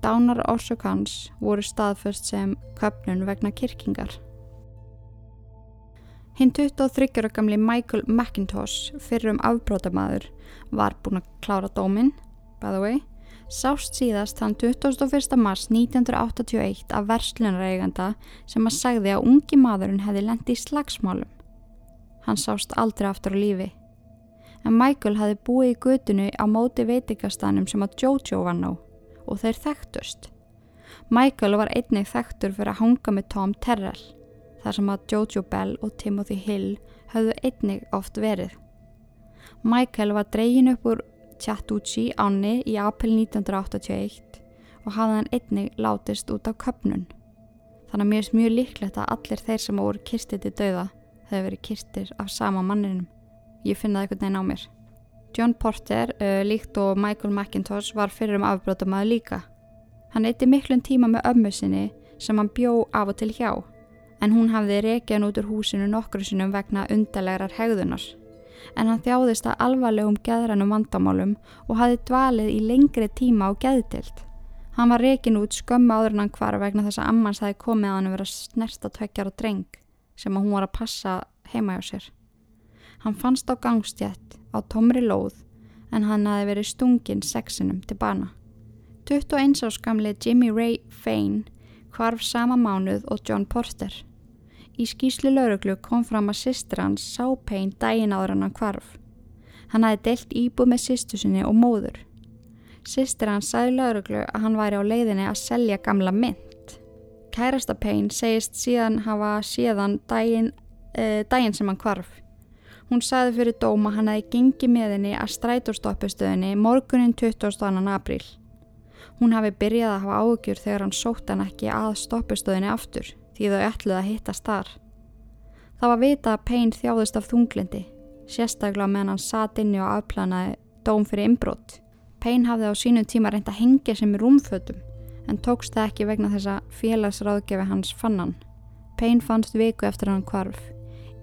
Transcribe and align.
Dánar 0.00 0.40
orsök 0.48 0.86
hans 0.86 1.28
voru 1.42 1.64
staðförst 1.66 2.30
sem 2.30 2.54
köpnun 2.78 3.26
vegna 3.26 3.50
kirkingar. 3.50 4.14
Hinn 6.40 6.52
23. 6.52 7.28
gamli 7.36 7.56
Michael 7.60 8.06
McIntosh 8.08 8.94
fyrir 8.96 9.34
um 9.34 9.38
afbrótamaður 9.44 10.24
var 10.72 10.94
búin 11.04 11.18
að 11.18 11.26
klára 11.44 11.68
dóminn 11.76 12.14
by 12.62 12.70
the 12.72 12.78
way, 12.80 13.00
sást 13.52 13.98
síðast 13.98 14.38
þann 14.40 14.54
21. 14.62 15.36
mars 15.36 15.66
1981 15.68 16.94
af 16.96 17.10
verslunareiganda 17.10 18.06
sem 18.48 18.64
að 18.70 18.72
sagði 18.78 19.12
að 19.12 19.28
ungi 19.28 19.58
maðurinn 19.60 20.00
hefði 20.06 20.22
lendi 20.30 20.56
í 20.56 20.62
slagsmálum. 20.62 21.28
Hann 22.24 22.40
sást 22.40 22.72
aldrei 22.80 23.10
aftur 23.10 23.36
á 23.36 23.42
lífi. 23.42 23.66
En 24.64 24.78
Michael 24.80 25.18
hefði 25.18 25.36
búið 25.44 25.74
í 25.74 25.76
gutinu 25.84 26.30
á 26.40 26.44
móti 26.48 26.86
veitikastanum 26.88 27.66
sem 27.68 27.84
að 27.84 27.98
Jojo 28.00 28.40
vann 28.46 28.64
á 28.64 28.72
og 29.28 29.42
þeir 29.44 29.60
þekktust. 29.66 30.30
Michael 31.12 31.60
var 31.60 31.74
einnig 31.76 32.08
þekktur 32.08 32.56
fyrir 32.56 32.72
að 32.72 32.80
hanga 32.80 33.16
með 33.18 33.28
Tom 33.36 33.52
Terrell 33.60 34.06
þar 34.62 34.76
sem 34.76 34.90
að 34.92 35.06
Jojo 35.12 35.42
Bell 35.50 35.76
og 35.80 35.94
Timothy 36.00 36.36
Hill 36.36 36.78
höfðu 37.14 37.36
einnig 37.42 37.86
oft 37.96 38.18
verið. 38.20 38.56
Michael 39.62 40.14
var 40.16 40.28
dreyin 40.32 40.72
upp 40.72 40.86
úr 40.86 41.02
Chattoochee 41.40 42.14
áni 42.16 42.60
í 42.68 42.76
april 42.80 43.16
1981 43.16 44.40
og 44.84 44.94
hafði 44.96 45.16
hann 45.18 45.32
einnig 45.32 45.80
látist 45.80 46.30
út 46.32 46.48
á 46.48 46.52
köpnun. 46.52 47.06
Þannig 47.90 48.04
að 48.06 48.10
mér 48.12 48.26
er 48.26 48.36
mjög 48.38 48.52
líklegt 48.54 48.98
að 49.00 49.10
allir 49.16 49.44
þeir 49.46 49.62
sem 49.64 49.80
voru 49.80 50.02
kirstið 50.06 50.44
til 50.44 50.52
dauða 50.60 50.86
hefur 51.30 51.46
verið 51.46 51.64
kirstir 51.66 52.12
af 52.18 52.30
sama 52.30 52.62
manninum. 52.62 53.08
Ég 53.66 53.78
finnaði 53.78 54.08
eitthvað 54.08 54.22
neina 54.24 54.42
á 54.42 54.44
mér. 54.46 54.62
John 55.36 55.54
Porter, 55.54 56.10
uh, 56.18 56.42
líkt 56.42 56.78
og 56.78 56.98
Michael 56.98 57.34
McIntosh, 57.34 57.94
var 57.94 58.10
fyrir 58.10 58.38
um 58.38 58.46
afbrótamaður 58.46 59.10
líka. 59.10 59.42
Hann 60.14 60.26
eitti 60.26 60.46
miklum 60.46 60.80
tíma 60.82 61.06
með 61.10 61.28
ömmu 61.30 61.52
sinni 61.54 61.90
sem 62.18 62.38
hann 62.38 62.50
bjó 62.54 62.88
af 62.92 63.12
og 63.12 63.20
til 63.20 63.30
hjá, 63.30 63.52
en 64.20 64.32
hún 64.36 64.50
hafði 64.54 64.80
reykjan 64.86 65.24
út 65.26 65.38
úr 65.40 65.48
húsinu 65.50 65.88
nokkru 65.90 66.24
sinum 66.24 66.52
vegna 66.52 66.86
undarlegar 66.92 67.52
hegðunar 67.56 68.02
en 68.76 68.90
hann 68.90 69.02
þjáðist 69.04 69.46
að 69.48 69.60
alvarlegum 69.66 70.16
geðrænum 70.24 70.72
vandamálum 70.74 71.36
og 71.66 71.78
hafi 71.80 71.98
dvalið 72.08 72.50
í 72.52 72.58
lengri 72.66 73.08
tíma 73.08 73.50
á 73.50 73.52
geðtilt. 73.60 74.24
Hann 74.76 74.92
var 74.92 75.02
rekin 75.02 75.38
út 75.40 75.56
skömmu 75.56 75.94
áður 75.94 76.14
en 76.14 76.22
hann 76.24 76.32
hvar 76.36 76.58
vegna 76.62 76.84
þess 76.86 77.00
að 77.02 77.10
ammans 77.12 77.42
hafi 77.42 77.58
komið 77.60 77.90
að 77.90 77.96
hann 77.98 78.10
vera 78.14 78.26
snersta 78.30 78.90
tvekjar 78.94 79.30
og 79.32 79.36
dreng 79.40 79.78
sem 80.20 80.36
að 80.36 80.44
hún 80.44 80.56
var 80.56 80.66
að 80.66 80.76
passa 80.78 81.14
heima 81.52 81.78
hjá 81.78 81.86
sér. 81.90 82.10
Hann 83.04 83.16
fannst 83.16 83.50
á 83.50 83.54
gangstjætt 83.56 84.36
á 84.54 84.58
tomri 84.68 85.02
lóð 85.02 85.40
en 85.90 86.06
hann 86.06 86.28
hafi 86.28 86.50
verið 86.52 86.70
stungin 86.70 87.24
sexinum 87.24 87.80
til 87.82 87.98
bana. 87.98 88.30
21 89.10 89.64
áskamli 89.66 90.14
Jimmy 90.22 90.52
Ray 90.54 90.78
Fain 90.88 91.48
hvarf 91.96 92.22
sama 92.22 92.56
mánuð 92.56 93.02
og 93.10 93.18
John 93.26 93.46
Porter. 93.46 93.90
Í 94.80 94.86
skýslu 94.88 95.28
lauruglu 95.34 95.74
kom 95.84 96.06
fram 96.08 96.30
að 96.32 96.38
sýstir 96.38 96.80
hans 96.80 97.02
sá 97.04 97.26
Payne 97.44 97.74
dægin 97.82 98.14
áður 98.16 98.30
hann 98.32 98.52
hvarf. 98.56 98.94
Hann 99.74 99.84
hafi 99.84 99.98
deilt 100.06 100.32
íbúð 100.32 100.70
með 100.72 100.80
sýstusinni 100.86 101.42
og 101.44 101.52
móður. 101.58 101.98
Sýstir 102.88 103.28
hans 103.28 103.50
sagði 103.52 103.74
lauruglu 103.76 104.22
að 104.22 104.46
hann 104.46 104.56
væri 104.56 104.80
á 104.80 104.82
leiðinni 104.92 105.26
að 105.28 105.36
selja 105.42 105.76
gamla 105.84 106.14
mynd. 106.16 106.72
Kærasta 107.36 107.76
Payne 107.76 108.08
segist 108.08 108.56
síðan 108.56 109.02
hafa 109.04 109.34
síðan 109.44 109.98
dægin, 110.08 110.52
eh, 110.94 111.52
sem 111.52 111.68
hann 111.68 111.76
hvarf. 111.76 112.08
Hún 112.88 113.04
sagði 113.04 113.36
fyrir 113.36 113.60
dóma 113.60 113.92
hann 113.92 114.08
hefði 114.08 114.30
gengið 114.32 114.70
með 114.70 114.90
henni 114.96 115.14
að 115.14 115.34
strætóstoppustöðinni 115.36 116.56
morgunin 116.56 117.12
22. 117.12 117.86
apríl. 117.86 118.24
Hún 119.20 119.32
hafi 119.32 119.50
byrjað 119.50 119.92
að 119.92 120.00
hafa 120.00 120.20
ágjur 120.24 120.58
þegar 120.58 120.80
hann 120.80 120.92
sótt 120.92 121.28
hann 121.28 121.44
ekki 121.44 121.68
að 121.68 121.98
stoppustöðinni 122.00 122.72
aftur 122.72 123.19
því 123.40 123.48
þau 123.48 123.60
ætluð 123.70 123.96
að 123.96 124.08
hittast 124.10 124.44
þar. 124.44 124.70
Það 125.80 125.92
var 125.92 126.00
vita 126.02 126.32
að 126.34 126.42
Payne 126.50 126.76
þjáðist 126.76 127.16
af 127.16 127.28
þunglindi, 127.30 127.80
sérstaklega 128.28 128.88
meðan 128.92 129.14
hann 129.14 129.22
satt 129.24 129.60
inni 129.62 129.80
og 129.80 129.88
afplanaði 129.94 130.58
dóm 130.84 131.06
fyrir 131.08 131.30
inbrott. 131.30 131.78
Payne 132.20 132.50
hafði 132.50 132.68
á 132.68 132.74
sínum 132.76 133.08
tíma 133.08 133.32
reynd 133.32 133.48
að 133.48 133.62
hengja 133.62 133.96
sem 133.96 134.12
í 134.12 134.20
rúmfötum 134.20 134.82
en 135.30 135.40
tókst 135.40 135.72
það 135.72 135.88
ekki 135.88 136.08
vegna 136.10 136.28
þess 136.34 136.52
að 136.52 136.76
félagsráðgefi 136.82 137.66
hans 137.70 137.94
fann 137.96 138.20
hann. 138.20 138.36
Payne 139.00 139.24
fannst 139.24 139.56
viku 139.56 139.88
eftir 139.88 140.12
hann 140.12 140.26
kvarf 140.28 140.60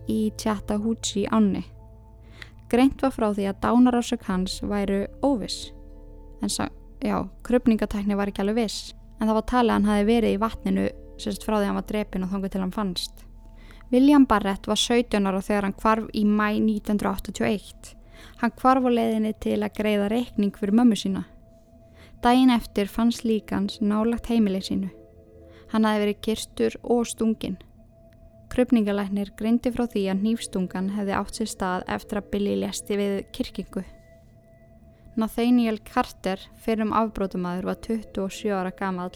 í 0.09 0.31
Chattahoochee 0.41 1.29
áni. 1.29 1.67
Greint 2.71 3.03
var 3.03 3.13
frá 3.13 3.29
því 3.29 3.51
að 3.51 3.59
dánarásök 3.61 4.25
hans 4.25 4.57
væru 4.65 5.05
óviss. 5.21 5.69
En 6.41 6.49
sá, 6.49 6.65
já, 6.97 7.27
krupningatækni 7.45 8.17
var 8.17 8.31
ekki 8.31 8.41
alveg 8.41 8.63
viss 8.63 8.95
en 9.19 9.27
það 9.27 9.37
var 9.37 9.51
talið 9.51 9.69
að 9.69 9.77
hann 9.77 9.91
hafi 9.91 10.07
verið 10.09 10.33
í 10.33 10.41
vatninu 10.41 10.87
sérst 11.21 11.45
frá 11.45 11.57
því 11.57 11.69
hann 11.69 11.79
var 11.79 11.87
drepin 11.89 12.25
og 12.25 12.33
þángu 12.33 12.51
til 12.51 12.61
hann 12.63 12.75
fannst. 12.75 13.23
William 13.91 14.25
Barrett 14.27 14.67
var 14.67 14.79
17 14.79 15.29
ára 15.29 15.41
þegar 15.41 15.67
hann 15.67 15.77
kvarf 15.77 16.09
í 16.13 16.25
mæ 16.27 16.57
1981. 16.59 17.93
Hann 18.41 18.55
kvarf 18.57 18.83
á 18.83 18.91
leiðinni 18.91 19.33
til 19.39 19.61
að 19.61 19.75
greiða 19.79 20.09
reikning 20.11 20.53
fyrir 20.57 20.75
mömmu 20.75 20.97
sína. 20.99 21.23
Dægin 22.23 22.51
eftir 22.51 22.89
fannst 22.91 23.23
líkans 23.23 23.79
nálagt 23.79 24.27
heimilið 24.31 24.67
sínu. 24.69 24.89
Hann 25.71 25.85
hafi 25.85 26.03
verið 26.03 26.21
kirstur 26.25 26.77
og 26.83 27.05
stungin. 27.07 27.57
Krupningalæknir 28.51 29.33
greindi 29.37 29.71
frá 29.75 29.85
því 29.91 30.07
að 30.11 30.23
nýfstungan 30.25 30.93
hefði 30.95 31.15
átt 31.19 31.39
sér 31.39 31.51
stað 31.51 31.87
eftir 31.97 32.21
að 32.21 32.29
Billy 32.31 32.55
lesti 32.63 32.97
við 32.99 33.15
kirkingu. 33.35 33.83
Nathaniel 35.17 35.79
Carter, 35.81 36.37
fyrir 36.61 36.85
um 36.85 36.91
afbrótumadur, 36.93 37.65
var 37.65 37.77
27 37.81 38.51
ára 38.53 38.69
gammal 38.69 39.15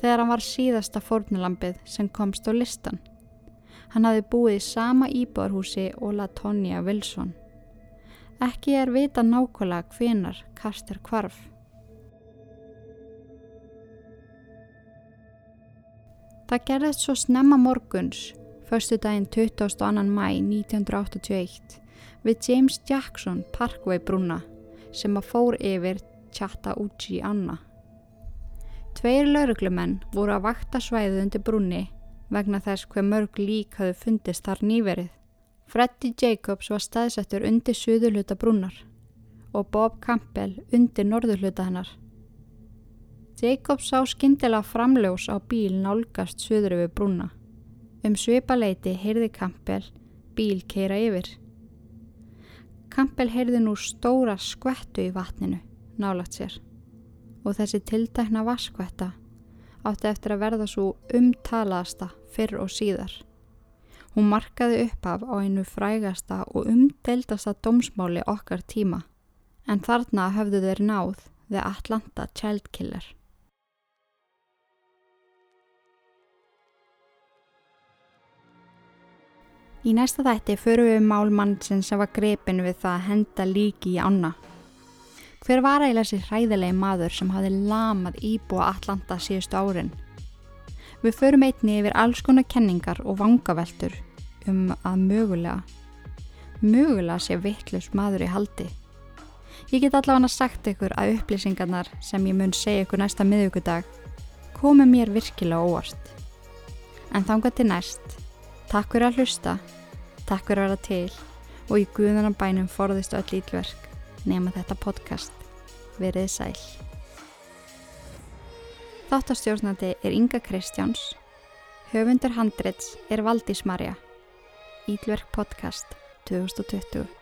þegar 0.00 0.22
hann 0.22 0.30
var 0.32 0.40
síðasta 0.40 1.00
fórnulambið 1.04 1.80
sem 1.84 2.08
komst 2.08 2.46
á 2.48 2.56
listan. 2.56 2.96
Hann 3.92 4.08
hafði 4.08 4.22
búið 4.32 4.54
í 4.56 4.62
sama 4.64 5.08
íbárhúsi 5.12 5.90
og 6.00 6.14
Latonia 6.16 6.80
Wilson. 6.80 7.34
Ekki 8.40 8.78
er 8.80 8.92
vita 8.94 9.20
nákvæmlega 9.20 9.92
hvenar 9.92 10.38
Kaster 10.56 10.96
kvarf. 11.04 11.36
Það 16.48 16.64
gerðist 16.70 17.04
svo 17.04 17.16
snemma 17.16 17.58
morguns, 17.60 18.32
förstu 18.68 18.96
daginn 18.96 19.28
22. 19.28 20.08
mæ 20.08 20.32
1981, 20.40 21.76
við 22.24 22.48
James 22.48 22.80
Jackson 22.88 23.44
Parkway 23.52 24.00
brúna 24.00 24.40
sem 24.92 25.16
að 25.16 25.28
fór 25.32 25.56
yfir 25.60 26.00
Chattahoochee 26.32 27.22
Anna. 27.24 27.58
Tveir 28.96 29.26
lauruglumenn 29.28 29.98
voru 30.12 30.36
að 30.36 30.46
vakta 30.46 30.80
svæðið 30.80 31.22
undir 31.24 31.44
brunni 31.46 31.82
vegna 32.32 32.60
þess 32.64 32.88
hver 32.92 33.04
mörg 33.08 33.40
lík 33.40 33.76
hafði 33.80 33.96
fundist 34.04 34.46
þar 34.46 34.62
nýverið. 34.68 35.10
Freddy 35.72 36.12
Jacobs 36.20 36.68
var 36.72 36.82
staðsettur 36.84 37.44
undir 37.48 37.76
suðurluta 37.76 38.36
brunnar 38.36 38.74
og 39.52 39.68
Bob 39.72 39.98
Campbell 40.04 40.60
undir 40.72 41.08
norðurluta 41.08 41.66
hennar. 41.68 41.88
Jacobs 43.40 43.88
sá 43.90 44.04
skindilega 44.06 44.62
framljós 44.62 45.26
á 45.32 45.36
bíl 45.40 45.74
nálgast 45.82 46.40
suður 46.44 46.76
yfir 46.76 46.92
brunna. 46.94 47.28
Um 48.06 48.14
svipaleiti 48.18 48.94
heyrði 48.98 49.28
Campbell 49.34 49.88
bíl 50.36 50.62
keira 50.68 50.98
yfir. 51.00 51.26
Campbell 52.92 53.32
heyrði 53.32 53.62
nú 53.64 53.72
stóra 53.78 54.36
skvettu 54.36 55.06
í 55.06 55.12
vatninu 55.14 55.62
nálagt 56.00 56.36
sér 56.36 56.58
og 57.42 57.56
þessi 57.56 57.80
tiltekna 57.88 58.42
vaskvætta 58.46 59.12
átti 59.88 60.10
eftir 60.10 60.34
að 60.34 60.42
verða 60.44 60.66
svo 60.70 60.84
umtalaðasta 61.16 62.10
fyrr 62.34 62.60
og 62.62 62.70
síðar. 62.70 63.14
Hún 64.12 64.28
markaði 64.30 64.84
upphaf 64.84 65.24
á 65.24 65.34
einu 65.40 65.64
frægasta 65.64 66.42
og 66.52 66.68
umdeildasta 66.68 67.56
dómsmáli 67.64 68.22
okkar 68.28 68.62
tíma 68.68 69.02
en 69.66 69.80
þarna 69.80 70.28
höfðu 70.36 70.60
þeir 70.66 70.84
náð 70.84 71.26
The 71.48 71.64
Atlanta 71.64 72.28
Child 72.36 72.70
Killer. 72.76 73.04
Í 79.82 79.92
næsta 79.98 80.22
þætti 80.22 80.54
förum 80.62 80.86
við 80.86 81.00
málmann 81.10 81.56
sem 81.64 81.82
var 81.98 82.10
grepin 82.14 82.62
við 82.62 82.76
það 82.84 82.92
að 82.92 83.06
henda 83.08 83.46
líki 83.50 83.96
í 83.96 83.98
ána. 83.98 84.28
Hver 85.42 85.58
var 85.64 85.82
eiginlega 85.82 86.06
þessi 86.06 86.28
hræðilegi 86.28 86.76
maður 86.78 87.16
sem 87.16 87.32
hafi 87.34 87.50
lamað 87.50 88.20
íbúa 88.22 88.68
Atlanta 88.76 89.16
síðustu 89.18 89.58
árin? 89.58 89.90
Við 91.02 91.18
förum 91.18 91.42
einni 91.42 91.80
yfir 91.80 91.96
alls 91.98 92.22
konar 92.22 92.46
kenningar 92.46 93.00
og 93.02 93.18
vangaveltur 93.18 93.96
um 94.46 94.70
að 94.86 95.02
mögulega, 95.02 95.58
mögulega 96.62 97.18
sé 97.18 97.40
vittlust 97.42 97.98
maður 97.98 98.28
í 98.28 98.30
haldi. 98.30 98.68
Ég 99.74 99.82
get 99.82 99.98
allavega 99.98 100.30
sagt 100.30 100.70
ykkur 100.70 100.94
að 100.94 101.16
upplýsingarnar 101.16 101.90
sem 101.98 102.30
ég 102.30 102.38
mun 102.38 102.54
segja 102.54 102.86
ykkur 102.86 103.02
næsta 103.02 103.26
miðugudag 103.26 103.88
komi 104.62 104.86
mér 104.86 105.10
virkilega 105.10 105.58
óvart. 105.58 106.12
En 107.10 107.26
þanga 107.26 107.50
til 107.50 107.66
næst, 107.66 108.21
takk 108.72 108.94
fyrir 108.94 109.10
að 109.10 109.18
hlusta, 109.20 109.58
takk 110.24 110.46
fyrir 110.48 110.64
að 110.64 110.70
vera 110.70 110.84
til 110.86 111.32
og 111.68 111.76
í 111.82 111.88
guðanan 111.92 112.36
bænum 112.40 112.70
forðist 112.72 113.12
öll 113.16 113.36
ílverk 113.36 113.88
nema 114.24 114.52
þetta 114.54 114.78
podcast. 114.80 115.32
Verið 116.00 116.30
sæl. 116.32 116.56
Þáttastjórnandi 119.10 119.92
er 120.00 120.16
Inga 120.16 120.40
Kristjáns. 120.40 121.12
Höfundur 121.92 122.32
handrits 122.38 122.94
er 123.12 123.20
Valdís 123.26 123.66
Marja. 123.68 123.98
Ílverk 124.88 125.28
podcast 125.36 125.92
2020. 126.30 127.21